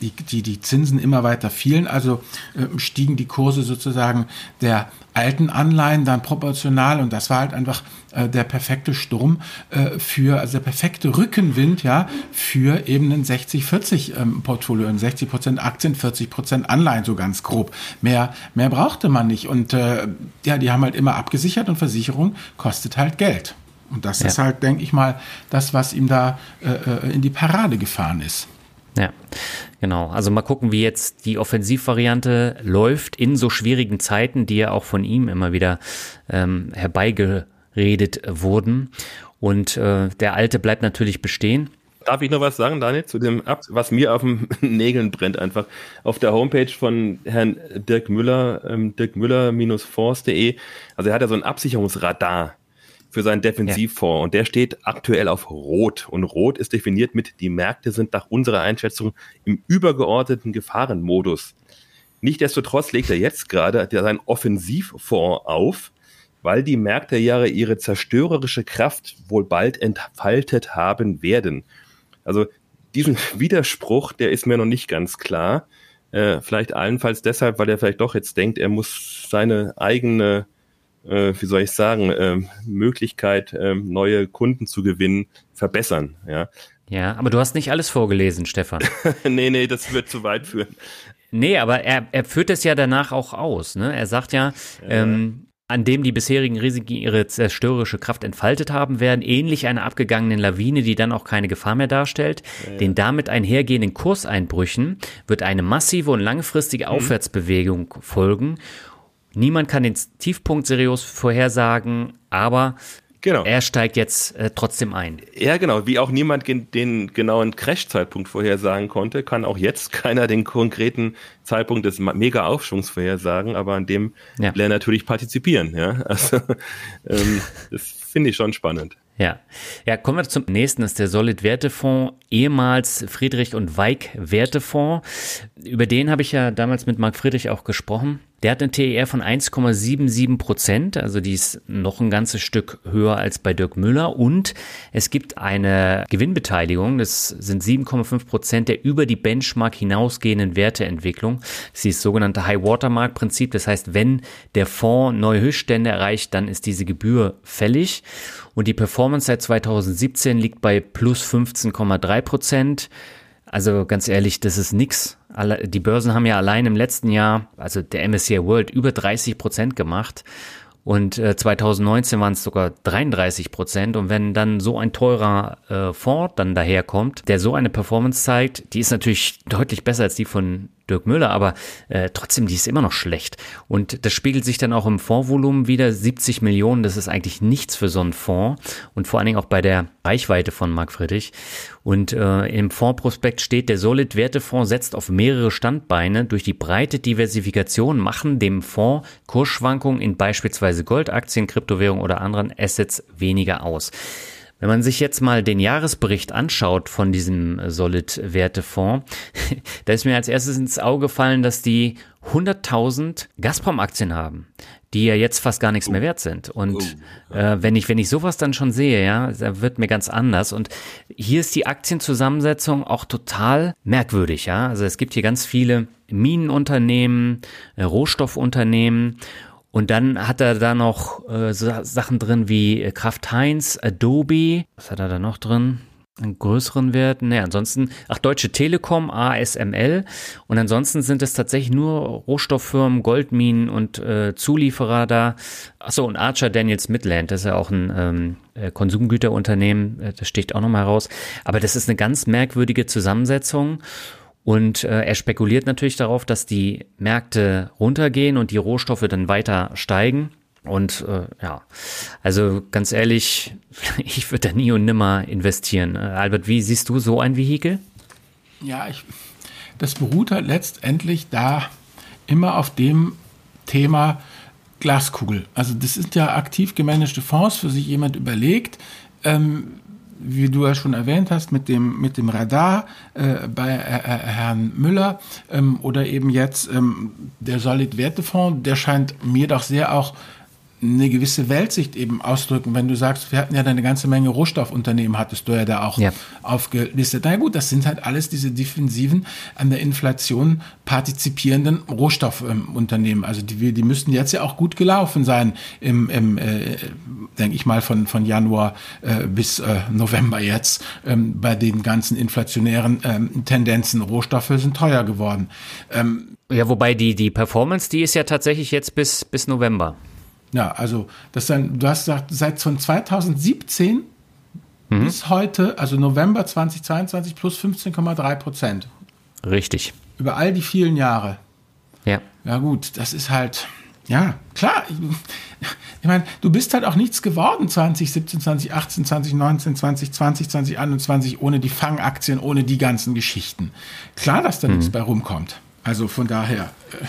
die, 0.00 0.10
die, 0.10 0.42
die 0.42 0.60
Zinsen 0.60 0.98
immer 0.98 1.22
weiter 1.22 1.50
fielen, 1.50 1.86
also 1.86 2.22
äh, 2.54 2.78
stiegen 2.78 3.16
die 3.16 3.26
Kurse 3.26 3.62
sozusagen 3.62 4.26
der 4.60 4.90
alten 5.14 5.50
Anleihen 5.50 6.04
dann 6.04 6.22
proportional 6.22 7.00
und 7.00 7.12
das 7.12 7.30
war 7.30 7.40
halt 7.40 7.54
einfach 7.54 7.82
äh, 8.12 8.28
der 8.28 8.44
perfekte 8.44 8.94
Sturm 8.94 9.40
äh, 9.70 9.98
für, 9.98 10.40
also 10.40 10.58
der 10.58 10.64
perfekte 10.64 11.16
Rückenwind, 11.16 11.82
ja, 11.82 12.08
für 12.32 12.86
eben 12.86 13.10
ein 13.12 13.24
60-40 13.24 14.16
ähm, 14.16 14.42
Portfolio, 14.42 14.86
ein 14.86 14.98
60 14.98 15.28
Prozent 15.28 15.64
Aktien, 15.64 15.94
40 15.94 16.30
Prozent 16.30 16.70
Anleihen, 16.70 17.04
so 17.04 17.14
ganz 17.14 17.42
grob. 17.42 17.74
Mehr, 18.00 18.32
mehr 18.54 18.70
brauchte 18.70 19.08
man 19.08 19.26
nicht 19.26 19.48
und 19.48 19.72
äh, 19.72 20.08
ja, 20.44 20.58
die 20.58 20.70
haben 20.70 20.84
halt 20.84 20.94
immer 20.94 21.16
abgesichert 21.16 21.68
und 21.68 21.76
Versicherung 21.76 22.36
kostet 22.56 22.96
halt 22.96 23.18
Geld. 23.18 23.54
Und 23.90 24.04
das 24.04 24.20
ja. 24.20 24.26
ist 24.26 24.38
halt, 24.38 24.62
denke 24.62 24.82
ich 24.82 24.92
mal, 24.92 25.18
das, 25.50 25.72
was 25.74 25.92
ihm 25.92 26.08
da 26.08 26.38
äh, 26.60 26.68
äh 26.68 27.12
in 27.12 27.22
die 27.22 27.30
Parade 27.30 27.78
gefahren 27.78 28.20
ist. 28.20 28.46
Ja, 28.96 29.10
genau. 29.80 30.08
Also 30.08 30.30
mal 30.30 30.42
gucken, 30.42 30.72
wie 30.72 30.82
jetzt 30.82 31.24
die 31.26 31.38
Offensivvariante 31.38 32.56
läuft 32.62 33.16
in 33.16 33.36
so 33.36 33.50
schwierigen 33.50 34.00
Zeiten, 34.00 34.46
die 34.46 34.56
ja 34.56 34.70
auch 34.70 34.84
von 34.84 35.04
ihm 35.04 35.28
immer 35.28 35.52
wieder 35.52 35.78
ähm, 36.28 36.72
herbeigeredet 36.74 38.22
wurden. 38.26 38.90
Und 39.40 39.76
äh, 39.76 40.08
der 40.20 40.34
Alte 40.34 40.58
bleibt 40.58 40.82
natürlich 40.82 41.22
bestehen. 41.22 41.70
Darf 42.04 42.22
ich 42.22 42.30
noch 42.30 42.40
was 42.40 42.56
sagen, 42.56 42.80
Daniel, 42.80 43.04
zu 43.04 43.18
dem, 43.18 43.42
was 43.68 43.90
mir 43.90 44.14
auf 44.14 44.22
den 44.22 44.48
Nägeln 44.60 45.10
brennt 45.10 45.38
einfach? 45.38 45.66
Auf 46.04 46.18
der 46.18 46.32
Homepage 46.32 46.68
von 46.68 47.18
Herrn 47.24 47.56
Dirk 47.74 48.08
Müller, 48.08 48.62
ähm, 48.66 48.96
dirkmüller-force.de, 48.96 50.56
also 50.96 51.10
er 51.10 51.14
hat 51.14 51.22
ja 51.22 51.28
so 51.28 51.34
ein 51.34 51.42
Absicherungsradar 51.42 52.57
für 53.18 53.24
seinen 53.24 53.42
Defensivfonds 53.42 54.20
ja. 54.20 54.22
und 54.22 54.32
der 54.32 54.44
steht 54.44 54.78
aktuell 54.86 55.26
auf 55.26 55.50
Rot. 55.50 56.06
Und 56.08 56.22
Rot 56.22 56.56
ist 56.56 56.72
definiert 56.72 57.16
mit, 57.16 57.40
die 57.40 57.48
Märkte 57.48 57.90
sind 57.90 58.12
nach 58.12 58.30
unserer 58.30 58.60
Einschätzung 58.60 59.12
im 59.44 59.64
übergeordneten 59.66 60.52
Gefahrenmodus. 60.52 61.56
Nichtsdestotrotz 62.20 62.92
legt 62.92 63.10
er 63.10 63.18
jetzt 63.18 63.48
gerade 63.48 63.88
seinen 63.90 64.20
Offensivfonds 64.24 65.46
auf, 65.46 65.90
weil 66.42 66.62
die 66.62 66.76
Märkte 66.76 67.16
ja 67.16 67.44
ihre 67.44 67.76
zerstörerische 67.76 68.62
Kraft 68.62 69.16
wohl 69.26 69.44
bald 69.44 69.82
entfaltet 69.82 70.76
haben 70.76 71.20
werden. 71.20 71.64
Also 72.22 72.46
diesen 72.94 73.16
Widerspruch, 73.34 74.12
der 74.12 74.30
ist 74.30 74.46
mir 74.46 74.58
noch 74.58 74.64
nicht 74.64 74.86
ganz 74.86 75.18
klar. 75.18 75.66
Äh, 76.12 76.40
vielleicht 76.40 76.72
allenfalls 76.72 77.20
deshalb, 77.22 77.58
weil 77.58 77.68
er 77.68 77.78
vielleicht 77.78 78.00
doch 78.00 78.14
jetzt 78.14 78.36
denkt, 78.36 78.58
er 78.58 78.68
muss 78.68 79.26
seine 79.28 79.74
eigene 79.76 80.46
äh, 81.08 81.32
wie 81.40 81.46
soll 81.46 81.62
ich 81.62 81.72
sagen, 81.72 82.10
äh, 82.10 82.38
Möglichkeit, 82.66 83.52
äh, 83.52 83.74
neue 83.74 84.26
Kunden 84.26 84.66
zu 84.66 84.82
gewinnen, 84.82 85.26
verbessern. 85.54 86.16
Ja, 86.26 86.48
ja 86.88 87.16
aber 87.16 87.30
du 87.30 87.38
hast 87.38 87.54
nicht 87.54 87.70
alles 87.70 87.90
vorgelesen, 87.90 88.46
Stefan. 88.46 88.80
nee, 89.24 89.50
nee, 89.50 89.66
das 89.66 89.92
wird 89.92 90.08
zu 90.08 90.22
weit 90.22 90.46
führen. 90.46 90.76
Nee, 91.30 91.58
aber 91.58 91.84
er, 91.84 92.06
er 92.12 92.24
führt 92.24 92.50
es 92.50 92.64
ja 92.64 92.74
danach 92.74 93.12
auch 93.12 93.34
aus. 93.34 93.76
Ne? 93.76 93.94
Er 93.94 94.06
sagt 94.06 94.32
ja. 94.32 94.52
Ähm, 94.82 95.44
an 95.70 95.84
dem 95.84 96.02
die 96.02 96.12
bisherigen 96.12 96.58
Risiken 96.58 96.96
ihre 96.96 97.26
zerstörerische 97.26 97.98
Kraft 97.98 98.24
entfaltet 98.24 98.70
haben 98.70 99.00
werden, 99.00 99.20
ähnlich 99.20 99.66
einer 99.66 99.84
abgegangenen 99.84 100.38
Lawine, 100.38 100.80
die 100.80 100.94
dann 100.94 101.12
auch 101.12 101.24
keine 101.24 101.46
Gefahr 101.46 101.74
mehr 101.74 101.88
darstellt. 101.88 102.42
Ja, 102.64 102.72
ja. 102.72 102.78
Den 102.78 102.94
damit 102.94 103.28
einhergehenden 103.28 103.92
Kurseinbrüchen 103.92 104.96
wird 105.26 105.42
eine 105.42 105.60
massive 105.60 106.10
und 106.10 106.20
langfristige 106.20 106.86
mhm. 106.86 106.92
Aufwärtsbewegung 106.92 107.94
folgen 108.00 108.58
Niemand 109.34 109.68
kann 109.68 109.82
den 109.82 109.94
Tiefpunkt 110.18 110.66
seriös 110.66 111.02
vorhersagen, 111.02 112.14
aber 112.30 112.76
genau. 113.20 113.44
er 113.44 113.60
steigt 113.60 113.96
jetzt 113.96 114.34
äh, 114.36 114.50
trotzdem 114.54 114.94
ein. 114.94 115.20
Ja, 115.34 115.56
genau. 115.58 115.86
Wie 115.86 115.98
auch 115.98 116.10
niemand 116.10 116.46
den 116.46 117.12
genauen 117.12 117.54
Crash-Zeitpunkt 117.54 118.28
vorhersagen 118.28 118.88
konnte, 118.88 119.22
kann 119.22 119.44
auch 119.44 119.58
jetzt 119.58 119.92
keiner 119.92 120.26
den 120.26 120.44
konkreten 120.44 121.14
Zeitpunkt 121.42 121.84
des 121.84 121.98
Mega-Aufschwungs 121.98 122.90
vorhersagen, 122.90 123.56
aber 123.56 123.74
an 123.74 123.86
dem 123.86 124.14
ja. 124.38 124.54
will 124.54 124.62
er 124.62 124.68
natürlich 124.68 125.06
partizipieren. 125.06 125.74
Ja, 125.76 125.90
also 126.06 126.40
ähm, 127.06 127.40
das 127.70 127.82
finde 127.82 128.30
ich 128.30 128.36
schon 128.36 128.52
spannend. 128.52 128.96
Ja. 129.18 129.40
Ja, 129.84 129.96
kommen 129.96 130.18
wir 130.18 130.28
zum 130.28 130.44
nächsten, 130.48 130.82
das 130.82 130.92
ist 130.92 131.00
der 131.00 131.08
Solid 131.08 131.42
Wertefonds, 131.42 132.14
ehemals 132.30 133.04
Friedrich 133.08 133.54
und 133.54 133.76
Weig 133.76 134.10
Wertefonds. 134.14 135.06
Über 135.64 135.86
den 135.86 136.08
habe 136.08 136.22
ich 136.22 136.30
ja 136.30 136.52
damals 136.52 136.86
mit 136.86 137.00
Marc 137.00 137.16
Friedrich 137.16 137.50
auch 137.50 137.64
gesprochen. 137.64 138.20
Der 138.44 138.52
hat 138.52 138.62
eine 138.62 138.70
TER 138.70 139.08
von 139.08 139.20
1,77 139.20 140.38
Prozent, 140.38 140.96
also 140.96 141.20
die 141.20 141.32
ist 141.32 141.60
noch 141.66 142.00
ein 142.00 142.08
ganzes 142.08 142.40
Stück 142.40 142.78
höher 142.88 143.16
als 143.16 143.40
bei 143.40 143.52
Dirk 143.52 143.76
Müller. 143.76 144.16
Und 144.16 144.54
es 144.92 145.10
gibt 145.10 145.38
eine 145.38 146.04
Gewinnbeteiligung, 146.08 146.98
das 146.98 147.28
sind 147.28 147.64
7,5 147.64 148.26
Prozent 148.26 148.68
der 148.68 148.84
über 148.84 149.06
die 149.06 149.16
Benchmark 149.16 149.74
hinausgehenden 149.74 150.54
Werteentwicklung. 150.54 151.40
Das 151.72 151.84
ist 151.84 152.00
sogenannte 152.00 152.46
High-Watermark-Prinzip. 152.46 153.50
Das 153.50 153.66
heißt, 153.66 153.92
wenn 153.92 154.22
der 154.54 154.66
Fonds 154.66 155.18
neue 155.18 155.40
Höchststände 155.40 155.90
erreicht, 155.90 156.32
dann 156.32 156.46
ist 156.46 156.66
diese 156.66 156.84
Gebühr 156.84 157.38
fällig. 157.42 158.04
Und 158.54 158.68
die 158.68 158.74
Performance 158.74 159.26
seit 159.26 159.42
2017 159.42 160.38
liegt 160.38 160.60
bei 160.60 160.78
plus 160.78 161.24
15,3 161.24 162.20
Prozent. 162.22 162.88
Also 163.50 163.86
ganz 163.86 164.08
ehrlich, 164.08 164.40
das 164.40 164.58
ist 164.58 164.72
nix. 164.72 165.18
Die 165.64 165.80
Börsen 165.80 166.14
haben 166.14 166.26
ja 166.26 166.36
allein 166.36 166.66
im 166.66 166.76
letzten 166.76 167.10
Jahr, 167.10 167.48
also 167.56 167.82
der 167.82 168.08
MSCI 168.08 168.44
World, 168.44 168.70
über 168.70 168.92
30 168.92 169.38
Prozent 169.38 169.76
gemacht. 169.76 170.24
Und 170.84 171.14
2019 171.16 172.18
waren 172.18 172.32
es 172.32 172.42
sogar 172.42 172.70
33 172.84 173.50
Prozent. 173.50 173.96
Und 173.96 174.08
wenn 174.08 174.32
dann 174.32 174.58
so 174.58 174.78
ein 174.78 174.92
teurer 174.92 175.58
äh, 175.68 175.92
Fonds 175.92 176.34
dann 176.36 176.54
daherkommt, 176.54 177.28
der 177.28 177.38
so 177.38 177.54
eine 177.54 177.68
Performance 177.68 178.22
zeigt, 178.22 178.72
die 178.72 178.80
ist 178.80 178.90
natürlich 178.90 179.40
deutlich 179.44 179.84
besser 179.84 180.04
als 180.04 180.14
die 180.14 180.24
von 180.24 180.70
Dirk 180.88 181.06
Müller, 181.06 181.30
aber 181.30 181.54
äh, 181.88 182.10
trotzdem, 182.12 182.46
die 182.46 182.54
ist 182.54 182.66
immer 182.66 182.82
noch 182.82 182.92
schlecht. 182.92 183.36
Und 183.68 184.04
das 184.04 184.12
spiegelt 184.12 184.44
sich 184.44 184.58
dann 184.58 184.72
auch 184.72 184.86
im 184.86 184.98
Fondsvolumen 184.98 185.66
wieder. 185.66 185.92
70 185.92 186.42
Millionen, 186.42 186.82
das 186.82 186.96
ist 186.96 187.08
eigentlich 187.08 187.40
nichts 187.40 187.76
für 187.76 187.88
so 187.88 188.00
einen 188.00 188.12
Fonds 188.12 188.62
und 188.94 189.06
vor 189.06 189.18
allen 189.18 189.26
Dingen 189.26 189.38
auch 189.38 189.44
bei 189.44 189.60
der 189.60 189.86
Reichweite 190.04 190.50
von 190.50 190.70
Marc 190.70 190.92
Friedrich. 190.92 191.32
Und 191.84 192.12
äh, 192.12 192.46
im 192.46 192.70
Fondsprospekt 192.70 193.40
steht, 193.40 193.68
der 193.68 193.78
Solid 193.78 194.16
Wertefonds 194.16 194.68
setzt 194.68 194.94
auf 194.94 195.08
mehrere 195.08 195.50
Standbeine. 195.50 196.24
Durch 196.24 196.42
die 196.42 196.52
breite 196.52 196.98
Diversifikation 196.98 197.98
machen 197.98 198.38
dem 198.38 198.62
Fonds 198.62 199.08
Kursschwankungen 199.26 200.00
in 200.00 200.16
beispielsweise 200.16 200.84
Goldaktien, 200.84 201.46
Kryptowährungen 201.46 202.02
oder 202.02 202.20
anderen 202.20 202.52
Assets 202.58 203.04
weniger 203.16 203.62
aus. 203.62 203.90
Wenn 204.60 204.68
man 204.68 204.82
sich 204.82 204.98
jetzt 204.98 205.20
mal 205.20 205.42
den 205.42 205.60
Jahresbericht 205.60 206.32
anschaut 206.32 206.88
von 206.88 207.12
diesem 207.12 207.60
Solid-Wertefonds, 207.70 209.06
da 209.84 209.92
ist 209.92 210.04
mir 210.04 210.16
als 210.16 210.28
erstes 210.28 210.56
ins 210.56 210.78
Auge 210.78 211.06
gefallen, 211.06 211.42
dass 211.42 211.62
die 211.62 211.94
100.000 212.32 213.28
Gazprom-Aktien 213.40 214.14
haben, 214.14 214.48
die 214.92 215.06
ja 215.06 215.14
jetzt 215.14 215.38
fast 215.38 215.60
gar 215.60 215.72
nichts 215.72 215.88
mehr 215.88 216.02
wert 216.02 216.18
sind. 216.18 216.50
Und 216.50 216.96
oh. 217.30 217.34
äh, 217.34 217.62
wenn 217.62 217.76
ich 217.76 217.88
wenn 217.88 217.98
ich 217.98 218.08
sowas 218.08 218.36
dann 218.36 218.52
schon 218.52 218.72
sehe, 218.72 219.04
ja, 219.04 219.30
da 219.32 219.60
wird 219.60 219.78
mir 219.78 219.86
ganz 219.86 220.08
anders. 220.08 220.52
Und 220.52 220.68
hier 221.14 221.40
ist 221.40 221.54
die 221.54 221.66
Aktienzusammensetzung 221.66 222.84
auch 222.84 223.04
total 223.04 223.74
merkwürdig, 223.84 224.46
ja. 224.46 224.68
Also 224.68 224.84
es 224.84 224.98
gibt 224.98 225.14
hier 225.14 225.22
ganz 225.22 225.46
viele 225.46 225.86
Minenunternehmen, 226.10 227.42
äh, 227.76 227.84
Rohstoffunternehmen 227.84 229.18
und 229.70 229.90
dann 229.90 230.26
hat 230.26 230.40
er 230.40 230.54
da 230.54 230.74
noch 230.74 231.28
äh, 231.28 231.52
Sachen 231.52 232.18
drin 232.18 232.48
wie 232.48 232.82
äh, 232.82 232.90
Kraft 232.90 233.30
Heinz, 233.32 233.78
Adobe. 233.80 234.64
Was 234.76 234.90
hat 234.90 234.98
er 234.98 235.08
da 235.08 235.18
noch 235.18 235.36
drin? 235.36 235.80
Einen 236.20 236.38
größeren 236.38 236.94
Wert? 236.94 237.22
Ne, 237.22 237.42
ansonsten, 237.42 237.90
ach, 238.08 238.18
Deutsche 238.18 238.50
Telekom, 238.50 239.08
ASML. 239.08 240.04
Und 240.48 240.58
ansonsten 240.58 241.02
sind 241.02 241.22
es 241.22 241.32
tatsächlich 241.32 241.70
nur 241.70 242.24
Rohstofffirmen, 242.26 243.04
Goldminen 243.04 243.68
und 243.68 243.98
äh, 244.00 244.34
Zulieferer 244.34 245.06
da. 245.06 245.36
Achso, 245.78 246.04
und 246.04 246.16
Archer 246.16 246.50
Daniels 246.50 246.88
Midland, 246.88 247.30
das 247.30 247.42
ist 247.42 247.46
ja 247.46 247.54
auch 247.54 247.70
ein 247.70 247.92
ähm, 247.94 248.36
äh, 248.54 248.72
Konsumgüterunternehmen, 248.72 250.00
äh, 250.00 250.12
das 250.12 250.26
sticht 250.26 250.56
auch 250.56 250.60
nochmal 250.60 250.84
raus. 250.84 251.08
Aber 251.44 251.60
das 251.60 251.76
ist 251.76 251.88
eine 251.88 251.94
ganz 251.94 252.26
merkwürdige 252.26 252.86
Zusammensetzung. 252.86 253.78
Und 254.48 254.82
äh, 254.82 255.02
er 255.02 255.14
spekuliert 255.14 255.66
natürlich 255.66 255.96
darauf, 255.96 256.24
dass 256.24 256.46
die 256.46 256.86
Märkte 256.96 257.70
runtergehen 257.78 258.38
und 258.38 258.50
die 258.50 258.56
Rohstoffe 258.56 259.04
dann 259.06 259.28
weiter 259.28 259.72
steigen. 259.74 260.30
Und 260.64 261.04
äh, 261.06 261.26
ja, 261.42 261.60
also 262.22 262.62
ganz 262.70 262.92
ehrlich, 262.92 263.54
ich 263.98 264.30
würde 264.32 264.48
da 264.48 264.54
nie 264.54 264.72
und 264.72 264.86
nimmer 264.86 265.28
investieren. 265.28 265.96
Äh, 265.96 265.98
Albert, 265.98 266.48
wie 266.48 266.62
siehst 266.62 266.88
du 266.88 266.98
so 266.98 267.20
ein 267.20 267.36
Vehikel? 267.36 267.78
Ja, 268.62 268.88
ich, 268.88 269.04
das 269.76 269.96
beruht 269.96 270.30
halt 270.30 270.46
letztendlich 270.46 271.28
da 271.28 271.68
immer 272.26 272.56
auf 272.56 272.74
dem 272.74 273.16
Thema 273.66 274.22
Glaskugel. 274.80 275.44
Also 275.52 275.74
das 275.74 275.92
sind 275.92 276.14
ja 276.14 276.34
aktiv 276.34 276.74
gemanagte 276.74 277.20
Fonds, 277.20 277.56
für 277.56 277.68
sich 277.68 277.86
jemand 277.86 278.16
überlegt, 278.16 278.78
ähm, 279.24 279.74
wie 280.18 280.48
du 280.48 280.66
ja 280.66 280.74
schon 280.74 280.94
erwähnt 280.94 281.30
hast, 281.30 281.52
mit 281.52 281.68
dem, 281.68 282.00
mit 282.00 282.16
dem 282.16 282.28
Radar 282.28 282.86
äh, 283.14 283.48
bei 283.48 283.70
äh, 283.70 283.74
äh, 283.76 284.18
Herrn 284.18 284.72
Müller 284.76 285.20
ähm, 285.50 285.78
oder 285.82 286.06
eben 286.06 286.30
jetzt 286.30 286.70
ähm, 286.72 287.12
der 287.40 287.58
Solid-Wertefonds, 287.58 288.62
der 288.62 288.76
scheint 288.76 289.14
mir 289.24 289.46
doch 289.46 289.62
sehr 289.62 289.94
auch 289.94 290.14
eine 290.80 291.08
gewisse 291.08 291.48
Weltsicht 291.48 291.96
eben 291.96 292.22
ausdrücken. 292.22 292.74
Wenn 292.74 292.88
du 292.88 292.94
sagst, 292.94 293.32
wir 293.32 293.38
hatten 293.38 293.54
ja 293.54 293.62
eine 293.62 293.82
ganze 293.82 294.08
Menge 294.08 294.28
Rohstoffunternehmen, 294.28 295.18
hattest 295.18 295.48
du 295.48 295.52
ja 295.52 295.64
da 295.64 295.84
auch 295.84 295.98
ja. 295.98 296.12
aufgelistet. 296.42 297.24
Na 297.24 297.36
gut, 297.36 297.54
das 297.54 297.68
sind 297.68 297.86
halt 297.86 298.04
alles 298.04 298.28
diese 298.28 298.50
defensiven, 298.50 299.26
an 299.54 299.70
der 299.70 299.80
Inflation 299.80 300.62
partizipierenden 300.84 301.82
Rohstoffunternehmen. 301.90 303.24
Also 303.24 303.42
die, 303.42 303.72
die 303.72 303.82
müssten 303.82 304.12
jetzt 304.12 304.32
ja 304.32 304.42
auch 304.42 304.56
gut 304.56 304.76
gelaufen 304.76 305.24
sein 305.24 305.54
im, 305.80 306.10
im 306.10 306.38
äh, 306.38 306.76
denke 307.38 307.56
ich 307.56 307.66
mal, 307.66 307.80
von, 307.80 308.06
von 308.06 308.24
Januar 308.26 308.74
äh, 309.02 309.26
bis 309.26 309.58
äh, 309.58 309.80
November 309.90 310.40
jetzt 310.40 310.84
ähm, 311.06 311.40
bei 311.40 311.54
den 311.54 311.82
ganzen 311.82 312.16
inflationären 312.16 313.00
ähm, 313.04 313.44
Tendenzen. 313.44 314.02
Rohstoffe 314.02 314.52
sind 314.56 314.76
teuer 314.76 315.04
geworden. 315.04 315.48
Ähm, 315.92 316.36
ja, 316.50 316.68
wobei 316.68 316.94
die, 316.94 317.14
die 317.14 317.30
Performance, 317.30 317.90
die 317.90 318.02
ist 318.02 318.14
ja 318.14 318.24
tatsächlich 318.24 318.70
jetzt 318.70 318.94
bis, 318.94 319.24
bis 319.24 319.46
November. 319.48 319.96
Ja, 320.52 320.72
also 320.72 321.08
das 321.32 321.46
dann, 321.46 321.78
du 321.78 321.88
hast 321.88 322.06
gesagt, 322.06 322.30
seit 322.30 322.60
von 322.60 322.78
2017 322.78 324.02
mhm. 324.88 325.04
bis 325.04 325.28
heute, 325.28 325.78
also 325.78 325.96
November 325.96 326.46
2022 326.46 327.34
plus 327.34 327.58
15,3 327.58 328.34
Prozent. 328.36 328.88
Richtig. 329.46 329.92
Über 330.18 330.36
all 330.36 330.52
die 330.52 330.62
vielen 330.62 330.96
Jahre. 330.96 331.38
Ja. 332.04 332.20
Ja 332.44 332.58
gut, 332.58 332.96
das 332.96 333.12
ist 333.12 333.30
halt, 333.30 333.68
ja, 334.08 334.34
klar. 334.54 334.84
Ich, 336.00 336.06
meine, 336.06 336.24
du 336.40 336.50
bist 336.50 336.72
halt 336.72 336.84
auch 336.84 336.94
nichts 336.94 337.20
geworden 337.20 337.68
2017, 337.68 338.40
2018, 338.40 339.04
2019, 339.04 339.76
2020, 339.76 340.48
2021 340.48 341.42
ohne 341.42 341.60
die 341.60 341.68
Fangaktien, 341.68 342.38
ohne 342.38 342.64
die 342.64 342.78
ganzen 342.78 343.14
Geschichten. 343.14 343.72
Klar, 344.16 344.42
dass 344.42 344.60
da 344.60 344.68
mhm. 344.68 344.76
nichts 344.76 344.90
bei 344.90 345.02
rumkommt. 345.02 345.60
Also 345.84 346.08
von 346.08 346.26
daher. 346.26 346.70
Äh, 346.92 347.04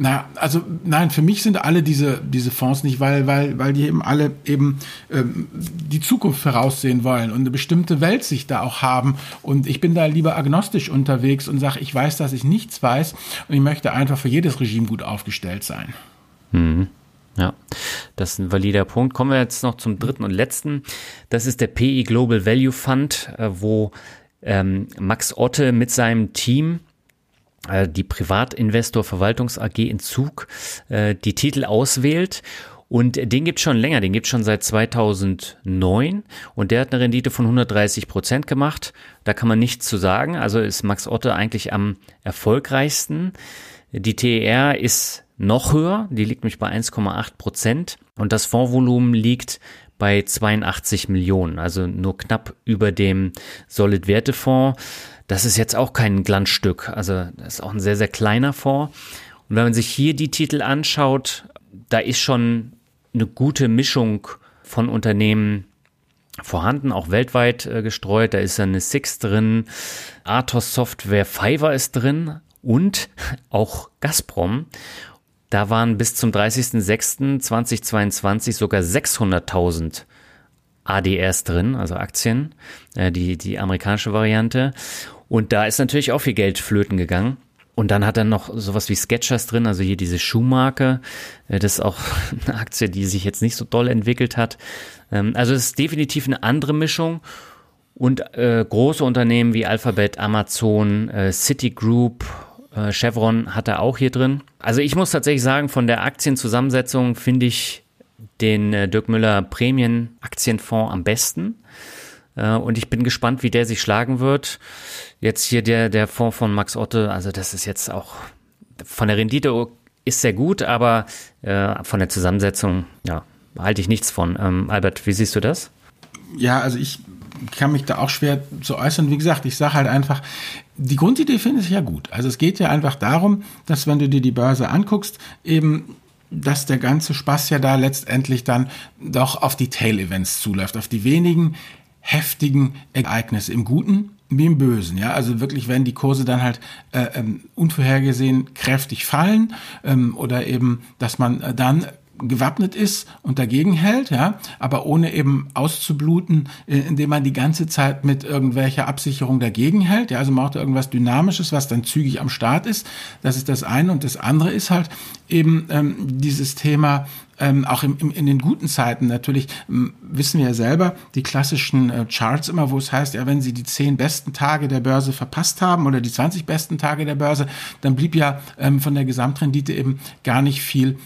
na, 0.00 0.26
also 0.36 0.62
nein, 0.84 1.10
für 1.10 1.22
mich 1.22 1.42
sind 1.42 1.62
alle 1.62 1.82
diese, 1.82 2.20
diese 2.22 2.52
Fonds 2.52 2.84
nicht, 2.84 3.00
weil, 3.00 3.26
weil, 3.26 3.58
weil 3.58 3.72
die 3.72 3.84
eben 3.84 4.00
alle 4.00 4.30
eben 4.44 4.78
ähm, 5.10 5.48
die 5.52 6.00
Zukunft 6.00 6.40
voraussehen 6.40 7.02
wollen 7.02 7.32
und 7.32 7.40
eine 7.40 7.50
bestimmte 7.50 8.00
Weltsicht 8.00 8.48
da 8.48 8.62
auch 8.62 8.80
haben. 8.80 9.16
Und 9.42 9.66
ich 9.66 9.80
bin 9.80 9.94
da 9.94 10.06
lieber 10.06 10.36
agnostisch 10.36 10.88
unterwegs 10.88 11.48
und 11.48 11.58
sage, 11.58 11.80
ich 11.80 11.92
weiß, 11.92 12.16
dass 12.16 12.32
ich 12.32 12.44
nichts 12.44 12.80
weiß 12.80 13.14
und 13.48 13.54
ich 13.54 13.60
möchte 13.60 13.92
einfach 13.92 14.16
für 14.16 14.28
jedes 14.28 14.60
Regime 14.60 14.86
gut 14.86 15.02
aufgestellt 15.02 15.64
sein. 15.64 15.92
Mhm. 16.52 16.86
Ja, 17.36 17.54
das 18.14 18.32
ist 18.32 18.38
ein 18.38 18.52
valider 18.52 18.84
Punkt. 18.84 19.14
Kommen 19.14 19.30
wir 19.32 19.38
jetzt 19.38 19.62
noch 19.64 19.76
zum 19.76 19.98
dritten 19.98 20.22
und 20.22 20.30
letzten. 20.30 20.84
Das 21.28 21.46
ist 21.46 21.60
der 21.60 21.68
PE 21.68 22.04
Global 22.04 22.46
Value 22.46 22.72
Fund, 22.72 23.32
äh, 23.36 23.50
wo 23.52 23.90
ähm, 24.42 24.86
Max 24.98 25.36
Otte 25.36 25.72
mit 25.72 25.90
seinem 25.90 26.32
Team 26.32 26.80
die 27.86 28.04
Privatinvestor 28.04 29.04
Verwaltungs 29.04 29.58
AG 29.58 29.78
in 29.78 29.98
Zug 29.98 30.48
äh, 30.88 31.14
die 31.14 31.34
Titel 31.34 31.64
auswählt. 31.64 32.42
Und 32.90 33.16
den 33.16 33.44
gibt 33.44 33.60
schon 33.60 33.76
länger, 33.76 34.00
den 34.00 34.14
gibt 34.14 34.26
schon 34.26 34.42
seit 34.42 34.62
2009 34.64 36.22
und 36.54 36.70
der 36.70 36.80
hat 36.80 36.92
eine 36.92 37.02
Rendite 37.02 37.30
von 37.30 37.44
130 37.44 38.08
Prozent 38.08 38.46
gemacht. 38.46 38.94
Da 39.24 39.34
kann 39.34 39.46
man 39.46 39.58
nichts 39.58 39.86
zu 39.86 39.98
sagen. 39.98 40.36
Also 40.36 40.58
ist 40.58 40.84
Max 40.84 41.06
Otte 41.06 41.34
eigentlich 41.34 41.74
am 41.74 41.96
erfolgreichsten. 42.24 43.34
Die 43.92 44.16
TER 44.16 44.80
ist 44.80 45.24
noch 45.36 45.74
höher, 45.74 46.08
die 46.10 46.24
liegt 46.24 46.44
nämlich 46.44 46.58
bei 46.58 46.70
1,8 46.70 47.36
Prozent 47.36 47.98
und 48.16 48.32
das 48.32 48.46
Fondsvolumen 48.46 49.14
liegt 49.14 49.60
bei 49.98 50.22
82 50.22 51.08
Millionen, 51.08 51.58
also 51.58 51.86
nur 51.86 52.16
knapp 52.16 52.54
über 52.64 52.92
dem 52.92 53.32
Solid-Werte-Fonds. 53.66 54.80
Das 55.28 55.44
ist 55.44 55.56
jetzt 55.56 55.76
auch 55.76 55.92
kein 55.92 56.24
Glanzstück. 56.24 56.88
Also 56.88 57.28
das 57.36 57.54
ist 57.54 57.60
auch 57.60 57.72
ein 57.72 57.78
sehr, 57.80 57.96
sehr 57.96 58.08
kleiner 58.08 58.52
Fonds. 58.52 58.96
Und 59.48 59.56
wenn 59.56 59.64
man 59.64 59.74
sich 59.74 59.88
hier 59.88 60.14
die 60.14 60.30
Titel 60.30 60.62
anschaut, 60.62 61.44
da 61.88 61.98
ist 61.98 62.18
schon 62.18 62.72
eine 63.14 63.26
gute 63.26 63.68
Mischung 63.68 64.28
von 64.62 64.88
Unternehmen 64.88 65.64
vorhanden, 66.42 66.92
auch 66.92 67.10
weltweit 67.10 67.66
äh, 67.66 67.82
gestreut. 67.82 68.32
Da 68.34 68.38
ist 68.38 68.60
eine 68.60 68.80
Six 68.80 69.18
drin, 69.18 69.64
Athos 70.24 70.74
Software, 70.74 71.26
Fiverr 71.26 71.74
ist 71.74 71.92
drin 71.92 72.40
und 72.62 73.10
auch 73.50 73.90
Gazprom. 74.00 74.66
Da 75.50 75.70
waren 75.70 75.96
bis 75.98 76.14
zum 76.14 76.30
30.06.2022 76.30 78.52
sogar 78.52 78.82
600.000 78.82 80.04
ADRs 80.88 81.44
drin, 81.44 81.74
also 81.74 81.94
Aktien, 81.94 82.54
äh, 82.96 83.12
die, 83.12 83.36
die 83.36 83.58
amerikanische 83.58 84.12
Variante. 84.12 84.72
Und 85.28 85.52
da 85.52 85.66
ist 85.66 85.78
natürlich 85.78 86.12
auch 86.12 86.20
viel 86.20 86.34
Geld 86.34 86.58
flöten 86.58 86.96
gegangen. 86.96 87.36
Und 87.74 87.92
dann 87.92 88.04
hat 88.04 88.16
er 88.16 88.24
noch 88.24 88.50
sowas 88.58 88.88
wie 88.88 88.96
Sketchers 88.96 89.46
drin, 89.46 89.66
also 89.68 89.84
hier 89.84 89.96
diese 89.96 90.18
Schuhmarke. 90.18 91.00
Äh, 91.46 91.58
das 91.58 91.74
ist 91.74 91.80
auch 91.80 91.98
eine 92.46 92.58
Aktie, 92.58 92.88
die 92.88 93.04
sich 93.04 93.24
jetzt 93.24 93.42
nicht 93.42 93.56
so 93.56 93.64
doll 93.64 93.88
entwickelt 93.88 94.36
hat. 94.36 94.58
Ähm, 95.12 95.32
also 95.36 95.54
es 95.54 95.66
ist 95.66 95.78
definitiv 95.78 96.26
eine 96.26 96.42
andere 96.42 96.72
Mischung. 96.72 97.20
Und 97.94 98.34
äh, 98.36 98.64
große 98.68 99.04
Unternehmen 99.04 99.54
wie 99.54 99.66
Alphabet, 99.66 100.18
Amazon, 100.18 101.08
äh, 101.08 101.32
Citigroup, 101.32 102.24
äh, 102.74 102.92
Chevron 102.92 103.54
hat 103.54 103.66
er 103.68 103.80
auch 103.80 103.98
hier 103.98 104.10
drin. 104.10 104.42
Also 104.60 104.80
ich 104.80 104.94
muss 104.94 105.10
tatsächlich 105.10 105.42
sagen, 105.42 105.68
von 105.68 105.86
der 105.86 106.04
Aktienzusammensetzung 106.04 107.16
finde 107.16 107.46
ich 107.46 107.84
den 108.40 108.72
äh, 108.72 108.88
Dirk 108.88 109.08
Müller 109.08 109.42
Prämien 109.42 110.16
Aktienfonds 110.20 110.92
am 110.92 111.04
besten. 111.04 111.56
Äh, 112.36 112.54
und 112.54 112.78
ich 112.78 112.90
bin 112.90 113.04
gespannt, 113.04 113.42
wie 113.42 113.50
der 113.50 113.66
sich 113.66 113.80
schlagen 113.80 114.20
wird. 114.20 114.58
Jetzt 115.20 115.44
hier 115.44 115.62
der, 115.62 115.88
der 115.88 116.06
Fonds 116.06 116.36
von 116.36 116.52
Max 116.52 116.76
Otte, 116.76 117.10
also 117.10 117.30
das 117.32 117.54
ist 117.54 117.64
jetzt 117.64 117.90
auch 117.90 118.14
von 118.84 119.08
der 119.08 119.16
Rendite 119.16 119.68
ist 120.04 120.20
sehr 120.22 120.32
gut, 120.32 120.62
aber 120.62 121.06
äh, 121.42 121.82
von 121.84 121.98
der 121.98 122.08
Zusammensetzung, 122.08 122.86
ja, 123.06 123.24
halte 123.58 123.80
ich 123.80 123.88
nichts 123.88 124.10
von. 124.10 124.38
Ähm, 124.40 124.70
Albert, 124.70 125.06
wie 125.06 125.12
siehst 125.12 125.36
du 125.36 125.40
das? 125.40 125.70
Ja, 126.36 126.60
also 126.60 126.78
ich 126.78 127.00
kann 127.52 127.72
mich 127.72 127.84
da 127.84 127.98
auch 127.98 128.08
schwer 128.08 128.42
zu 128.62 128.76
äußern. 128.76 129.10
Wie 129.10 129.18
gesagt, 129.18 129.44
ich 129.44 129.56
sage 129.56 129.74
halt 129.74 129.86
einfach, 129.86 130.22
die 130.76 130.96
Grundidee 130.96 131.38
finde 131.38 131.60
ich 131.60 131.70
ja 131.70 131.80
gut. 131.80 132.12
Also 132.12 132.28
es 132.28 132.38
geht 132.38 132.58
ja 132.58 132.68
einfach 132.70 132.94
darum, 132.94 133.42
dass 133.66 133.86
wenn 133.86 133.98
du 133.98 134.08
dir 134.08 134.20
die 134.20 134.32
Börse 134.32 134.68
anguckst, 134.68 135.18
eben 135.44 135.96
dass 136.30 136.66
der 136.66 136.78
ganze 136.78 137.14
Spaß 137.14 137.50
ja 137.50 137.58
da 137.58 137.76
letztendlich 137.76 138.44
dann 138.44 138.70
doch 139.00 139.42
auf 139.42 139.56
die 139.56 139.70
Tail-Events 139.70 140.40
zuläuft, 140.40 140.76
auf 140.76 140.88
die 140.88 141.04
wenigen 141.04 141.54
heftigen 142.00 142.74
Ereignisse 142.92 143.52
im 143.52 143.64
Guten 143.64 144.10
wie 144.30 144.46
im 144.46 144.58
Bösen, 144.58 144.98
ja. 144.98 145.12
Also 145.12 145.40
wirklich, 145.40 145.68
wenn 145.68 145.84
die 145.84 145.94
Kurse 145.94 146.24
dann 146.24 146.42
halt 146.42 146.60
äh, 146.92 147.06
ähm, 147.14 147.44
unvorhergesehen 147.54 148.52
kräftig 148.54 149.06
fallen 149.06 149.54
ähm, 149.84 150.16
oder 150.16 150.46
eben, 150.46 150.82
dass 150.98 151.18
man 151.18 151.54
dann 151.56 151.86
gewappnet 152.20 152.74
ist 152.74 153.08
und 153.22 153.38
dagegen 153.38 153.72
hält, 153.72 154.10
ja, 154.10 154.38
aber 154.58 154.86
ohne 154.86 155.12
eben 155.12 155.48
auszubluten, 155.54 156.48
äh, 156.66 156.78
indem 156.78 157.10
man 157.10 157.24
die 157.24 157.32
ganze 157.32 157.66
Zeit 157.66 158.04
mit 158.04 158.24
irgendwelcher 158.24 158.88
Absicherung 158.88 159.40
dagegen 159.40 159.80
hält. 159.80 160.10
Ja, 160.10 160.18
also 160.18 160.32
man 160.32 160.44
braucht 160.44 160.56
irgendwas 160.56 160.90
Dynamisches, 160.90 161.52
was 161.52 161.68
dann 161.68 161.84
zügig 161.84 162.20
am 162.20 162.28
Start 162.28 162.66
ist. 162.66 162.86
Das 163.22 163.36
ist 163.36 163.48
das 163.48 163.62
eine. 163.62 163.92
Und 163.92 164.04
das 164.04 164.16
andere 164.16 164.50
ist 164.50 164.70
halt 164.70 164.88
eben 165.28 165.66
ähm, 165.70 165.96
dieses 166.18 166.54
Thema, 166.54 167.06
ähm, 167.40 167.64
auch 167.64 167.82
im, 167.82 167.96
im, 168.00 168.10
in 168.10 168.26
den 168.26 168.40
guten 168.40 168.68
Zeiten 168.68 169.06
natürlich 169.06 169.46
ähm, 169.68 169.94
wissen 170.02 170.40
wir 170.40 170.48
ja 170.48 170.54
selber 170.54 170.96
die 171.14 171.22
klassischen 171.22 171.90
äh, 171.90 172.04
Charts 172.06 172.48
immer, 172.48 172.70
wo 172.70 172.78
es 172.78 172.92
heißt, 172.92 173.14
ja, 173.14 173.26
wenn 173.26 173.40
Sie 173.40 173.52
die 173.52 173.62
zehn 173.62 173.96
besten 173.96 174.32
Tage 174.32 174.68
der 174.68 174.80
Börse 174.80 175.12
verpasst 175.12 175.62
haben 175.62 175.86
oder 175.86 176.00
die 176.00 176.10
20 176.10 176.46
besten 176.46 176.78
Tage 176.78 177.04
der 177.04 177.14
Börse, 177.14 177.46
dann 177.80 177.96
blieb 177.96 178.14
ja 178.14 178.40
ähm, 178.58 178.80
von 178.80 178.94
der 178.94 179.04
Gesamtrendite 179.04 179.72
eben 179.72 180.00
gar 180.24 180.42
nicht 180.42 180.62
viel 180.62 180.98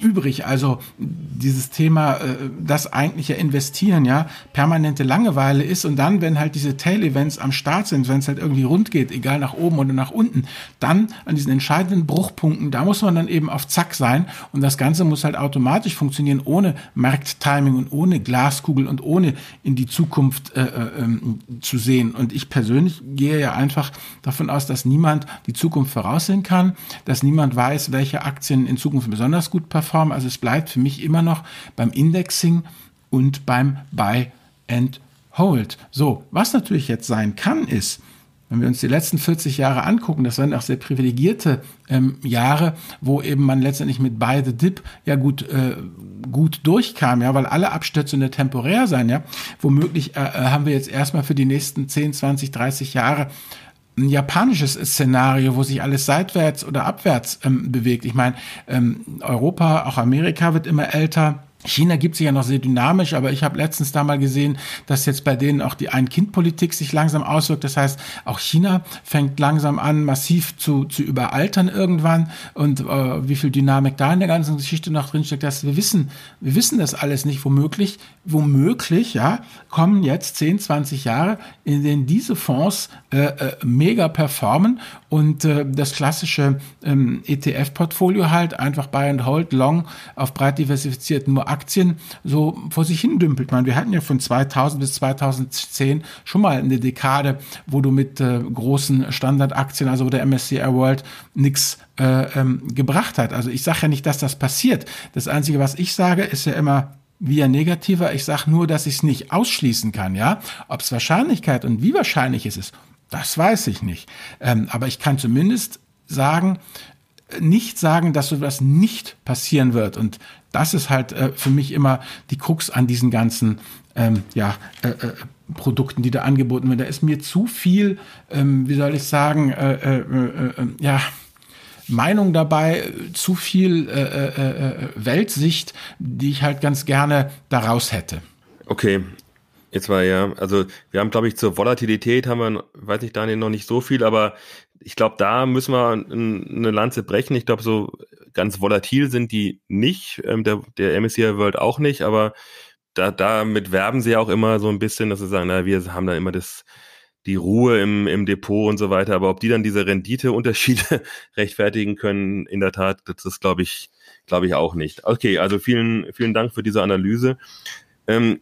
übrig. 0.00 0.46
Also 0.46 0.78
dieses 0.98 1.70
Thema, 1.70 2.14
äh, 2.14 2.50
das 2.60 2.92
eigentliche 2.92 3.34
Investieren, 3.34 4.04
ja, 4.04 4.26
permanente 4.52 5.02
Langeweile 5.02 5.64
ist 5.64 5.84
und 5.84 5.96
dann, 5.96 6.20
wenn 6.20 6.38
halt 6.38 6.54
diese 6.54 6.76
Tail-Events 6.76 7.38
am 7.38 7.52
Start 7.52 7.86
sind, 7.86 8.08
wenn 8.08 8.18
es 8.18 8.28
halt 8.28 8.38
irgendwie 8.38 8.62
rund 8.62 8.90
geht, 8.90 9.10
egal 9.10 9.38
nach 9.38 9.54
oben 9.54 9.78
oder 9.78 9.92
nach 9.92 10.10
unten, 10.10 10.44
dann 10.80 11.08
an 11.24 11.34
diesen 11.34 11.52
entscheidenden 11.52 12.06
Bruchpunkten, 12.06 12.70
da 12.70 12.84
muss 12.84 13.02
man 13.02 13.14
dann 13.14 13.28
eben 13.28 13.50
auf 13.50 13.66
Zack 13.66 13.94
sein 13.94 14.26
und 14.52 14.60
das 14.60 14.78
Ganze 14.78 15.04
muss 15.04 15.24
halt 15.24 15.36
automatisch 15.36 15.94
funktionieren, 15.94 16.40
ohne 16.44 16.74
Markttiming 16.94 17.76
und 17.76 17.92
ohne 17.92 18.20
Glaskugel 18.20 18.86
und 18.86 19.02
ohne 19.02 19.34
in 19.62 19.74
die 19.74 19.86
Zukunft 19.86 20.56
äh, 20.56 20.62
äh, 20.62 20.88
ähm, 20.98 21.40
zu 21.60 21.78
sehen. 21.78 22.12
Und 22.12 22.32
ich 22.32 22.48
persönlich 22.48 23.02
gehe 23.04 23.40
ja 23.40 23.52
einfach 23.52 23.92
davon 24.22 24.50
aus, 24.50 24.66
dass 24.66 24.84
niemand 24.84 25.26
die 25.46 25.52
Zukunft 25.52 25.92
voraussehen 25.92 26.42
kann, 26.42 26.74
dass 27.04 27.22
niemand 27.22 27.56
weiß, 27.56 27.92
welche 27.92 28.22
Aktien 28.22 28.66
in 28.66 28.76
Zukunft 28.76 29.10
besonders 29.10 29.50
gut 29.50 29.68
performen 29.68 29.87
Plattform. 29.88 30.12
Also 30.12 30.26
es 30.26 30.38
bleibt 30.38 30.70
für 30.70 30.80
mich 30.80 31.02
immer 31.02 31.22
noch 31.22 31.44
beim 31.76 31.90
Indexing 31.90 32.62
und 33.10 33.46
beim 33.46 33.78
Buy 33.90 34.30
and 34.70 35.00
Hold. 35.36 35.78
So, 35.90 36.24
was 36.30 36.52
natürlich 36.52 36.88
jetzt 36.88 37.06
sein 37.06 37.36
kann, 37.36 37.66
ist, 37.66 38.00
wenn 38.50 38.60
wir 38.60 38.68
uns 38.68 38.80
die 38.80 38.88
letzten 38.88 39.18
40 39.18 39.58
Jahre 39.58 39.84
angucken, 39.84 40.24
das 40.24 40.38
waren 40.38 40.54
auch 40.54 40.62
sehr 40.62 40.76
privilegierte 40.76 41.62
ähm, 41.88 42.16
Jahre, 42.22 42.74
wo 43.00 43.20
eben 43.20 43.44
man 43.44 43.60
letztendlich 43.60 44.00
mit 44.00 44.18
Buy 44.18 44.42
the 44.44 44.54
Dip 44.54 44.82
ja 45.04 45.16
gut, 45.16 45.42
äh, 45.48 45.76
gut 46.32 46.60
durchkam, 46.62 47.20
ja, 47.20 47.34
weil 47.34 47.46
alle 47.46 47.72
Abstürze 47.72 48.16
nur 48.16 48.30
temporär 48.30 48.86
sein, 48.86 49.10
ja. 49.10 49.22
Womöglich 49.60 50.16
äh, 50.16 50.20
äh 50.20 50.50
haben 50.50 50.64
wir 50.64 50.72
jetzt 50.72 50.88
erstmal 50.88 51.24
für 51.24 51.34
die 51.34 51.44
nächsten 51.44 51.88
10, 51.88 52.14
20, 52.14 52.50
30 52.50 52.94
Jahre 52.94 53.28
ein 53.98 54.08
japanisches 54.08 54.74
Szenario, 54.74 55.56
wo 55.56 55.62
sich 55.62 55.82
alles 55.82 56.06
seitwärts 56.06 56.64
oder 56.64 56.84
abwärts 56.84 57.40
ähm, 57.44 57.70
bewegt. 57.70 58.04
Ich 58.04 58.14
meine, 58.14 58.36
ähm, 58.66 59.04
Europa, 59.20 59.84
auch 59.86 59.98
Amerika 59.98 60.54
wird 60.54 60.66
immer 60.66 60.94
älter. 60.94 61.42
China 61.64 61.96
gibt 61.96 62.14
sich 62.14 62.24
ja 62.24 62.32
noch 62.32 62.44
sehr 62.44 62.60
dynamisch, 62.60 63.14
aber 63.14 63.32
ich 63.32 63.42
habe 63.42 63.58
letztens 63.58 63.90
da 63.90 64.04
mal 64.04 64.18
gesehen, 64.18 64.58
dass 64.86 65.06
jetzt 65.06 65.24
bei 65.24 65.34
denen 65.34 65.60
auch 65.60 65.74
die 65.74 65.88
Ein-Kind-Politik 65.88 66.72
sich 66.72 66.92
langsam 66.92 67.24
auswirkt. 67.24 67.64
Das 67.64 67.76
heißt, 67.76 67.98
auch 68.24 68.38
China 68.38 68.82
fängt 69.02 69.40
langsam 69.40 69.80
an, 69.80 70.04
massiv 70.04 70.56
zu, 70.56 70.84
zu 70.84 71.02
überaltern 71.02 71.68
irgendwann. 71.68 72.30
Und 72.54 72.80
äh, 72.80 73.28
wie 73.28 73.34
viel 73.34 73.50
Dynamik 73.50 73.96
da 73.96 74.12
in 74.12 74.20
der 74.20 74.28
ganzen 74.28 74.56
Geschichte 74.56 74.92
noch 74.92 75.10
drinsteckt, 75.10 75.42
dass 75.42 75.64
wir 75.64 75.76
wissen, 75.76 76.10
wir 76.40 76.54
wissen 76.54 76.78
das 76.78 76.94
alles 76.94 77.24
nicht. 77.24 77.44
Womöglich, 77.44 77.98
womöglich, 78.24 79.14
ja, 79.14 79.40
kommen 79.68 80.04
jetzt 80.04 80.36
10, 80.36 80.60
20 80.60 81.04
Jahre, 81.04 81.38
in 81.64 81.82
denen 81.82 82.06
diese 82.06 82.36
Fonds 82.36 82.88
äh, 83.10 83.24
äh, 83.24 83.56
mega 83.64 84.06
performen 84.06 84.80
und 85.08 85.44
äh, 85.44 85.66
das 85.66 85.92
klassische 85.92 86.60
ähm, 86.84 87.22
ETF-Portfolio 87.26 88.30
halt 88.30 88.58
einfach 88.60 88.86
Buy 88.86 89.08
and 89.08 89.26
Hold 89.26 89.52
Long 89.52 89.86
auf 90.14 90.34
breit 90.34 90.58
diversifizierten 90.58 91.34
nur 91.34 91.47
Aktien 91.48 91.98
so 92.24 92.58
vor 92.70 92.84
sich 92.84 93.00
hin 93.00 93.18
dümpelt. 93.18 93.52
Man, 93.52 93.66
wir 93.66 93.76
hatten 93.76 93.92
ja 93.92 94.00
von 94.00 94.20
2000 94.20 94.80
bis 94.80 94.94
2010 94.94 96.04
schon 96.24 96.40
mal 96.40 96.58
eine 96.58 96.78
Dekade, 96.78 97.38
wo 97.66 97.80
du 97.80 97.90
mit 97.90 98.20
äh, 98.20 98.40
großen 98.40 99.12
Standardaktien, 99.12 99.88
also 99.88 100.08
der 100.10 100.24
MSCI 100.24 100.62
World 100.66 101.04
nichts 101.34 101.78
äh, 101.98 102.38
ähm, 102.38 102.62
gebracht 102.74 103.18
hat. 103.18 103.32
Also 103.32 103.50
ich 103.50 103.62
sage 103.62 103.78
ja 103.82 103.88
nicht, 103.88 104.06
dass 104.06 104.18
das 104.18 104.38
passiert. 104.38 104.84
Das 105.12 105.28
Einzige, 105.28 105.58
was 105.58 105.74
ich 105.74 105.94
sage, 105.94 106.22
ist 106.22 106.46
ja 106.46 106.52
immer, 106.52 106.98
wie 107.20 107.42
ein 107.42 107.50
negativer. 107.50 108.14
Ich 108.14 108.24
sage 108.24 108.50
nur, 108.50 108.66
dass 108.66 108.86
ich 108.86 108.96
es 108.96 109.02
nicht 109.02 109.32
ausschließen 109.32 109.92
kann, 109.92 110.14
ja. 110.14 110.40
Ob 110.68 110.80
es 110.80 110.92
Wahrscheinlichkeit 110.92 111.64
und 111.64 111.82
wie 111.82 111.94
wahrscheinlich 111.94 112.46
es 112.46 112.56
ist, 112.56 112.72
das 113.10 113.36
weiß 113.36 113.66
ich 113.68 113.82
nicht. 113.82 114.08
Ähm, 114.40 114.68
aber 114.70 114.86
ich 114.86 114.98
kann 114.98 115.18
zumindest 115.18 115.80
sagen, 116.06 116.58
nicht 117.40 117.78
sagen, 117.78 118.12
dass 118.12 118.28
sowas 118.28 118.60
nicht 118.60 119.16
passieren 119.24 119.74
wird. 119.74 119.96
Und 119.96 120.18
das 120.52 120.74
ist 120.74 120.90
halt 120.90 121.12
äh, 121.12 121.32
für 121.32 121.50
mich 121.50 121.72
immer 121.72 122.00
die 122.30 122.38
Krux 122.38 122.70
an 122.70 122.86
diesen 122.86 123.10
ganzen 123.10 123.58
ähm, 123.94 124.22
ja, 124.34 124.56
äh, 124.82 124.88
äh, 124.88 125.12
Produkten, 125.54 126.02
die 126.02 126.10
da 126.10 126.22
angeboten 126.22 126.68
werden. 126.68 126.78
Da 126.78 126.84
ist 126.84 127.02
mir 127.02 127.18
zu 127.18 127.46
viel, 127.46 127.98
ähm, 128.30 128.68
wie 128.68 128.74
soll 128.74 128.94
ich 128.94 129.04
sagen, 129.04 129.50
äh, 129.50 129.74
äh, 129.74 129.98
äh, 129.98 130.62
äh 130.62 130.66
ja, 130.80 131.00
Meinung 131.86 132.32
dabei, 132.34 132.92
zu 133.14 133.34
viel 133.34 133.88
äh, 133.88 134.02
äh, 134.02 134.84
äh, 134.84 134.88
Weltsicht, 134.94 135.72
die 135.98 136.30
ich 136.30 136.42
halt 136.42 136.60
ganz 136.60 136.84
gerne 136.84 137.30
daraus 137.48 137.92
hätte. 137.92 138.20
Okay, 138.66 139.02
Jetzt 139.70 139.90
war 139.90 140.02
ja, 140.02 140.32
also 140.38 140.64
wir 140.90 141.00
haben, 141.00 141.10
glaube 141.10 141.28
ich, 141.28 141.36
zur 141.36 141.58
Volatilität 141.58 142.26
haben 142.26 142.38
wir, 142.40 142.64
weiß 142.72 143.02
ich, 143.02 143.12
Daniel, 143.12 143.36
noch 143.36 143.50
nicht 143.50 143.68
so 143.68 143.82
viel, 143.82 144.02
aber 144.02 144.34
ich 144.80 144.96
glaube, 144.96 145.16
da 145.18 145.46
müssen 145.46 145.72
wir 145.72 145.92
eine 145.92 146.70
Lanze 146.70 147.02
brechen. 147.02 147.34
Ich 147.36 147.46
glaube, 147.46 147.62
so 147.62 147.92
ganz 148.32 148.60
volatil 148.60 149.10
sind 149.10 149.32
die 149.32 149.60
nicht, 149.68 150.22
ähm, 150.24 150.44
der, 150.44 150.62
der 150.76 151.00
MSCI 151.00 151.36
World 151.36 151.58
auch 151.58 151.78
nicht, 151.78 152.02
aber 152.02 152.34
da, 152.94 153.10
damit 153.10 153.72
werben 153.72 154.00
sie 154.00 154.16
auch 154.16 154.28
immer 154.28 154.58
so 154.60 154.68
ein 154.68 154.78
bisschen, 154.78 155.10
dass 155.10 155.20
sie 155.20 155.28
sagen, 155.28 155.48
na, 155.48 155.64
wir 155.64 155.92
haben 155.92 156.06
da 156.06 156.16
immer 156.16 156.32
das, 156.32 156.64
die 157.26 157.36
Ruhe 157.36 157.80
im, 157.80 158.06
im 158.06 158.26
Depot 158.26 158.68
und 158.68 158.78
so 158.78 158.90
weiter, 158.90 159.14
aber 159.14 159.30
ob 159.30 159.40
die 159.40 159.48
dann 159.48 159.62
diese 159.62 159.86
Renditeunterschiede 159.86 161.02
rechtfertigen 161.36 161.96
können, 161.96 162.46
in 162.46 162.60
der 162.60 162.72
Tat, 162.72 163.00
das 163.06 163.24
ist, 163.24 163.40
glaube 163.40 163.62
ich, 163.62 163.90
glaube 164.26 164.46
ich 164.46 164.54
auch 164.54 164.74
nicht. 164.74 165.04
Okay, 165.04 165.38
also 165.38 165.58
vielen, 165.58 166.12
vielen 166.12 166.34
Dank 166.34 166.54
für 166.54 166.62
diese 166.62 166.82
Analyse. 166.82 167.38
Ähm, 168.06 168.40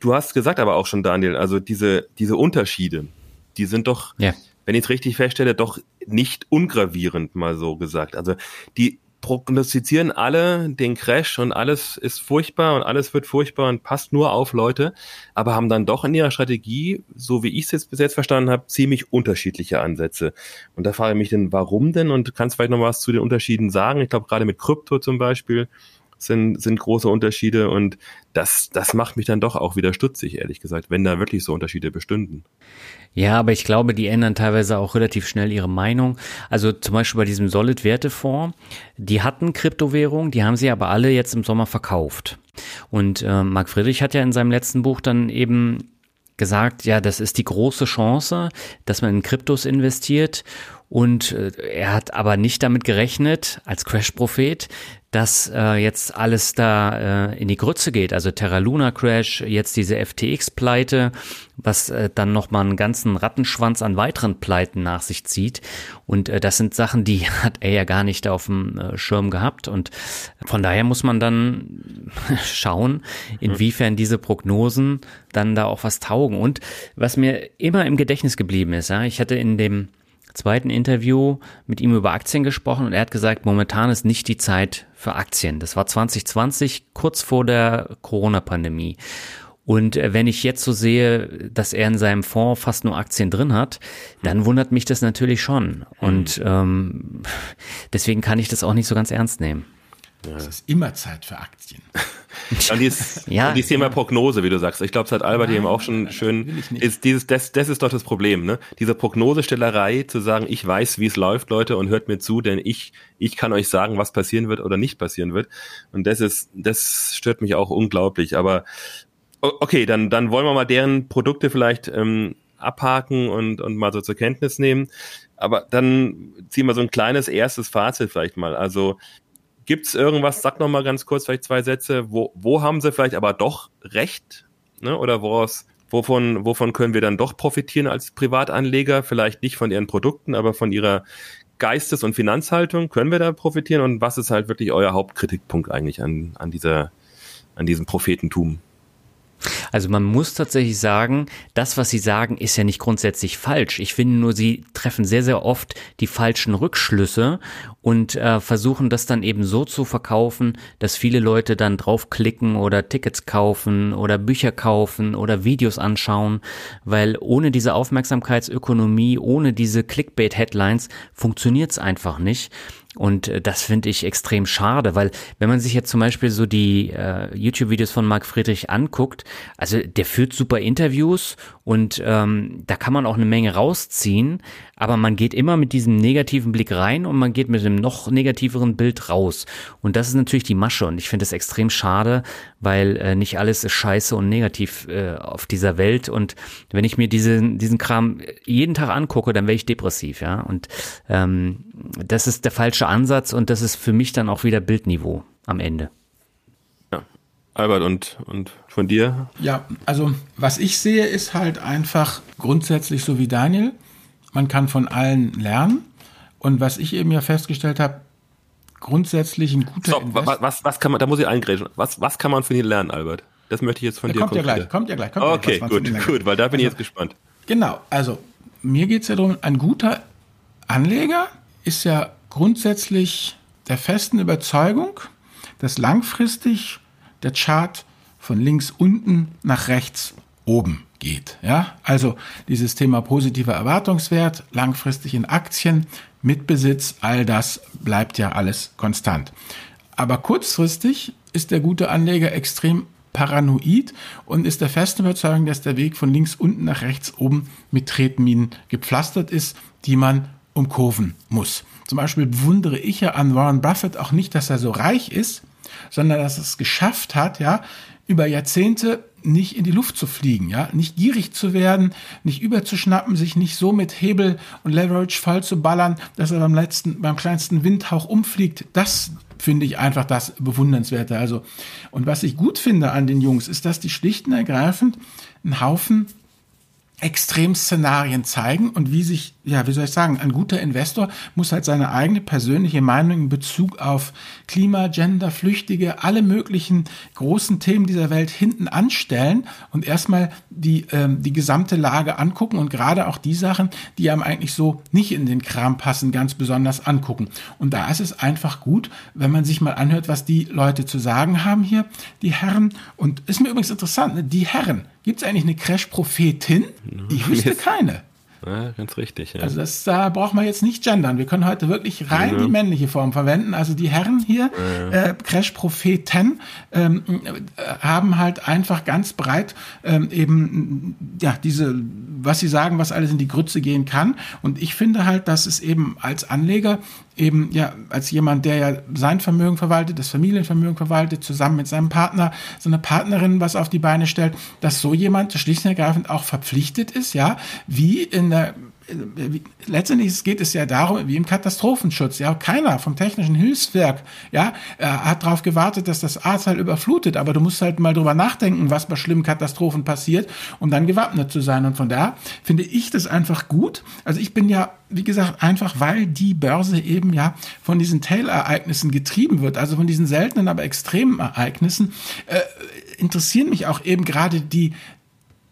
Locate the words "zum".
24.98-25.18, 36.72-36.94, 175.90-176.00, 261.86-261.96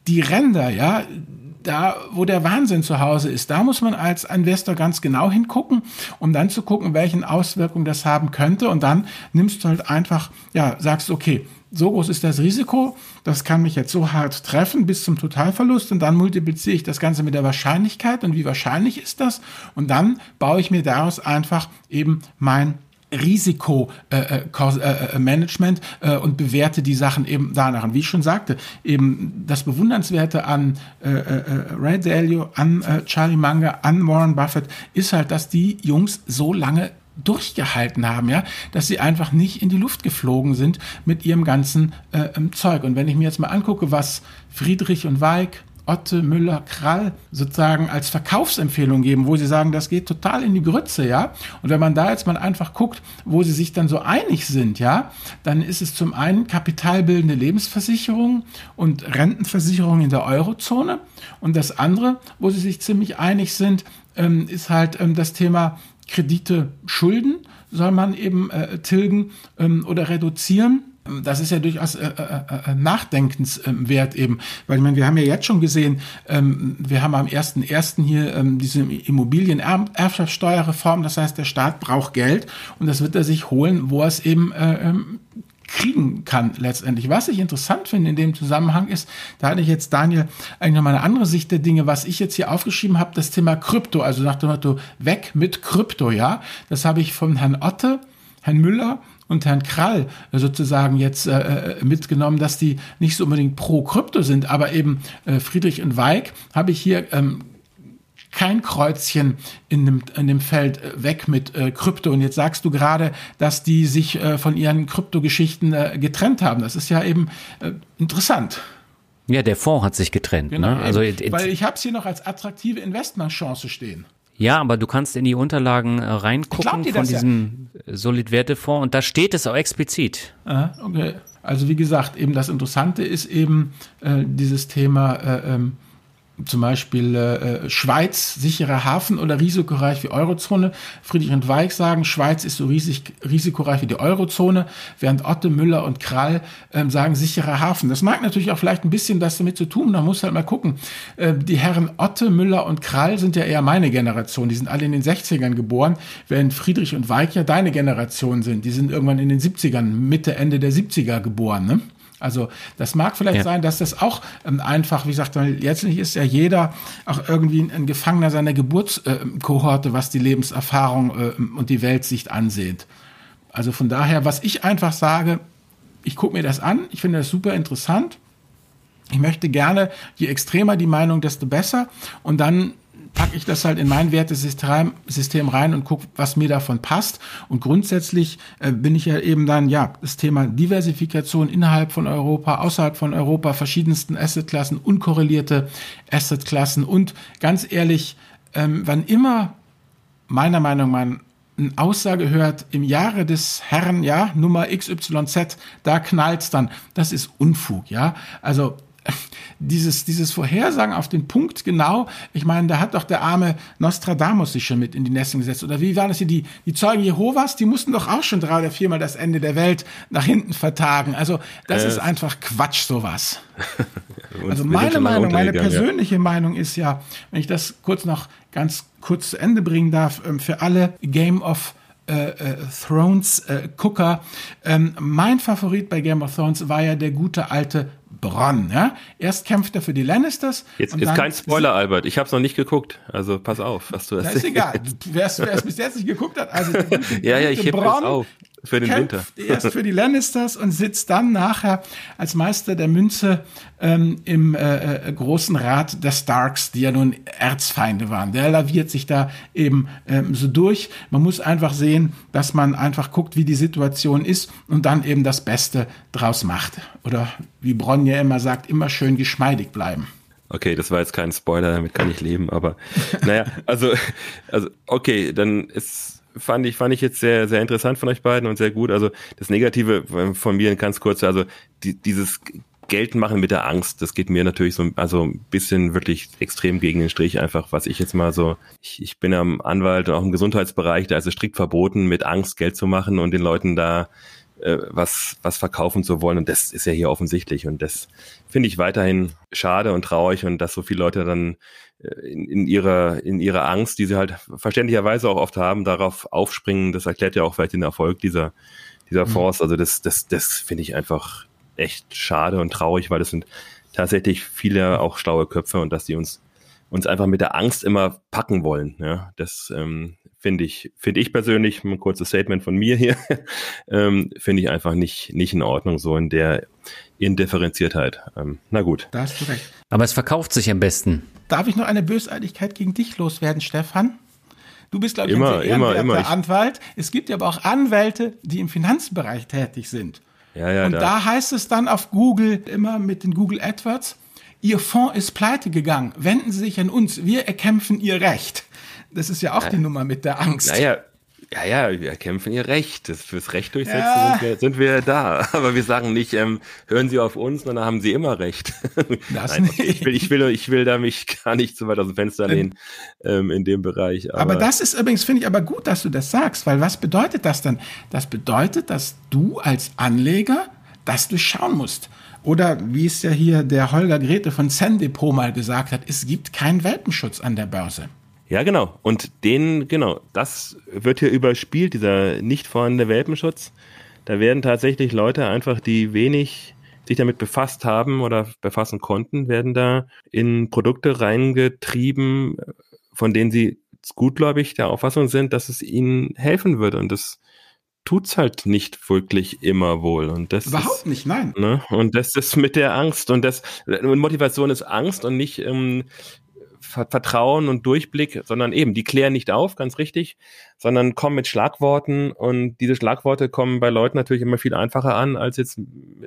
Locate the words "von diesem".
126.85-127.69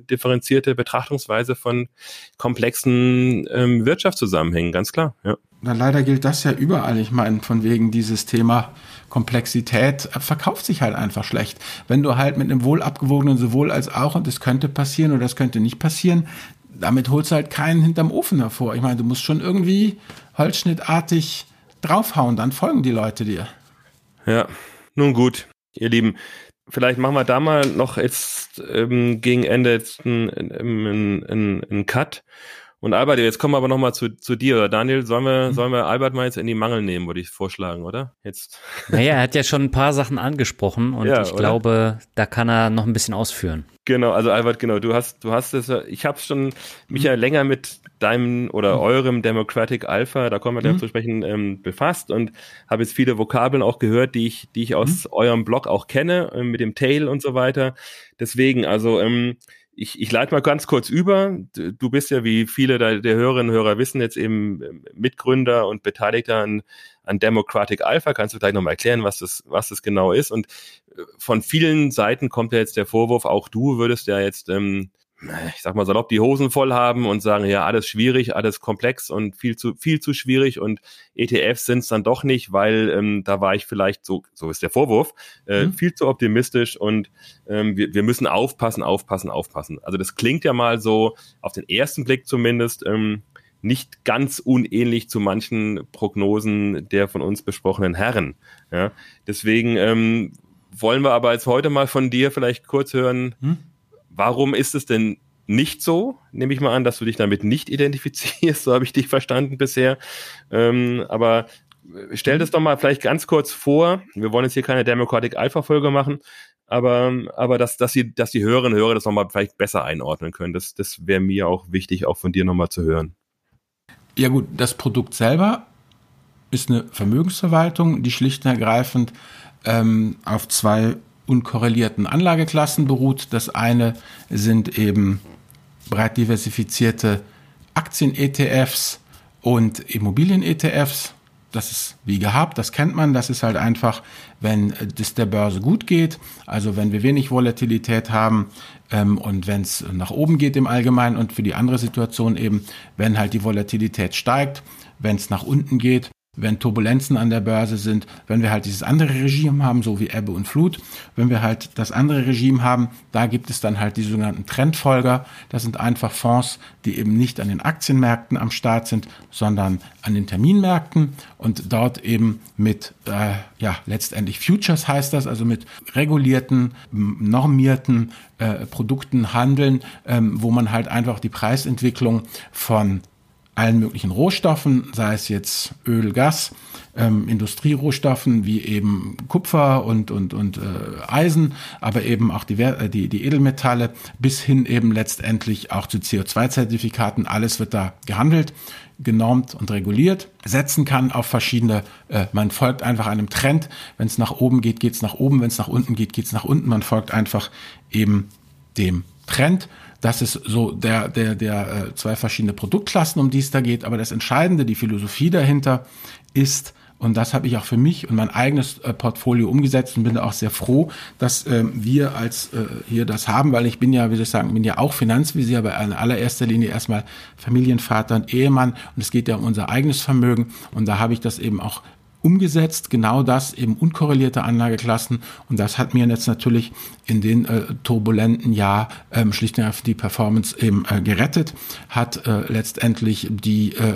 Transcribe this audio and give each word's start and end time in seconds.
differenzierte 0.10 0.76
Betrachtungsweise 0.76 1.56
von 1.56 1.90
komplexen 2.38 3.48
ähm, 3.52 3.86
Wirtschaftszusammenhängen, 3.86 4.72
ganz 4.72 4.92
klar, 4.92 5.16
ja. 5.24 5.38
Na, 5.66 5.72
leider 5.72 6.04
gilt 6.04 6.26
das 6.26 6.44
ja 6.44 6.52
überall. 6.52 7.00
Ich 7.00 7.12
meine, 7.12 7.40
von 7.40 7.64
wegen 7.64 7.90
dieses 7.90 8.26
Thema 8.26 8.74
Komplexität 9.08 10.10
äh, 10.14 10.20
verkauft 10.20 10.66
sich 10.66 10.82
halt 10.82 10.94
einfach 10.94 11.24
schlecht. 11.24 11.58
Wenn 11.88 12.04
du 12.04 12.18
halt 12.18 12.38
mit 12.38 12.52
einem 12.52 12.66
wohl 12.66 12.82
abgewogenen 12.82 13.38
sowohl 13.38 13.72
als 13.72 13.88
auch 13.88 14.16
und 14.16 14.28
das 14.28 14.42
könnte 14.42 14.68
passieren 14.68 15.14
oder 15.14 15.22
das 15.22 15.38
könnte 15.38 15.62
nicht 15.62 15.80
passieren, 15.80 16.28
damit 16.78 17.10
holst 17.10 17.32
du 17.32 17.36
halt 17.36 17.50
keinen 17.50 17.82
hinterm 17.82 18.12
Ofen 18.12 18.40
hervor. 18.40 18.76
Ich 18.76 18.82
meine, 18.82 18.98
du 18.98 19.06
musst 19.06 19.24
schon 19.24 19.40
irgendwie 19.40 20.00
holzschnittartig 20.38 21.46
draufhauen, 21.82 22.36
dann 22.36 22.52
folgen 22.52 22.84
die 22.84 22.92
Leute 22.92 23.26
dir. 23.26 23.48
Ja, 24.26 24.48
nun 24.96 25.14
gut, 25.14 25.48
ihr 25.74 25.90
Lieben. 25.90 26.18
Vielleicht 26.70 26.98
machen 26.98 27.16
wir 27.16 27.26
da 27.26 27.40
mal 27.40 27.66
noch 27.66 27.98
jetzt 27.98 28.64
ähm, 28.72 29.20
gegen 29.20 29.44
Ende 29.44 29.74
jetzt 29.74 30.06
einen, 30.06 30.30
einen, 30.30 31.26
einen, 31.26 31.64
einen 31.64 31.86
Cut 31.86 32.24
und 32.84 32.94
Albert, 32.94 33.18
jetzt 33.20 33.40
kommen 33.40 33.54
wir 33.54 33.60
aber 33.60 33.70
nochmal 33.70 33.94
zu, 33.94 34.10
zu 34.10 34.36
dir. 34.36 34.68
Daniel, 34.68 35.06
sollen 35.06 35.24
wir, 35.24 35.48
mhm. 35.48 35.54
sollen 35.54 35.72
wir 35.72 35.86
Albert 35.86 36.14
mal 36.14 36.26
jetzt 36.26 36.36
in 36.36 36.46
die 36.46 36.54
Mangel 36.54 36.82
nehmen, 36.82 37.08
würde 37.08 37.22
ich 37.22 37.30
vorschlagen, 37.30 37.86
oder? 37.86 38.14
Jetzt. 38.26 38.60
Naja, 38.90 39.14
er 39.14 39.22
hat 39.22 39.36
ja 39.36 39.44
schon 39.44 39.64
ein 39.64 39.72
paar 39.72 39.94
Sachen 39.94 40.20
angesprochen 40.20 40.94
und 40.94 41.08
ja, 41.08 41.22
ich 41.22 41.30
oder? 41.30 41.38
glaube, 41.38 42.00
da 42.16 42.26
kann 42.26 42.50
er 42.50 42.70
noch 42.70 42.86
ein 42.86 42.92
bisschen 42.92 43.14
ausführen. 43.14 43.64
Genau, 43.86 44.12
also 44.12 44.32
Albert, 44.32 44.60
genau, 44.60 44.80
du 44.80 44.94
hast, 44.94 45.24
du 45.24 45.32
hast 45.32 45.54
es, 45.54 45.70
ich 45.88 46.06
habe 46.06 46.20
schon 46.20 46.54
mich 46.90 47.04
ja 47.04 47.14
länger 47.14 47.46
mit 47.46 47.80
deinem 48.00 48.50
oder 48.52 48.76
mhm. 48.76 48.82
eurem 48.82 49.22
Democratic 49.22 49.88
Alpha, 49.88 50.30
da 50.30 50.40
kommen 50.40 50.58
wir 50.58 50.62
gleich 50.62 50.74
mhm. 50.74 50.80
zu 50.80 50.90
sprechen, 50.90 51.24
ähm, 51.24 51.62
befasst 51.62 52.12
und 52.12 52.34
habe 52.70 52.84
jetzt 52.84 52.94
viele 52.94 53.18
Vokabeln 53.18 53.64
auch 53.64 53.80
gehört, 53.80 54.14
die 54.14 54.28
ich, 54.28 54.50
die 54.56 54.64
ich 54.64 54.76
aus 54.76 55.06
mhm. 55.06 55.14
eurem 55.14 55.46
Blog 55.46 55.68
auch 55.68 55.88
kenne, 55.88 56.34
äh, 56.34 56.44
mit 56.44 56.60
dem 56.60 56.76
Tail 56.76 57.08
und 57.08 57.22
so 57.22 57.34
weiter. 57.34 57.76
Deswegen, 58.20 58.66
also 58.66 59.00
ähm, 59.00 59.38
ich, 59.76 60.00
ich 60.00 60.12
leite 60.12 60.34
mal 60.34 60.42
ganz 60.42 60.68
kurz 60.68 60.90
über. 60.90 61.38
Du 61.56 61.90
bist 61.90 62.12
ja, 62.12 62.24
wie 62.24 62.48
viele 62.48 62.78
der, 62.78 63.16
Hörerinnen 63.16 63.50
und 63.50 63.56
Hörer 63.56 63.78
wissen, 63.78 64.02
jetzt 64.02 64.18
eben 64.18 64.62
ähm, 64.64 64.86
Mitgründer 64.94 65.68
und 65.68 65.84
Beteiligter 65.84 66.38
an, 66.38 66.62
an 67.04 67.20
Democratic 67.20 67.82
Alpha. 67.82 68.14
Kannst 68.14 68.36
du 68.36 68.40
gleich 68.40 68.54
nochmal 68.54 68.74
erklären, 68.74 69.04
was 69.04 69.18
das, 69.18 69.44
was 69.46 69.70
das 69.70 69.82
genau 69.82 70.12
ist? 70.12 70.32
Und 70.32 70.48
äh, 70.96 71.02
von 71.18 71.42
vielen 71.42 71.92
Seiten 71.92 72.30
kommt 72.30 72.54
ja 72.54 72.60
jetzt 72.60 72.78
der 72.78 72.86
Vorwurf, 72.86 73.26
auch 73.26 73.50
du 73.50 73.78
würdest 73.78 74.08
ja 74.08 74.20
jetzt 74.20 74.50
ähm, 74.50 74.92
ich 75.56 75.62
sag 75.62 75.76
mal 75.76 75.86
salopp, 75.86 76.10
die 76.10 76.20
Hosen 76.20 76.52
voll 76.52 76.74
haben 76.74 77.06
und 77.06 77.22
sagen, 77.22 77.46
ja, 77.46 77.66
alles 77.66 77.88
schwierig, 77.88 78.36
alles 78.36 78.60
komplex 78.60 79.10
und 79.10 79.36
viel 79.36 79.56
zu, 79.56 79.76
viel 79.76 80.00
zu 80.00 80.14
schwierig 80.14 80.60
und 80.60 80.82
ETFs 81.16 81.66
sind 81.66 81.80
es 81.80 81.88
dann 81.88 82.04
doch 82.04 82.24
nicht, 82.24 82.52
weil 82.52 82.90
ähm, 82.90 83.24
da 83.24 83.42
war 83.42 83.56
ich 83.56 83.66
vielleicht, 83.66 84.06
so, 84.06 84.24
so 84.34 84.50
ist 84.50 84.62
der 84.62 84.70
Vorwurf, 84.70 85.14
äh, 85.46 85.66
mhm. 85.66 85.74
viel 85.74 85.94
zu 85.94 86.08
optimistisch 86.08 86.78
und 86.78 87.10
ähm, 87.48 87.78
wir, 87.78 87.94
wir 87.94 88.04
müssen 88.04 88.28
aufpassen, 88.28 88.84
aufpassen, 88.84 89.30
aufpassen. 89.30 89.80
Also 89.84 89.98
das 89.98 90.16
klingt 90.16 90.44
ja 90.44 90.54
mal 90.54 90.80
so, 90.80 91.16
auf 91.42 91.54
den 91.54 91.68
ersten 91.68 92.04
Blick 92.04 92.28
zumindest, 92.28 92.84
ähm, 92.86 93.24
nicht 93.62 94.04
ganz 94.04 94.40
unähnlich 94.40 95.10
zu 95.10 95.20
manchen 95.20 95.88
Prognosen 95.94 96.90
der 96.90 97.08
von 97.08 97.22
uns 97.22 97.44
besprochenen 97.44 97.96
Herren. 97.96 98.36
Ja? 98.72 98.92
Deswegen 99.26 99.78
ähm, 99.78 100.34
wollen 100.70 101.02
wir 101.02 101.12
aber 101.12 101.32
jetzt 101.34 101.48
heute 101.48 101.70
mal 101.70 101.88
von 101.88 102.10
dir 102.10 102.32
vielleicht 102.32 102.68
kurz 102.68 102.94
hören, 102.94 103.36
hm? 103.40 103.58
Warum 104.16 104.54
ist 104.54 104.76
es 104.76 104.86
denn 104.86 105.18
nicht 105.46 105.82
so? 105.82 106.20
Nehme 106.32 106.54
ich 106.54 106.62
mal 106.62 106.76
an, 106.76 106.84
dass 106.84 107.00
du 107.00 107.06
dich 107.06 107.16
damit 107.16 107.44
nicht 107.44 107.70
identifizierst, 107.70 108.64
so 108.64 108.74
habe 108.74 108.84
ich 108.84 108.94
dich 108.94 109.08
verstanden 109.08 109.58
bisher. 109.58 109.98
Ähm, 110.52 111.06
aber 111.10 111.48
stell 112.14 112.38
das 112.38 112.52
doch 112.52 112.60
mal 112.60 112.78
vielleicht 112.78 113.02
ganz 113.02 113.28
kurz 113.28 113.52
vor. 113.52 114.02
Wir 114.16 114.32
wollen 114.32 114.46
jetzt 114.46 114.54
hier 114.54 114.64
keine 114.64 114.84
Democratic 114.84 115.38
Alpha-Folge 115.38 115.92
machen, 115.92 116.20
aber, 116.68 117.12
aber 117.36 117.58
dass, 117.58 117.78
dass, 117.78 117.92
die, 117.92 118.14
dass 118.14 118.32
die 118.32 118.44
Hörerinnen 118.44 118.74
und 118.74 118.80
Hörer 118.80 118.96
das 118.96 119.06
nochmal 119.06 119.28
vielleicht 119.30 119.58
besser 119.58 119.84
einordnen 119.84 120.32
können. 120.32 120.54
Das, 120.54 120.74
das 120.74 121.06
wäre 121.06 121.20
mir 121.20 121.48
auch 121.48 121.66
wichtig, 121.70 122.06
auch 122.06 122.18
von 122.18 122.32
dir 122.32 122.46
nochmal 122.46 122.70
zu 122.70 122.84
hören. 122.84 123.16
Ja 124.18 124.30
gut, 124.30 124.48
das 124.56 124.76
Produkt 124.76 125.14
selber 125.14 125.66
ist 126.52 126.70
eine 126.70 126.86
Vermögensverwaltung, 126.92 128.04
die 128.04 128.12
schlicht 128.12 128.46
und 128.46 128.52
ergreifend 128.52 129.12
ähm, 129.66 130.18
auf 130.24 130.48
zwei 130.48 130.96
unkorrelierten 131.26 132.08
Anlageklassen 132.08 132.86
beruht. 132.86 133.28
Das 133.32 133.50
eine 133.50 133.94
sind 134.30 134.78
eben 134.78 135.22
breit 135.90 136.18
diversifizierte 136.18 137.22
Aktien-ETFs 137.74 139.00
und 139.42 139.80
Immobilien-ETFs. 139.80 141.14
Das 141.52 141.72
ist 141.72 141.98
wie 142.04 142.18
gehabt, 142.18 142.58
das 142.58 142.72
kennt 142.72 142.96
man. 142.96 143.14
Das 143.14 143.30
ist 143.30 143.44
halt 143.44 143.58
einfach, 143.58 144.02
wenn 144.40 144.74
es 145.00 145.14
der 145.14 145.28
Börse 145.28 145.62
gut 145.62 145.86
geht, 145.86 146.20
also 146.48 146.76
wenn 146.76 146.92
wir 146.92 147.04
wenig 147.04 147.30
Volatilität 147.30 148.10
haben 148.10 148.48
ähm, 148.92 149.20
und 149.20 149.46
wenn 149.46 149.62
es 149.62 149.86
nach 149.92 150.10
oben 150.10 150.40
geht 150.40 150.56
im 150.56 150.66
Allgemeinen 150.66 151.16
und 151.16 151.32
für 151.32 151.44
die 151.44 151.54
andere 151.54 151.78
Situation 151.78 152.38
eben, 152.38 152.66
wenn 152.98 153.20
halt 153.20 153.34
die 153.34 153.44
Volatilität 153.44 154.16
steigt, 154.16 154.64
wenn 154.98 155.16
es 155.16 155.30
nach 155.30 155.44
unten 155.44 155.78
geht 155.78 156.10
wenn 156.36 156.60
Turbulenzen 156.60 157.16
an 157.16 157.30
der 157.30 157.42
Börse 157.42 157.78
sind, 157.78 158.08
wenn 158.26 158.42
wir 158.42 158.50
halt 158.50 158.66
dieses 158.66 158.82
andere 158.82 159.14
Regime 159.14 159.64
haben, 159.64 159.84
so 159.84 160.00
wie 160.00 160.10
Ebbe 160.10 160.32
und 160.32 160.48
Flut, 160.48 160.80
wenn 161.16 161.30
wir 161.30 161.44
halt 161.44 161.78
das 161.78 161.92
andere 161.92 162.26
Regime 162.26 162.64
haben, 162.64 162.90
da 163.12 163.28
gibt 163.28 163.52
es 163.52 163.62
dann 163.62 163.80
halt 163.80 163.98
die 163.98 164.04
sogenannten 164.04 164.48
Trendfolger. 164.48 165.26
Das 165.50 165.62
sind 165.62 165.80
einfach 165.80 166.12
Fonds, 166.12 166.60
die 166.86 166.98
eben 166.98 167.16
nicht 167.18 167.40
an 167.40 167.50
den 167.50 167.62
Aktienmärkten 167.62 168.38
am 168.38 168.50
Start 168.50 168.88
sind, 168.88 169.08
sondern 169.30 169.80
an 170.02 170.16
den 170.16 170.26
Terminmärkten 170.26 171.14
und 171.38 171.72
dort 171.72 172.04
eben 172.04 172.40
mit, 172.58 172.96
äh, 173.06 173.34
ja, 173.60 173.76
letztendlich 173.86 174.40
Futures 174.40 174.88
heißt 174.88 175.14
das, 175.14 175.28
also 175.28 175.46
mit 175.46 175.68
regulierten, 175.94 176.74
normierten 176.92 178.12
äh, 178.40 178.66
Produkten 178.66 179.34
handeln, 179.34 179.82
ähm, 180.06 180.42
wo 180.42 180.50
man 180.50 180.72
halt 180.72 180.88
einfach 180.88 181.20
die 181.20 181.30
Preisentwicklung 181.30 182.24
von 182.52 183.02
allen 183.56 183.80
möglichen 183.80 184.12
Rohstoffen, 184.12 184.92
sei 184.94 185.14
es 185.14 185.28
jetzt 185.28 185.76
Öl, 185.86 186.12
Gas, 186.12 186.52
ähm, 186.96 187.28
Industrierohstoffen 187.28 188.46
wie 188.46 188.62
eben 188.62 189.18
Kupfer 189.28 189.86
und, 189.86 190.10
und, 190.10 190.34
und 190.34 190.58
äh, 190.58 190.62
Eisen, 191.08 191.54
aber 191.80 192.04
eben 192.04 192.32
auch 192.32 192.44
die, 192.44 192.62
äh, 192.62 192.90
die, 192.90 193.10
die 193.10 193.26
Edelmetalle, 193.26 193.94
bis 194.18 194.42
hin 194.42 194.66
eben 194.66 194.92
letztendlich 194.92 195.72
auch 195.72 195.88
zu 195.88 196.00
CO2-Zertifikaten. 196.00 197.28
Alles 197.28 197.60
wird 197.60 197.74
da 197.76 197.94
gehandelt, 198.08 198.54
genormt 199.00 199.54
und 199.54 199.70
reguliert, 199.70 200.30
setzen 200.46 200.86
kann 200.86 201.12
auf 201.12 201.28
verschiedene, 201.28 201.84
äh, 202.10 202.26
man 202.34 202.50
folgt 202.50 202.82
einfach 202.82 203.06
einem 203.06 203.30
Trend. 203.30 203.70
Wenn 203.98 204.08
es 204.08 204.18
nach 204.18 204.32
oben 204.32 204.62
geht, 204.62 204.80
geht 204.80 204.94
es 204.94 205.02
nach 205.02 205.16
oben, 205.16 205.42
wenn 205.42 205.48
es 205.48 205.58
nach 205.60 205.68
unten 205.68 205.96
geht, 205.96 206.14
geht 206.14 206.26
es 206.26 206.32
nach 206.32 206.46
unten. 206.46 206.70
Man 206.70 206.82
folgt 206.82 207.14
einfach 207.14 207.52
eben 207.92 208.30
dem 208.78 209.04
Trend 209.28 209.68
das 210.04 210.22
ist 210.22 210.34
so 210.34 210.72
der, 210.72 211.08
der, 211.08 211.34
der 211.34 211.88
äh, 211.88 211.96
zwei 211.96 212.18
verschiedene 212.18 212.52
Produktklassen, 212.52 213.22
um 213.22 213.30
die 213.30 213.40
es 213.40 213.52
da 213.52 213.62
geht. 213.62 213.86
Aber 213.86 213.98
das 213.98 214.12
Entscheidende, 214.12 214.66
die 214.66 214.76
Philosophie 214.76 215.30
dahinter 215.30 215.86
ist, 216.34 216.74
und 217.00 217.16
das 217.16 217.34
habe 217.34 217.48
ich 217.48 217.56
auch 217.56 217.64
für 217.64 217.78
mich 217.78 218.10
und 218.10 218.16
mein 218.18 218.30
eigenes 218.30 218.80
äh, 218.80 218.94
Portfolio 218.94 219.50
umgesetzt 219.50 219.96
und 219.96 220.04
bin 220.04 220.18
auch 220.18 220.34
sehr 220.34 220.50
froh, 220.50 220.90
dass 221.20 221.48
ähm, 221.48 221.72
wir 221.74 222.16
als 222.16 222.54
äh, 222.54 222.66
hier 222.90 223.06
das 223.06 223.30
haben, 223.30 223.54
weil 223.54 223.66
ich 223.66 223.80
bin 223.80 223.94
ja, 223.94 224.12
wie 224.12 224.16
soll 224.16 224.24
ich 224.24 224.30
sagen, 224.30 224.54
bin 224.54 224.66
ja 224.66 224.78
auch 224.78 224.92
Finanzvisier, 224.92 225.60
aber 225.60 225.80
in 225.80 225.94
allererster 225.94 226.48
Linie 226.48 226.70
erstmal 226.70 227.06
Familienvater 227.38 228.16
und 228.16 228.34
Ehemann 228.34 228.72
und 228.96 229.02
es 229.02 229.10
geht 229.10 229.30
ja 229.30 229.38
um 229.38 229.46
unser 229.46 229.70
eigenes 229.70 230.02
Vermögen 230.02 230.54
und 230.72 230.86
da 230.86 231.00
habe 231.00 231.14
ich 231.14 231.22
das 231.22 231.40
eben 231.40 231.62
auch 231.62 231.82
umgesetzt, 232.24 232.90
genau 232.90 233.22
das 233.22 233.54
eben 233.54 233.76
unkorrelierte 233.76 234.44
Anlageklassen 234.44 235.22
und 235.50 235.60
das 235.60 235.78
hat 235.78 235.94
mir 235.94 236.08
jetzt 236.08 236.28
natürlich 236.28 236.72
in 237.06 237.22
den 237.22 237.46
äh, 237.46 237.62
turbulenten 237.84 238.54
Jahr 238.54 238.90
ähm, 239.12 239.34
schlicht 239.34 239.58
und 239.60 239.66
einfach 239.66 239.82
die 239.82 239.94
Performance 239.94 240.58
eben 240.60 240.86
äh, 240.90 241.02
gerettet, 241.02 241.54
hat 241.90 242.26
äh, 242.26 242.52
letztendlich 242.52 243.28
die 243.30 243.76
äh, 243.76 243.94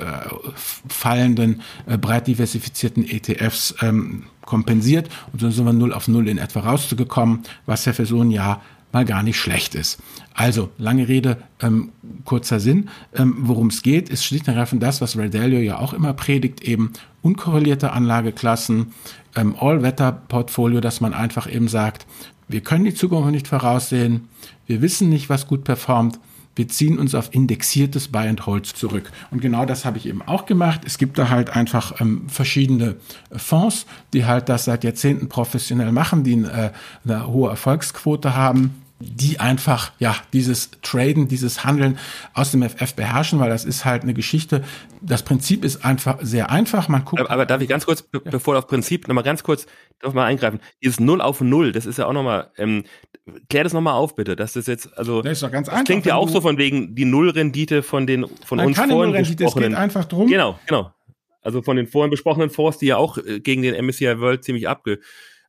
fallenden 0.88 1.61
äh, 1.88 1.97
breit 1.97 2.28
diversifizierten 2.28 3.07
ETFs 3.09 3.75
ähm, 3.82 4.23
kompensiert 4.45 5.09
und 5.34 5.39
so 5.39 5.49
sind 5.49 5.65
wir 5.65 5.73
null 5.73 5.93
auf 5.93 6.07
null 6.07 6.28
in 6.28 6.38
etwa 6.38 6.59
rausgekommen, 6.59 7.43
was 7.65 7.86
ja 7.86 7.93
für 7.93 8.05
so 8.05 8.21
ein 8.21 8.32
Jahr 8.32 8.61
mal 8.91 9.05
gar 9.05 9.23
nicht 9.23 9.38
schlecht 9.38 9.75
ist. 9.75 9.99
Also, 10.34 10.69
lange 10.78 11.07
Rede, 11.07 11.38
ähm, 11.61 11.91
kurzer 12.23 12.59
Sinn. 12.59 12.89
Ähm, 13.15 13.36
Worum 13.39 13.67
es 13.67 13.82
geht, 13.82 14.09
ist 14.09 14.23
schlicht 14.23 14.47
und 14.47 14.53
ergreifend 14.53 14.84
das, 14.84 15.01
was 15.01 15.17
Ray 15.17 15.30
Dalio 15.30 15.59
ja 15.59 15.80
auch 15.80 15.93
immer 15.93 16.13
predigt, 16.13 16.61
eben 16.61 16.93
unkorrelierte 17.28 17.91
Anlageklassen, 17.91 18.93
ähm, 19.36 19.55
All-Wetter-Portfolio, 19.59 20.80
dass 20.80 21.01
man 21.01 21.13
einfach 21.13 21.51
eben 21.51 21.67
sagt, 21.67 22.07
wir 22.47 22.61
können 22.61 22.86
die 22.86 22.93
Zukunft 22.93 23.32
nicht 23.32 23.49
voraussehen, 23.49 24.30
wir 24.65 24.82
wissen 24.82 25.09
nicht, 25.09 25.30
was 25.30 25.45
gut 25.45 25.65
performt, 25.65 26.19
wir 26.55 26.69
ziehen 26.69 26.97
uns 26.97 27.13
auf 27.13 27.30
indexiertes 27.34 28.07
Buy 28.07 28.30
and 28.30 28.45
Hold 28.45 28.65
zurück. 28.65 29.11
Und 29.30 29.41
genau 29.41 29.65
das 29.65 29.84
habe 29.86 29.97
ich 29.97 30.07
eben 30.07 30.21
auch 30.23 30.45
gemacht. 30.45 30.82
Es 30.86 30.97
gibt 30.97 31.19
da 31.19 31.30
halt 31.30 31.51
einfach 31.51 31.99
ähm, 32.01 32.28
verschiedene 32.30 32.95
Fonds, 33.32 33.86
die 34.13 34.25
halt 34.25 34.49
das 34.49 34.65
seit 34.65 34.84
Jahrzehnten 34.84 35.28
professionell 35.30 35.91
machen, 35.91 36.23
die 36.23 36.34
äh, 36.41 36.71
eine 37.03 37.28
hohe 37.28 37.49
Erfolgsquote 37.51 38.36
haben 38.36 38.86
die 38.99 39.39
einfach 39.39 39.91
ja 39.99 40.15
dieses 40.33 40.71
Traden, 40.81 41.27
dieses 41.27 41.63
Handeln 41.63 41.99
aus 42.33 42.51
dem 42.51 42.67
FF 42.67 42.95
beherrschen, 42.95 43.39
weil 43.39 43.49
das 43.49 43.63
ist 43.63 43.85
halt 43.85 44.03
eine 44.03 44.13
Geschichte. 44.13 44.63
Das 45.01 45.23
Prinzip 45.23 45.63
ist 45.63 45.85
einfach 45.85 46.17
sehr 46.21 46.49
einfach. 46.49 46.89
Man 46.89 47.05
guckt. 47.05 47.21
Aber, 47.21 47.29
aber 47.29 47.45
darf 47.45 47.61
ich 47.61 47.69
ganz 47.69 47.85
kurz, 47.85 48.01
be 48.01 48.21
ja. 48.25 48.31
bevor 48.31 48.55
du 48.55 48.59
auf 48.59 48.67
Prinzip 48.67 49.07
nochmal 49.07 49.23
ganz 49.23 49.43
kurz 49.43 49.67
darf 49.99 50.13
mal 50.13 50.25
eingreifen? 50.25 50.59
Dieses 50.83 50.99
Null 50.99 51.21
auf 51.21 51.41
Null, 51.41 51.71
das 51.71 51.85
ist 51.85 51.99
ja 51.99 52.07
auch 52.07 52.13
nochmal. 52.13 52.51
Ähm, 52.57 52.85
klär 53.49 53.63
das 53.63 53.73
nochmal 53.73 53.93
auf 53.93 54.15
bitte. 54.15 54.35
Das 54.35 54.55
ist 54.55 54.67
jetzt 54.67 54.97
also. 54.97 55.21
Das 55.21 55.33
ist 55.33 55.43
doch 55.43 55.51
ganz 55.51 55.67
das 55.67 55.75
einfach. 55.75 55.85
Klingt 55.85 56.05
ja 56.07 56.15
auch 56.15 56.29
so 56.29 56.41
von 56.41 56.57
wegen 56.57 56.95
die 56.95 57.05
Nullrendite 57.05 57.83
von 57.83 58.07
den 58.07 58.25
von 58.45 58.57
Nein, 58.57 58.67
uns 58.67 58.77
keine 58.77 58.93
vorhin 58.93 59.11
Nullrendite. 59.11 59.45
Es 59.45 59.53
geht 59.53 59.75
einfach 59.75 60.05
drum. 60.05 60.27
Genau, 60.27 60.57
genau. 60.65 60.91
Also 61.43 61.61
von 61.61 61.77
den 61.77 61.87
vorhin 61.87 62.09
besprochenen 62.09 62.49
Fonds, 62.49 62.79
die 62.79 62.87
ja 62.87 62.97
auch 62.97 63.19
äh, 63.19 63.39
gegen 63.39 63.61
den 63.61 63.85
MSCI 63.85 64.19
World 64.19 64.43
ziemlich 64.43 64.67
abge 64.67 64.99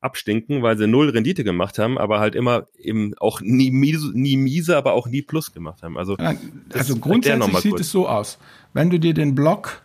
abstinken, 0.01 0.63
weil 0.63 0.79
sie 0.79 0.87
null 0.87 1.11
Rendite 1.11 1.45
gemacht 1.45 1.79
haben, 1.79 1.99
aber 1.99 2.21
halt 2.21 2.35
immer 2.35 2.67
eben 2.79 3.15
auch 3.19 3.41
nie 3.41 3.71
miese, 3.71 4.11
nie 4.15 4.37
miese 4.37 4.77
aber 4.77 4.93
auch 4.93 5.07
nie 5.07 5.23
Plus 5.23 5.53
gemacht 5.53 5.83
haben. 5.83 5.99
Also, 5.99 6.17
also 6.73 6.97
grundsätzlich 6.97 7.59
sieht 7.59 7.81
es 7.81 7.91
so 7.91 8.09
aus. 8.09 8.39
Wenn 8.73 8.91
du 8.91 8.99
dir 8.99 9.15
den 9.15 9.35
Block 9.35 9.83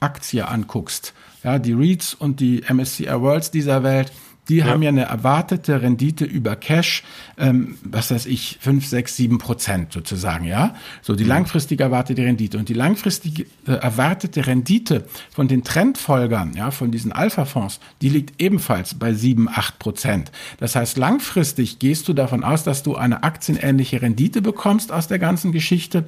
Aktie 0.00 0.46
anguckst, 0.46 1.14
ja, 1.42 1.58
die 1.58 1.72
REITs 1.72 2.14
und 2.14 2.40
die 2.40 2.62
MSCI 2.68 3.20
Worlds 3.20 3.50
dieser 3.50 3.82
Welt, 3.82 4.12
die 4.48 4.56
ja. 4.56 4.66
haben 4.66 4.82
ja 4.82 4.90
eine 4.90 5.04
erwartete 5.04 5.80
Rendite 5.82 6.24
über 6.24 6.56
Cash, 6.56 7.02
ähm, 7.38 7.78
was 7.82 8.10
weiß 8.10 8.26
ich, 8.26 8.58
fünf, 8.60 8.86
sechs, 8.86 9.16
sieben 9.16 9.38
Prozent 9.38 9.92
sozusagen, 9.92 10.44
ja. 10.44 10.74
So 11.02 11.14
die 11.14 11.24
mhm. 11.24 11.30
langfristig 11.30 11.80
erwartete 11.80 12.22
Rendite. 12.22 12.58
Und 12.58 12.68
die 12.68 12.74
langfristig 12.74 13.46
äh, 13.66 13.72
erwartete 13.72 14.46
Rendite 14.46 15.06
von 15.30 15.48
den 15.48 15.64
Trendfolgern, 15.64 16.54
ja, 16.54 16.70
von 16.70 16.90
diesen 16.90 17.12
Alpha-Fonds, 17.12 17.80
die 18.02 18.08
liegt 18.08 18.40
ebenfalls 18.40 18.94
bei 18.94 19.14
sieben, 19.14 19.48
acht 19.48 19.78
Prozent. 19.78 20.30
Das 20.58 20.76
heißt, 20.76 20.98
langfristig 20.98 21.78
gehst 21.78 22.08
du 22.08 22.12
davon 22.12 22.44
aus, 22.44 22.64
dass 22.64 22.82
du 22.82 22.96
eine 22.96 23.22
aktienähnliche 23.22 24.02
Rendite 24.02 24.42
bekommst 24.42 24.92
aus 24.92 25.08
der 25.08 25.18
ganzen 25.18 25.52
Geschichte 25.52 26.06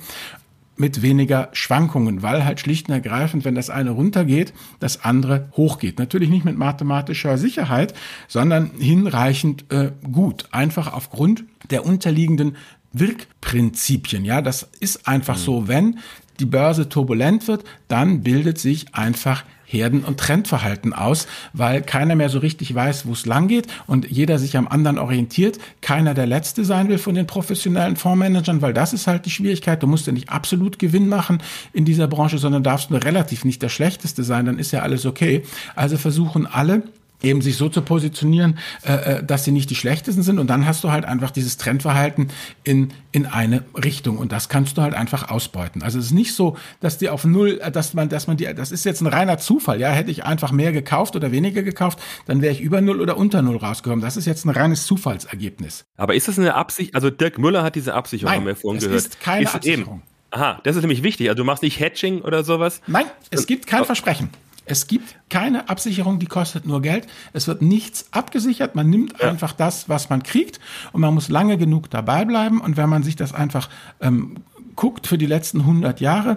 mit 0.77 1.03
weniger 1.03 1.49
Schwankungen, 1.53 2.23
weil 2.23 2.45
halt 2.45 2.61
schlicht 2.61 2.89
und 2.89 2.95
ergreifend, 2.95 3.45
wenn 3.45 3.55
das 3.55 3.71
eine 3.71 3.91
runtergeht, 3.91 4.53
das 4.79 5.05
andere 5.05 5.49
hochgeht. 5.57 5.99
Natürlich 5.99 6.29
nicht 6.29 6.45
mit 6.45 6.57
mathematischer 6.57 7.39
Sicherheit, 7.39 7.95
sondern 8.29 8.71
hinreichend 8.79 9.71
äh, 9.71 9.93
gut. 10.11 10.49
Einfach 10.51 10.93
aufgrund 10.93 11.45
der 11.71 11.87
unterliegenden 11.87 12.57
Wirkprinzipien. 12.93 14.25
Ja, 14.25 14.43
das 14.43 14.69
ist 14.81 15.09
einfach 15.09 15.37
mhm. 15.37 15.43
so, 15.43 15.69
wenn 15.69 15.99
die 16.41 16.47
Börse 16.47 16.89
turbulent 16.89 17.49
wird, 17.49 17.65
dann 17.89 18.23
bildet 18.23 18.59
sich 18.59 18.95
einfach 18.95 19.45
Herden- 19.67 20.05
und 20.05 20.19
Trendverhalten 20.19 20.93
aus, 20.93 21.27
weil 21.53 21.83
keiner 21.83 22.15
mehr 22.15 22.29
so 22.29 22.39
richtig 22.39 22.75
weiß, 22.75 23.07
wo 23.07 23.13
es 23.13 23.27
lang 23.27 23.49
geht 23.49 23.67
und 23.87 24.11
jeder 24.11 24.39
sich 24.39 24.57
am 24.57 24.69
anderen 24.69 24.99
orientiert. 24.99 25.59
Keiner 25.81 26.15
der 26.15 26.27
Letzte 26.27 26.65
sein 26.65 26.89
will 26.89 26.99
von 26.99 27.15
den 27.15 27.27
professionellen 27.27 27.97
Fondsmanagern, 27.97 28.63
weil 28.63 28.73
das 28.73 28.93
ist 28.93 29.07
halt 29.07 29.27
die 29.27 29.31
Schwierigkeit. 29.31 29.83
Du 29.83 29.87
musst 29.87 30.07
ja 30.07 30.13
nicht 30.13 30.31
absolut 30.31 30.79
Gewinn 30.79 31.09
machen 31.09 31.43
in 31.73 31.85
dieser 31.85 32.07
Branche, 32.07 32.39
sondern 32.39 32.63
darfst 32.63 32.91
nur 32.91 33.05
relativ 33.05 33.45
nicht 33.45 33.63
der 33.63 33.69
Schlechteste 33.69 34.23
sein, 34.23 34.47
dann 34.47 34.59
ist 34.59 34.73
ja 34.73 34.81
alles 34.81 35.05
okay. 35.07 35.43
Also 35.75 35.99
versuchen 35.99 36.47
alle, 36.47 36.83
eben 37.23 37.43
sich 37.43 37.57
so 37.57 37.69
zu 37.69 37.83
positionieren, 37.83 38.59
äh, 38.85 38.93
äh, 38.93 39.25
dass 39.25 39.45
sie 39.45 39.53
nicht 39.53 39.71
die 39.71 39.75
schlechtesten 39.75 40.23
sind 40.23 40.39
und 40.39 40.49
dann 40.49 40.67
hast 40.67 40.85
du 40.85 40.91
halt 40.91 41.05
einfach 41.05 41.31
dieses 41.31 41.57
Trendverhalten 41.57 42.29
in 42.65 42.93
in 43.13 43.25
eine 43.25 43.65
Richtung 43.75 44.19
und 44.19 44.31
das 44.31 44.51
kannst 44.51 44.77
du 44.77 44.83
halt 44.83 44.93
einfach 44.93 45.31
ausbeuten. 45.31 45.83
Also 45.83 45.99
es 45.99 46.07
ist 46.07 46.13
nicht 46.13 46.35
so, 46.35 46.59
dass 46.81 46.99
die 46.99 47.09
auf 47.09 47.25
null, 47.25 47.59
äh, 47.63 47.71
dass 47.71 47.95
man, 47.95 48.11
dass 48.11 48.27
man 48.27 48.37
die, 48.37 48.45
das 48.55 48.73
ist 48.73 48.85
jetzt 48.85 49.01
ein 49.01 49.07
reiner 49.07 49.39
Zufall. 49.39 49.81
Ja, 49.81 49.91
hätte 49.91 50.11
ich 50.11 50.25
einfach 50.25 50.53
mehr 50.53 50.73
gekauft 50.73 51.17
oder 51.17 51.33
weniger 51.33 51.63
gekauft, 51.63 51.99
dann 52.27 52.43
wäre 52.43 52.53
ich 52.53 52.61
über 52.61 52.83
null 52.83 53.01
oder 53.01 53.17
unter 53.17 53.41
null 53.41 53.57
rausgekommen. 53.57 54.03
Das 54.03 54.19
ist 54.19 54.27
jetzt 54.27 54.45
ein 54.45 54.51
reines 54.51 54.85
Zufallsergebnis. 54.85 55.87
Aber 55.97 56.15
ist 56.15 56.29
das 56.29 56.39
eine 56.39 56.55
Absicht? 56.55 56.95
Also 56.95 57.09
Dirk 57.09 57.39
Müller 57.39 57.63
hat 57.63 57.75
diese 57.75 57.95
Absicherung, 57.95 58.31
Nein, 58.33 58.41
haben 58.41 58.47
wir 58.49 58.57
vorhin 58.57 58.81
gehört. 58.81 58.97
Ist 58.97 59.21
keine 59.21 59.45
ist 59.45 59.55
Absicherung. 59.55 59.95
Eben. 59.95 60.17
Aha, 60.33 60.61
das 60.65 60.77
ist 60.77 60.83
nämlich 60.83 61.03
wichtig. 61.03 61.31
Also 61.31 61.39
du 61.39 61.45
machst 61.45 61.63
nicht 61.63 61.81
Hedging 61.81 62.21
oder 62.21 62.45
sowas? 62.45 62.83
Nein, 62.87 63.07
es 63.31 63.47
gibt 63.47 63.67
kein 63.67 63.87
Versprechen. 63.87 64.29
Es 64.67 64.89
gibt 64.89 65.17
keine 65.31 65.69
Absicherung, 65.69 66.19
die 66.19 66.27
kostet 66.27 66.67
nur 66.67 66.83
Geld. 66.83 67.07
Es 67.33 67.47
wird 67.47 67.63
nichts 67.63 68.07
abgesichert. 68.11 68.75
Man 68.75 68.91
nimmt 68.91 69.19
ja. 69.21 69.31
einfach 69.31 69.53
das, 69.53 69.89
was 69.89 70.11
man 70.11 70.23
kriegt 70.23 70.61
und 70.93 71.01
man 71.01 71.15
muss 71.15 71.29
lange 71.29 71.57
genug 71.57 71.89
dabei 71.89 72.25
bleiben. 72.25 72.61
Und 72.61 72.77
wenn 72.77 72.91
man 72.91 73.03
sich 73.03 73.17
das 73.17 73.33
einfach 73.33 73.71
ähm, 74.01 74.39
guckt 74.75 75.07
für 75.07 75.19
die 75.19 75.27
letzten 75.27 75.61
100 75.61 76.01
Jahre, 76.01 76.37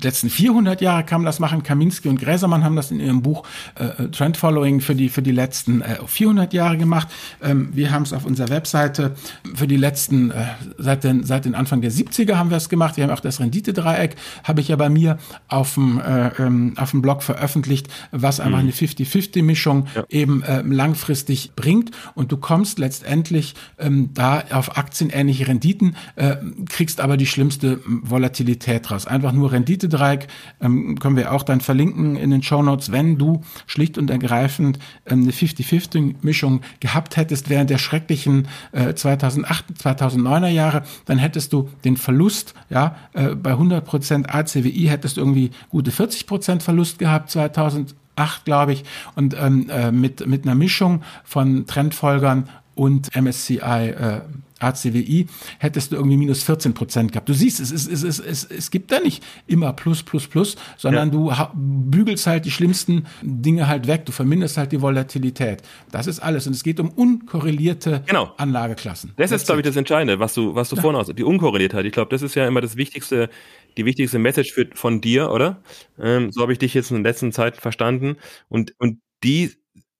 letzten 0.00 0.30
400 0.30 0.80
Jahre 0.80 1.04
kann 1.04 1.20
man 1.20 1.26
das 1.26 1.40
machen. 1.40 1.62
Kaminski 1.62 2.08
und 2.08 2.20
Gräsermann 2.20 2.64
haben 2.64 2.76
das 2.76 2.90
in 2.90 3.00
ihrem 3.00 3.22
Buch 3.22 3.44
äh, 3.74 4.08
Trend 4.08 4.36
Following 4.36 4.80
für 4.80 4.94
die 4.94 5.08
für 5.08 5.22
die 5.22 5.32
letzten 5.32 5.82
äh, 5.82 5.98
400 6.06 6.52
Jahre 6.52 6.76
gemacht. 6.76 7.08
Ähm, 7.42 7.70
wir 7.72 7.90
haben 7.90 8.02
es 8.02 8.12
auf 8.12 8.24
unserer 8.24 8.48
Webseite 8.50 9.14
für 9.54 9.66
die 9.66 9.76
letzten 9.76 10.30
äh, 10.30 10.46
seit 10.78 11.04
den 11.04 11.24
seit 11.24 11.44
den 11.44 11.54
Anfang 11.54 11.80
der 11.80 11.92
70er 11.92 12.36
haben 12.36 12.50
wir 12.50 12.56
es 12.56 12.68
gemacht. 12.68 12.96
Wir 12.96 13.04
haben 13.04 13.10
auch 13.10 13.20
das 13.20 13.40
Renditedreieck 13.40 14.16
habe 14.42 14.60
ich 14.60 14.68
ja 14.68 14.76
bei 14.76 14.88
mir 14.88 15.18
auf 15.48 15.74
dem 15.74 16.00
äh, 16.00 16.28
ähm, 16.38 16.74
auf 16.76 16.90
dem 16.90 17.02
Blog 17.02 17.22
veröffentlicht, 17.22 17.88
was 18.10 18.40
einfach 18.40 18.62
mhm. 18.62 18.68
eine 18.68 18.72
50-50 18.72 19.42
Mischung 19.42 19.86
ja. 19.94 20.04
eben 20.08 20.42
äh, 20.42 20.62
langfristig 20.62 21.52
bringt 21.56 21.90
und 22.14 22.32
du 22.32 22.36
kommst 22.36 22.78
letztendlich 22.78 23.54
ähm, 23.78 24.10
da 24.14 24.44
auf 24.50 24.76
aktienähnliche 24.76 25.48
Renditen, 25.48 25.96
äh, 26.16 26.36
kriegst 26.68 27.00
aber 27.00 27.16
die 27.16 27.26
schlimmste 27.26 27.80
Volatilität 27.86 28.90
raus. 28.90 29.06
Einfach 29.06 29.32
nur 29.32 29.52
Rendite 29.52 29.73
Renditedreieck 29.74 30.28
ähm, 30.60 30.98
können 30.98 31.16
wir 31.16 31.32
auch 31.32 31.42
dann 31.42 31.60
verlinken 31.60 32.16
in 32.16 32.30
den 32.30 32.42
Show 32.42 32.62
Notes, 32.62 32.92
wenn 32.92 33.18
du 33.18 33.42
schlicht 33.66 33.98
und 33.98 34.10
ergreifend 34.10 34.78
ähm, 35.06 35.22
eine 35.22 35.32
50-50-Mischung 35.32 36.60
gehabt 36.80 37.16
hättest 37.16 37.50
während 37.50 37.70
der 37.70 37.78
schrecklichen 37.78 38.48
äh, 38.72 38.94
2008, 38.94 39.64
2009er 39.82 40.48
Jahre, 40.48 40.82
dann 41.06 41.18
hättest 41.18 41.52
du 41.52 41.68
den 41.84 41.96
Verlust, 41.96 42.54
ja, 42.70 42.96
äh, 43.12 43.34
bei 43.34 43.52
100% 43.52 44.28
ACWI 44.28 44.86
hättest 44.88 45.16
du 45.16 45.20
irgendwie 45.20 45.50
gute 45.70 45.90
40% 45.90 46.60
Verlust 46.60 46.98
gehabt 46.98 47.30
2008, 47.30 48.44
glaube 48.44 48.72
ich, 48.72 48.84
und 49.16 49.36
ähm, 49.38 49.68
äh, 49.70 49.90
mit, 49.90 50.26
mit 50.26 50.44
einer 50.44 50.54
Mischung 50.54 51.02
von 51.24 51.66
Trendfolgern 51.66 52.48
und 52.74 53.14
MSCI 53.14 53.58
äh, 53.58 54.20
ACWI, 54.60 55.26
hättest 55.58 55.92
du 55.92 55.96
irgendwie 55.96 56.16
minus 56.16 56.42
14 56.42 56.74
Prozent 56.74 57.12
gehabt. 57.12 57.28
Du 57.28 57.34
siehst, 57.34 57.60
es, 57.60 57.70
es, 57.70 57.86
es, 57.86 58.18
es, 58.18 58.44
es, 58.44 58.70
gibt 58.70 58.92
da 58.92 59.00
nicht 59.00 59.22
immer 59.46 59.72
Plus, 59.72 60.02
Plus, 60.02 60.26
Plus, 60.26 60.56
sondern 60.76 61.08
ja. 61.12 61.50
du 61.52 61.90
bügelst 61.90 62.26
halt 62.26 62.44
die 62.44 62.50
schlimmsten 62.50 63.06
Dinge 63.22 63.66
halt 63.66 63.86
weg. 63.86 64.06
Du 64.06 64.12
verminderst 64.12 64.56
halt 64.56 64.72
die 64.72 64.80
Volatilität. 64.80 65.62
Das 65.90 66.06
ist 66.06 66.20
alles. 66.20 66.46
Und 66.46 66.54
es 66.54 66.62
geht 66.62 66.80
um 66.80 66.90
unkorrelierte 66.90 68.02
genau. 68.06 68.32
Anlageklassen. 68.36 69.12
Das, 69.16 69.30
das 69.30 69.42
ist, 69.42 69.46
glaube 69.46 69.60
ich, 69.60 69.66
das 69.66 69.76
Entscheidende, 69.76 70.18
was 70.18 70.34
du, 70.34 70.54
was 70.54 70.68
du 70.68 70.76
ja. 70.76 70.82
vorhin 70.82 71.00
hast. 71.00 71.16
Die 71.18 71.24
Unkorreliertheit. 71.24 71.84
Ich 71.84 71.92
glaube, 71.92 72.10
das 72.10 72.22
ist 72.22 72.34
ja 72.34 72.46
immer 72.46 72.60
das 72.60 72.76
wichtigste, 72.76 73.28
die 73.76 73.84
wichtigste 73.84 74.18
Message 74.18 74.52
für, 74.52 74.68
von 74.74 75.00
dir, 75.00 75.30
oder? 75.30 75.62
Ähm, 75.98 76.30
so 76.30 76.42
habe 76.42 76.52
ich 76.52 76.58
dich 76.58 76.74
jetzt 76.74 76.90
in 76.90 77.02
der 77.02 77.12
letzten 77.12 77.32
Zeit 77.32 77.56
verstanden. 77.56 78.16
Und, 78.48 78.74
und 78.78 79.00
die 79.22 79.52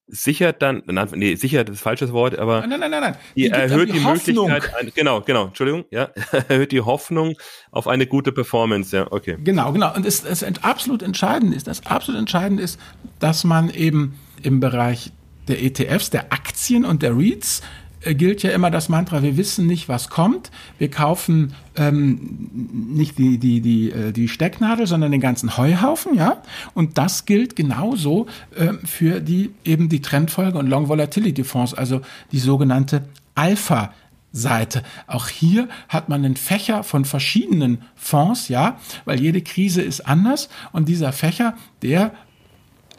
sichert 0.07 0.61
dann, 0.61 0.83
nee, 1.15 1.35
sichert 1.35 1.71
ist 1.71 1.81
falsches 1.81 2.13
Wort, 2.13 2.39
aber 2.39 2.67
nein, 2.67 2.81
nein, 2.81 2.91
nein, 2.91 3.01
nein. 3.01 3.17
Die, 3.35 3.43
die 3.43 3.49
erhöht 3.51 3.89
die, 3.89 3.93
die 3.95 4.01
Möglichkeit, 4.01 4.95
genau, 4.95 5.21
genau, 5.23 5.47
Entschuldigung, 5.47 5.85
ja, 5.91 6.11
erhöht 6.49 6.73
die 6.73 6.83
Hoffnung 6.83 7.37
auf 7.71 7.89
eine 7.89 8.07
gute 8.07 8.33
Performance, 8.33 8.97
ja, 8.97 9.07
okay. 9.11 9.39
Genau, 9.43 9.73
genau. 9.73 9.95
Und 9.95 10.05
es, 10.05 10.25
es 10.25 10.45
absolut 10.63 11.03
entscheidend 11.03 11.55
ist, 11.55 11.67
das 11.67 11.87
absolut 11.87 12.19
entscheidend 12.19 12.61
ist, 12.61 12.79
dass 13.19 13.45
man 13.45 13.71
eben 13.71 14.19
im 14.43 14.61
Bereich 14.61 15.11
der 15.49 15.63
ETFs, 15.63 16.11
der 16.11 16.33
Aktien 16.33 16.85
und 16.85 17.03
der 17.03 17.17
REITs 17.17 17.63
gilt 18.13 18.43
ja 18.43 18.51
immer 18.51 18.71
das 18.71 18.89
Mantra, 18.89 19.23
wir 19.23 19.37
wissen 19.37 19.67
nicht, 19.67 19.89
was 19.89 20.11
kommt. 20.11 20.51
Wir 20.79 20.91
kaufen 20.91 21.55
ähm, 21.77 22.51
nicht 22.53 23.19
die, 23.19 23.39
die, 23.39 23.61
die, 23.61 23.91
äh, 23.91 24.13
die 24.13 24.29
Stecknadel, 24.29 24.87
sondern 24.87 25.13
den 25.13 25.21
ganzen 25.21 25.57
Heuhaufen, 25.57 26.15
ja. 26.15 26.43
Und 26.75 26.99
das 26.99 27.25
gilt 27.25 27.57
genauso 27.57 28.27
äh, 28.55 28.75
für 28.85 29.21
die 29.21 29.53
eben 29.65 29.89
die 29.89 30.03
Trendfolge 30.03 30.59
und 30.59 30.69
Long 30.69 30.89
Volatility 30.89 31.45
Fonds, 31.45 31.73
also 31.73 32.01
die 32.33 32.39
sogenannte 32.39 33.05
Alpha 33.35 33.93
Seite. 34.35 34.83
Auch 35.07 35.29
hier 35.29 35.69
hat 35.89 36.09
man 36.09 36.25
einen 36.25 36.37
Fächer 36.37 36.83
von 36.83 37.05
verschiedenen 37.05 37.83
Fonds, 37.95 38.49
ja, 38.49 38.79
weil 39.05 39.21
jede 39.21 39.41
Krise 39.41 39.81
ist 39.81 40.01
anders 40.01 40.49
und 40.73 40.89
dieser 40.89 41.13
Fächer, 41.13 41.55
der 41.83 42.13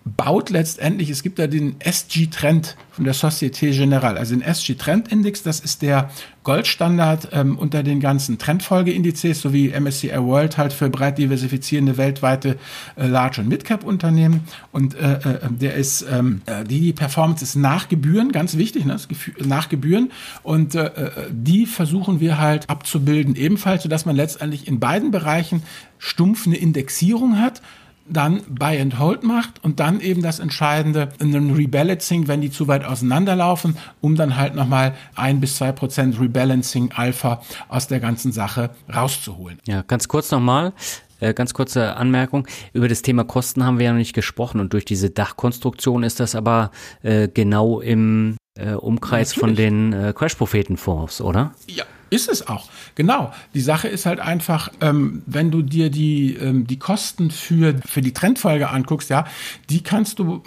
baut 0.06 0.52
letztendlich, 0.52 1.10
es 1.10 1.24
gibt 1.24 1.40
da 1.40 1.48
den 1.48 1.78
SG-Trend 1.80 2.78
von 2.92 3.06
der 3.06 3.16
Societe 3.16 3.72
Generale, 3.72 4.20
also 4.20 4.36
den 4.36 4.44
SG-Trend-Index, 4.44 5.42
das 5.42 5.60
ist 5.60 5.82
der 5.82 6.12
Goldstandard 6.44 7.30
ähm, 7.32 7.58
unter 7.58 7.82
den 7.82 8.00
ganzen 8.00 8.38
Trendfolgeindizes 8.38 9.42
sowie 9.42 9.74
MSCI 9.78 10.16
World 10.20 10.60
halt 10.60 10.74
für 10.74 10.92
breit 10.92 11.18
diversifizierende 11.18 11.98
weltweite 11.98 12.58
äh, 12.96 13.08
Large- 13.08 13.42
und 13.42 13.50
Mid-Cap-Unternehmen. 13.50 14.42
Und 14.72 14.94
äh, 14.94 15.14
äh, 15.14 15.40
der 15.50 15.74
ist, 15.74 16.06
ähm, 16.10 16.44
äh, 16.46 16.64
die, 16.64 16.82
die 16.82 16.94
Performance 16.94 17.44
ist 17.44 17.56
nach 17.56 17.90
Gebühren, 17.90 18.32
ganz 18.32 18.58
wichtig, 18.58 18.86
ne, 18.86 18.98
nach 19.40 19.70
Gebühren. 19.70 20.12
Und 20.44 20.76
äh, 20.76 20.86
äh, 20.86 21.12
die 21.32 21.66
versuchen 21.66 22.20
wir 22.20 22.38
halt 22.38 22.70
abzubilden 22.70 23.36
ebenfalls, 23.36 23.82
sodass 23.82 24.06
man 24.06 24.16
letztendlich 24.16 24.68
in 24.68 24.80
beiden 24.80 25.10
Bereichen 25.10 25.64
stumpf 25.98 26.46
eine 26.46 26.58
Indexierung 26.58 27.40
hat, 27.40 27.64
dann 28.08 28.42
Buy 28.48 28.80
and 28.80 29.00
Hold 29.00 29.24
macht 29.24 29.64
und 29.64 29.80
dann 29.80 30.00
eben 30.00 30.22
das 30.22 30.40
Entscheidende, 30.40 31.10
ein 31.20 31.52
Rebalancing, 31.52 32.28
wenn 32.28 32.42
die 32.42 32.52
zu 32.52 32.68
weit 32.68 32.86
auseinanderlaufen, 32.86 33.78
um 34.02 34.16
dann 34.16 34.38
halt 34.38 34.56
nochmal 34.56 34.94
ein 35.16 35.40
bis 35.40 35.58
zwei 35.58 35.72
Prozent 35.72 36.20
Rebalancing 36.20 36.92
Alpha 36.96 37.42
aus 37.68 37.88
der 37.88 38.00
ganzen 38.00 38.32
Sache 38.32 38.70
rauszuholen. 38.94 39.60
Ja, 39.66 39.82
ganz 39.82 40.08
kurz 40.08 40.32
nochmal. 40.32 40.74
Äh, 41.20 41.34
ganz 41.34 41.54
kurze 41.54 41.96
Anmerkung. 41.96 42.46
Über 42.74 42.90
das 42.90 43.02
Thema 43.02 43.24
Kosten 43.24 43.64
haben 43.64 43.80
wir 43.80 43.86
ja 43.86 43.92
noch 43.92 44.00
nicht 44.00 44.14
gesprochen 44.14 44.60
und 44.60 44.74
durch 44.74 44.86
diese 44.86 45.10
Dachkonstruktion 45.10 46.04
ist 46.04 46.20
das 46.20 46.36
aber 46.36 46.72
äh, 47.04 47.30
genau 47.30 47.80
im 47.80 48.36
äh, 48.60 48.74
Umkreis 48.74 49.36
Natürlich. 49.36 49.40
von 49.40 49.56
den 49.56 49.94
äh, 49.94 50.14
Crash-Propheten-Fonds, 50.14 51.22
oder? 51.22 51.54
Ja, 51.68 51.86
ist 52.16 52.30
es 52.30 52.48
auch, 52.48 52.70
genau. 52.96 53.34
Die 53.54 53.62
Sache 53.62 53.88
ist 53.88 54.06
halt 54.06 54.20
einfach, 54.20 54.70
ähm, 54.82 55.22
wenn 55.26 55.52
du 55.52 55.62
dir 55.62 55.90
die, 55.90 56.36
ähm, 56.36 56.66
die 56.66 56.80
Kosten 56.80 57.30
für, 57.30 57.76
für 57.86 58.02
die 58.02 58.14
Trendfolge 58.14 58.70
anguckst, 58.70 59.10
ja, 59.10 59.26
die 59.70 59.84
kannst 59.84 60.20
du 60.20 60.42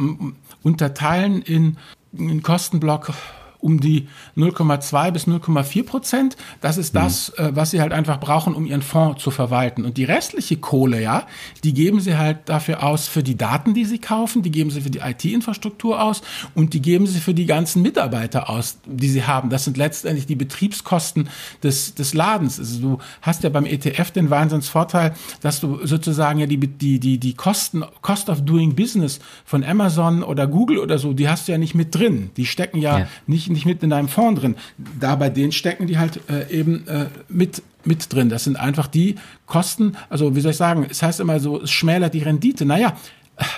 unterteilen 0.62 1.42
in, 1.42 1.76
in 2.12 2.42
Kostenblock 2.42 3.12
um 3.60 3.80
die 3.80 4.08
0,2 4.36 5.10
bis 5.10 5.26
0,4 5.26 5.84
Prozent. 5.84 6.36
Das 6.60 6.78
ist 6.78 6.94
das, 6.94 7.32
mhm. 7.36 7.44
äh, 7.44 7.56
was 7.56 7.70
sie 7.70 7.80
halt 7.80 7.92
einfach 7.92 8.20
brauchen, 8.20 8.54
um 8.54 8.66
ihren 8.66 8.82
Fonds 8.82 9.22
zu 9.22 9.30
verwalten. 9.30 9.84
Und 9.84 9.96
die 9.96 10.04
restliche 10.04 10.56
Kohle, 10.56 11.02
ja, 11.02 11.26
die 11.64 11.74
geben 11.74 12.00
sie 12.00 12.16
halt 12.16 12.48
dafür 12.48 12.82
aus 12.82 13.08
für 13.08 13.22
die 13.22 13.36
Daten, 13.36 13.74
die 13.74 13.84
sie 13.84 13.98
kaufen, 13.98 14.42
die 14.42 14.50
geben 14.50 14.70
sie 14.70 14.80
für 14.80 14.90
die 14.90 15.00
IT-Infrastruktur 15.00 16.02
aus 16.02 16.22
und 16.54 16.74
die 16.74 16.82
geben 16.82 17.06
sie 17.06 17.20
für 17.20 17.34
die 17.34 17.46
ganzen 17.46 17.82
Mitarbeiter 17.82 18.48
aus, 18.48 18.78
die 18.86 19.08
sie 19.08 19.24
haben. 19.24 19.50
Das 19.50 19.64
sind 19.64 19.76
letztendlich 19.76 20.26
die 20.26 20.36
Betriebskosten 20.36 21.28
des, 21.62 21.94
des 21.94 22.14
Ladens. 22.14 22.58
Also 22.58 22.80
du 22.80 22.98
hast 23.22 23.42
ja 23.42 23.50
beim 23.50 23.66
ETF 23.66 24.12
den 24.12 24.30
Wahnsinnsvorteil, 24.30 25.14
dass 25.40 25.60
du 25.60 25.84
sozusagen 25.84 26.38
ja 26.38 26.46
die, 26.46 26.58
die, 26.58 27.00
die, 27.00 27.18
die 27.18 27.34
Kosten, 27.34 27.84
Cost 28.02 28.30
of 28.30 28.42
Doing 28.42 28.76
Business 28.76 29.18
von 29.44 29.64
Amazon 29.64 30.22
oder 30.22 30.46
Google 30.46 30.78
oder 30.78 30.98
so, 30.98 31.12
die 31.12 31.28
hast 31.28 31.48
du 31.48 31.52
ja 31.52 31.58
nicht 31.58 31.74
mit 31.74 31.94
drin. 31.94 32.30
Die 32.36 32.46
stecken 32.46 32.78
ja, 32.78 33.00
ja. 33.00 33.08
nicht 33.26 33.47
nicht, 33.48 33.66
mit 33.66 33.82
in 33.82 33.90
deinem 33.90 34.08
Fonds 34.08 34.40
drin. 34.40 34.56
Da 35.00 35.16
bei 35.16 35.30
denen 35.30 35.52
stecken 35.52 35.86
die 35.86 35.98
halt 35.98 36.20
äh, 36.28 36.50
eben 36.50 36.86
äh, 36.88 37.06
mit 37.28 37.62
mit 37.84 38.12
drin. 38.12 38.28
Das 38.28 38.44
sind 38.44 38.56
einfach 38.56 38.86
die 38.86 39.14
Kosten, 39.46 39.96
also 40.10 40.36
wie 40.36 40.40
soll 40.40 40.50
ich 40.50 40.56
sagen, 40.56 40.86
es 40.90 41.02
heißt 41.02 41.20
immer 41.20 41.40
so, 41.40 41.62
es 41.62 41.70
schmälert 41.70 42.12
die 42.12 42.22
Rendite. 42.22 42.66
Naja, 42.66 42.96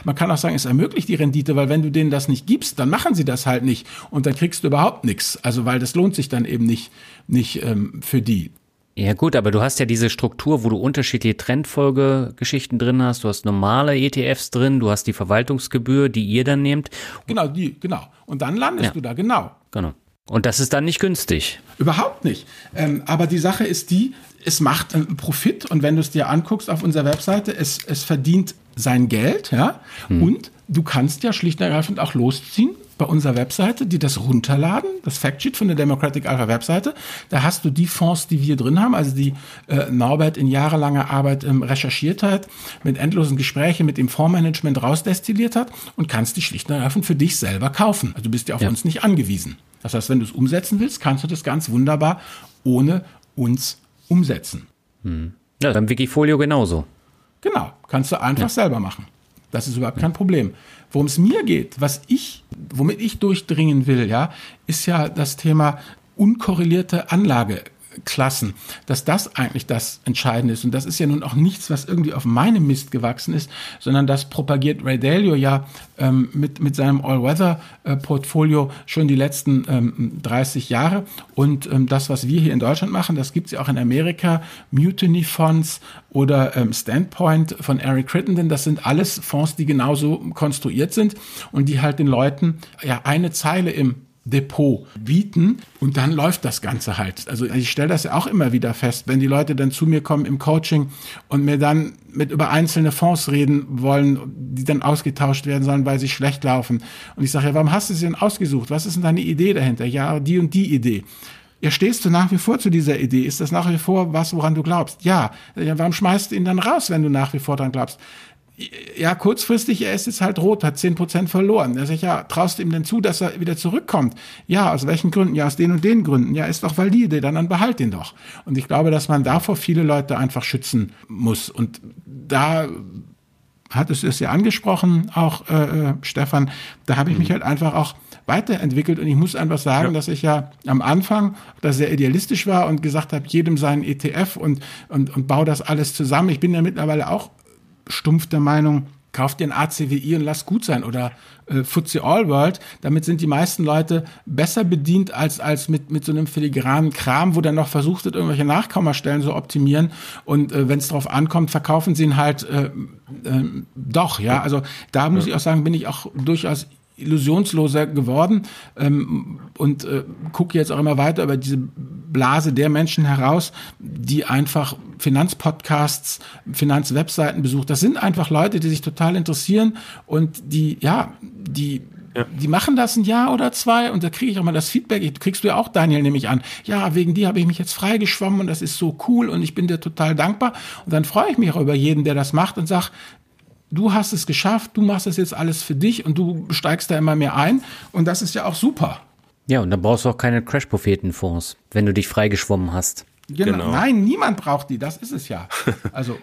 man 0.05 0.15
kann 0.15 0.31
auch 0.31 0.39
sagen, 0.39 0.55
es 0.55 0.65
ermöglicht 0.65 1.09
die 1.09 1.15
Rendite, 1.15 1.57
weil 1.57 1.69
wenn 1.69 1.83
du 1.83 1.91
denen 1.91 2.11
das 2.11 2.29
nicht 2.29 2.47
gibst, 2.47 2.79
dann 2.79 2.91
machen 2.91 3.15
sie 3.15 3.25
das 3.25 3.47
halt 3.47 3.65
nicht 3.65 3.87
und 4.11 4.27
dann 4.27 4.35
kriegst 4.35 4.63
du 4.63 4.69
überhaupt 4.69 5.05
nichts. 5.05 5.39
Also 5.43 5.65
weil 5.65 5.79
das 5.79 5.95
lohnt 5.95 6.15
sich 6.15 6.29
dann 6.29 6.45
eben 6.45 6.67
nicht, 6.67 6.91
nicht 7.27 7.63
ähm, 7.63 8.01
für 8.03 8.23
die. 8.23 8.53
Ja 8.97 9.15
gut, 9.15 9.37
aber 9.37 9.51
du 9.51 9.63
hast 9.63 9.79
ja 9.79 9.87
diese 9.87 10.11
Struktur, 10.11 10.65
wo 10.65 10.69
du 10.69 10.77
unterschiedliche 10.77 11.37
Trendfolgegeschichten 11.37 12.79
drin 12.79 13.03
hast. 13.03 13.25
Du 13.25 13.29
hast 13.29 13.45
normale 13.45 13.97
ETFs 13.97 14.51
drin, 14.51 14.81
du 14.81 14.91
hast 14.91 15.07
die 15.07 15.13
Verwaltungsgebühr, 15.13 16.09
die 16.09 16.25
ihr 16.25 16.45
dann 16.45 16.63
nehmt. 16.63 16.91
Genau, 17.27 17.47
die, 17.47 17.79
genau. 17.79 18.03
Und 18.27 18.43
dann 18.43 18.57
landest 18.57 18.87
ja. 18.87 18.93
du 18.93 19.01
da, 19.01 19.13
genau. 19.13 19.53
Genau. 19.71 19.95
Und 20.29 20.47
das 20.47 20.61
ist 20.61 20.73
dann 20.73 20.85
nicht 20.85 21.01
günstig. 21.01 21.61
Überhaupt 21.79 22.25
nicht. 22.25 22.47
Ähm, 22.75 23.03
aber 23.07 23.27
die 23.27 23.39
Sache 23.39 23.65
ist 23.65 23.91
die, 23.91 24.15
es 24.45 24.61
macht 24.61 24.95
einen 24.95 25.17
Profit 25.17 25.67
und 25.71 25.83
wenn 25.83 25.97
du 25.97 26.01
es 26.01 26.11
dir 26.11 26.29
anguckst 26.29 26.71
auf 26.71 26.83
unserer 26.83 27.05
Webseite, 27.05 27.57
es, 27.57 27.79
es 27.87 28.05
verdient 28.05 28.55
sein 28.77 29.09
Geld, 29.09 29.51
ja. 29.51 29.81
Hm. 30.09 30.23
Und 30.23 30.51
du 30.69 30.83
kannst 30.83 31.23
ja 31.23 31.33
schlicht 31.33 31.61
und 31.61 31.67
ergreifend 31.67 31.99
auch 31.99 32.15
losziehen 32.15 32.71
bei 33.01 33.07
unserer 33.07 33.35
Webseite, 33.35 33.87
die 33.87 33.99
das 33.99 34.21
runterladen, 34.21 34.91
das 35.03 35.17
Factsheet 35.17 35.57
von 35.57 35.69
der 35.69 35.77
Democratic 35.77 36.27
Alpha 36.27 36.49
Webseite. 36.49 36.95
Da 37.31 37.43
hast 37.43 37.65
du 37.65 37.71
die 37.71 37.87
Fonds, 37.87 38.27
die 38.27 38.43
wir 38.43 38.57
drin 38.57 38.79
haben, 38.79 38.95
also 38.95 39.17
die 39.17 39.33
äh, 39.69 39.91
Norbert 39.91 40.37
in 40.37 40.47
jahrelanger 40.47 41.11
Arbeit 41.11 41.43
ähm, 41.43 41.63
recherchiert 41.63 42.23
hat, 42.23 42.47
mit 42.85 42.99
endlosen 42.99 43.39
Gesprächen 43.39 43.87
mit 43.87 43.97
dem 43.97 44.09
Fondsmanagement 44.09 44.83
rausdestilliert 44.83 45.57
hat 45.57 45.73
und 45.97 46.09
kannst 46.09 46.37
die 46.37 46.43
schlicht 46.43 46.69
und 46.69 46.77
ergreifend 46.77 47.07
für 47.07 47.15
dich 47.15 47.39
selber 47.39 47.71
kaufen. 47.71 48.11
Also 48.11 48.25
du 48.25 48.31
bist 48.31 48.51
ja 48.51 48.55
auf 48.55 48.61
ja. 48.61 48.69
uns 48.69 48.85
nicht 48.85 49.03
angewiesen. 49.03 49.57
Das 49.83 49.95
heißt, 49.95 50.11
wenn 50.11 50.19
du 50.19 50.27
es 50.27 50.33
umsetzen 50.33 50.79
willst, 50.79 51.01
kannst 51.01 51.25
du 51.25 51.29
das 51.29 51.43
ganz 51.43 51.71
wunderbar 51.71 52.21
ohne 52.65 53.03
uns 53.35 53.79
umsetzen. 54.09 54.67
Hm. 55.05 55.33
Ja, 55.63 55.73
beim 55.73 55.89
Wikifolio 55.89 56.37
genauso. 56.37 56.85
Genau, 57.41 57.73
kannst 57.89 58.13
du 58.13 58.21
einfach 58.21 58.43
ja. 58.43 58.49
selber 58.51 58.79
machen. 58.79 59.07
Das 59.51 59.67
ist 59.67 59.79
überhaupt 59.79 59.99
kein 59.99 60.13
Problem. 60.13 60.53
Worum 60.93 61.07
es 61.07 61.19
mir 61.19 61.45
geht, 61.45 61.81
was 61.81 62.03
ich, 62.09 62.45
womit 62.75 63.01
ich 63.01 63.19
durchdringen 63.19 63.87
will, 63.87 64.09
ja, 64.09 64.33
ist 64.67 64.87
ja 64.87 65.09
das 65.09 65.37
Thema 65.37 65.79
unkorrelierte 66.17 67.11
Anlage. 67.13 67.65
Klassen, 68.05 68.55
dass 68.87 69.05
das 69.05 69.37
eigentlich 69.37 69.67
das 69.67 70.01
Entscheidende 70.05 70.55
ist. 70.55 70.65
Und 70.65 70.73
das 70.73 70.87
ist 70.87 70.99
ja 70.99 71.07
nun 71.07 71.23
auch 71.23 71.35
nichts, 71.35 71.71
was 71.71 71.85
irgendwie 71.85 72.13
auf 72.13 72.25
meinem 72.25 72.67
Mist 72.67 72.91
gewachsen 72.91 73.35
ist, 73.35 73.51
sondern 73.79 74.07
das 74.07 74.31
propagiert 74.31 74.85
Ray 74.85 74.99
Dalio 74.99 75.35
ja 75.35 75.67
ähm, 75.99 76.29
mit, 76.33 76.61
mit 76.61 76.77
seinem 76.77 77.05
All-Weather-Portfolio 77.05 78.71
schon 78.87 79.09
die 79.09 79.15
letzten 79.15 79.65
ähm, 79.69 80.19
30 80.23 80.69
Jahre. 80.69 81.05
Und 81.35 81.71
ähm, 81.71 81.87
das, 81.87 82.11
was 82.11 82.27
wir 82.27 82.41
hier 82.41 82.53
in 82.53 82.59
Deutschland 82.59 82.93
machen, 82.93 83.17
das 83.17 83.33
gibt 83.33 83.47
es 83.47 83.53
ja 83.53 83.61
auch 83.61 83.69
in 83.69 83.79
Amerika. 83.79 84.43
Mutiny 84.71 85.25
Fonds 85.25 85.81
oder 86.11 86.57
ähm, 86.57 86.73
Standpoint 86.73 87.57
von 87.61 87.79
Eric 87.79 88.09
Crittenden, 88.09 88.49
das 88.49 88.65
sind 88.65 88.87
alles 88.87 89.19
Fonds, 89.19 89.57
die 89.57 89.67
genauso 89.67 90.19
konstruiert 90.35 90.93
sind 90.93 91.15
und 91.53 91.69
die 91.69 91.81
halt 91.81 91.99
den 91.99 92.07
Leuten 92.07 92.59
ja 92.83 93.01
eine 93.05 93.31
Zeile 93.31 93.71
im 93.71 93.97
Depot 94.31 94.87
bieten 94.99 95.59
und 95.81 95.97
dann 95.97 96.13
läuft 96.13 96.45
das 96.45 96.63
Ganze 96.63 96.99
halt. 96.99 97.29
Also 97.29 97.47
ich 97.47 97.71
stelle 97.71 97.89
das 97.89 98.05
ja 98.05 98.15
auch 98.15 98.27
immer 98.27 98.53
wieder 98.53 98.75
fest, 98.75 99.05
wenn 99.07 99.21
die 99.21 99.27
Leute 99.27 99.55
dann 99.55 99.71
zu 99.71 99.87
mir 99.87 100.03
kommen 100.03 100.25
im 100.25 100.39
Coaching 100.39 100.91
und 101.29 101.45
mir 101.45 101.59
dann 101.59 101.93
mit 102.13 102.31
über 102.31 102.51
einzelne 102.51 102.93
Fonds 102.93 103.31
reden 103.31 103.67
wollen, 103.69 104.19
die 104.37 104.65
dann 104.65 104.83
ausgetauscht 104.83 105.47
werden 105.47 105.65
sollen, 105.65 105.85
weil 105.85 105.99
sie 105.99 106.09
schlecht 106.09 106.45
laufen. 106.45 106.83
Und 107.17 107.25
ich 107.25 107.31
sage, 107.31 107.49
ja, 107.49 107.55
warum 107.55 107.73
hast 107.73 107.91
du 107.91 107.95
sie 107.95 108.07
denn 108.07 108.15
ausgesucht? 108.15 108.71
Was 108.71 108.87
ist 108.87 108.95
denn 108.95 109.03
deine 109.03 109.21
Idee 109.21 109.53
dahinter? 109.53 109.85
Ja, 109.85 110.21
die 110.21 110.39
und 110.39 110.55
die 110.55 110.75
Idee. 110.75 111.05
Ja, 111.63 111.71
stehst 111.71 112.05
du 112.07 112.11
nach 112.11 112.31
wie 112.31 112.39
vor 112.39 112.59
zu 112.59 112.71
dieser 112.71 112.99
Idee? 112.99 113.23
Ist 113.23 113.41
das 113.41 113.53
nach 113.53 113.71
wie 113.71 113.77
vor 113.77 114.15
was, 114.15 114.35
woran 114.35 114.55
du 114.55 114.63
glaubst? 114.63 115.05
Ja. 115.05 115.33
warum 115.55 115.93
schmeißt 115.93 116.31
du 116.31 116.37
ihn 116.37 116.47
dann 116.47 116.59
raus, 116.59 116.89
wenn 116.89 117.03
du 117.03 117.11
nach 117.11 117.35
wie 117.35 117.39
vor 117.39 117.57
dran 117.57 117.71
glaubst? 117.71 118.01
Ja, 118.97 119.15
kurzfristig, 119.15 119.83
er 119.83 119.95
ist 119.95 120.07
jetzt 120.07 120.21
halt 120.21 120.39
rot, 120.39 120.65
hat 120.65 120.79
zehn 120.79 120.95
Prozent 120.95 121.31
verloren. 121.31 121.77
Er 121.77 121.87
sagt, 121.87 122.03
ja, 122.03 122.23
traust 122.25 122.59
du 122.59 122.63
ihm 122.63 122.71
denn 122.71 122.85
zu, 122.85 123.01
dass 123.01 123.21
er 123.21 123.41
wieder 123.41 123.57
zurückkommt? 123.57 124.15
Ja, 124.47 124.73
aus 124.73 124.87
welchen 124.87 125.11
Gründen? 125.11 125.35
Ja, 125.35 125.47
aus 125.47 125.57
den 125.57 125.73
und 125.73 125.85
den 125.85 126.05
Gründen. 126.05 126.35
Ja, 126.35 126.47
ist 126.47 126.63
doch 126.63 126.77
valide, 126.77 127.21
dann, 127.21 127.35
dann 127.35 127.49
behalt 127.49 127.81
ihn 127.81 127.91
doch. 127.91 128.15
Und 128.45 128.59
ich 128.59 128.69
glaube, 128.69 128.91
dass 128.91 129.09
man 129.09 129.25
davor 129.25 129.57
viele 129.57 129.83
Leute 129.83 130.19
einfach 130.19 130.43
schützen 130.43 130.93
muss. 131.09 131.49
Und 131.49 131.81
da 132.05 132.69
hattest 133.71 134.03
du 134.03 134.09
es 134.09 134.19
ja 134.19 134.31
angesprochen, 134.31 135.11
auch 135.15 135.49
äh, 135.49 135.91
äh 135.91 135.95
Stefan, 136.03 136.51
da 136.87 136.97
habe 136.97 137.11
ich 137.11 137.19
mich 137.19 137.29
mhm. 137.29 137.35
halt 137.35 137.43
einfach 137.43 137.75
auch 137.75 137.95
weiterentwickelt 138.27 138.99
und 138.99 139.07
ich 139.07 139.17
muss 139.17 139.35
einfach 139.35 139.59
sagen, 139.59 139.89
ja. 139.89 139.93
dass 139.95 140.09
ich 140.09 140.23
ja 140.23 140.51
am 140.67 140.83
Anfang 140.83 141.35
da 141.63 141.73
sehr 141.73 141.93
idealistisch 141.93 142.47
war 142.47 142.69
und 142.69 142.83
gesagt 142.83 143.13
habe, 143.13 143.25
jedem 143.27 143.57
seinen 143.57 143.83
ETF 143.83 144.37
und, 144.37 144.61
und, 144.89 145.17
und 145.17 145.27
baue 145.27 145.45
das 145.45 145.63
alles 145.63 145.95
zusammen. 145.95 146.29
Ich 146.29 146.41
bin 146.41 146.55
ja 146.55 146.63
mittlerweile 146.63 147.09
auch 147.09 147.31
stumpf 147.91 148.27
der 148.27 148.41
Meinung, 148.41 148.87
kauft 149.13 149.41
dir 149.41 149.45
ein 149.45 149.53
ACWI 149.53 150.17
und 150.17 150.23
lass 150.23 150.47
gut 150.47 150.65
sein 150.65 150.85
oder 150.85 151.13
äh, 151.47 151.65
FTSE 151.65 152.03
All 152.03 152.29
World. 152.29 152.61
Damit 152.81 153.05
sind 153.05 153.21
die 153.21 153.27
meisten 153.27 153.65
Leute 153.65 154.05
besser 154.25 154.65
bedient 154.65 155.13
als, 155.13 155.41
als 155.41 155.69
mit, 155.69 155.91
mit 155.91 156.05
so 156.05 156.13
einem 156.13 156.27
filigranen 156.27 156.93
Kram, 156.93 157.35
wo 157.35 157.41
dann 157.41 157.57
noch 157.57 157.69
versucht 157.69 158.05
wird, 158.05 158.15
irgendwelche 158.15 158.45
Nachkommastellen 158.45 159.23
zu 159.23 159.35
optimieren. 159.35 159.93
Und 160.25 160.53
äh, 160.53 160.69
wenn 160.69 160.79
es 160.79 160.89
darauf 160.89 161.11
ankommt, 161.11 161.51
verkaufen 161.51 161.95
sie 161.95 162.05
ihn 162.05 162.17
halt 162.17 162.45
äh, 162.45 162.67
äh, 163.25 163.45
doch. 163.75 164.21
Ja, 164.21 164.43
also 164.43 164.63
da 164.93 165.11
muss 165.11 165.27
ich 165.27 165.35
auch 165.35 165.41
sagen, 165.41 165.65
bin 165.65 165.75
ich 165.75 165.87
auch 165.87 166.07
durchaus 166.15 166.69
illusionsloser 167.01 167.87
geworden 167.87 168.43
ähm, 168.77 169.41
und 169.57 169.85
äh, 169.85 170.05
gucke 170.33 170.59
jetzt 170.59 170.73
auch 170.73 170.79
immer 170.79 170.99
weiter 170.99 171.25
über 171.25 171.37
diese 171.37 171.57
Blase 171.57 172.53
der 172.53 172.69
Menschen 172.69 173.05
heraus, 173.05 173.53
die 173.79 174.25
einfach 174.25 174.77
Finanzpodcasts, 174.99 176.21
Finanzwebseiten 176.53 177.43
besuchen. 177.43 177.67
Das 177.67 177.81
sind 177.81 177.97
einfach 177.97 178.31
Leute, 178.31 178.61
die 178.61 178.69
sich 178.69 178.81
total 178.81 179.17
interessieren 179.17 179.77
und 180.07 180.53
die, 180.53 180.79
ja, 180.81 181.13
die 181.23 181.83
ja. 182.15 182.25
Die 182.25 182.49
machen 182.49 182.75
das 182.75 182.97
ein 182.97 183.05
Jahr 183.05 183.33
oder 183.33 183.53
zwei 183.53 183.93
und 183.93 184.03
da 184.03 184.11
kriege 184.11 184.33
ich 184.33 184.39
auch 184.39 184.43
mal 184.43 184.53
das 184.53 184.69
Feedback. 184.69 185.03
Ich, 185.03 185.15
kriegst 185.21 185.45
du 185.45 185.49
ja 185.49 185.57
auch, 185.57 185.69
Daniel, 185.69 186.03
nehme 186.03 186.17
ich 186.17 186.29
an. 186.29 186.43
Ja, 186.65 186.95
wegen 186.95 187.15
dir 187.15 187.29
habe 187.29 187.39
ich 187.39 187.47
mich 187.47 187.59
jetzt 187.59 187.73
freigeschwommen 187.73 188.41
und 188.41 188.47
das 188.49 188.63
ist 188.63 188.77
so 188.79 188.97
cool 189.07 189.29
und 189.29 189.43
ich 189.43 189.55
bin 189.55 189.69
dir 189.69 189.79
total 189.79 190.17
dankbar. 190.17 190.55
Und 190.85 190.93
dann 190.93 191.05
freue 191.05 191.31
ich 191.31 191.39
mich 191.39 191.53
auch 191.53 191.61
über 191.61 191.75
jeden, 191.75 192.03
der 192.03 192.15
das 192.15 192.33
macht 192.33 192.59
und 192.59 192.67
sag, 192.67 192.91
du 193.71 193.93
hast 193.93 194.13
es 194.13 194.27
geschafft, 194.27 194.73
du 194.75 194.83
machst 194.83 195.07
das 195.07 195.17
jetzt 195.17 195.35
alles 195.35 195.63
für 195.63 195.75
dich 195.75 196.05
und 196.05 196.19
du 196.19 196.47
steigst 196.51 196.91
da 196.91 196.99
immer 196.99 197.17
mehr 197.17 197.37
ein 197.37 197.63
und 197.93 198.07
das 198.07 198.23
ist 198.23 198.35
ja 198.35 198.45
auch 198.45 198.55
super. 198.55 199.01
Ja, 199.47 199.61
und 199.61 199.71
dann 199.71 199.83
brauchst 199.83 200.05
du 200.05 200.11
auch 200.11 200.17
keine 200.17 200.43
Crash-Prophetenfonds, 200.43 201.57
wenn 201.73 201.87
du 201.87 201.93
dich 201.93 202.07
freigeschwommen 202.07 202.73
hast. 202.73 203.05
Genau. 203.29 203.53
genau. 203.53 203.71
Nein, 203.71 204.05
niemand 204.05 204.37
braucht 204.37 204.71
die, 204.71 204.79
das 204.79 204.97
ist 204.97 205.13
es 205.13 205.29
ja. 205.29 205.49
Also. 205.93 206.19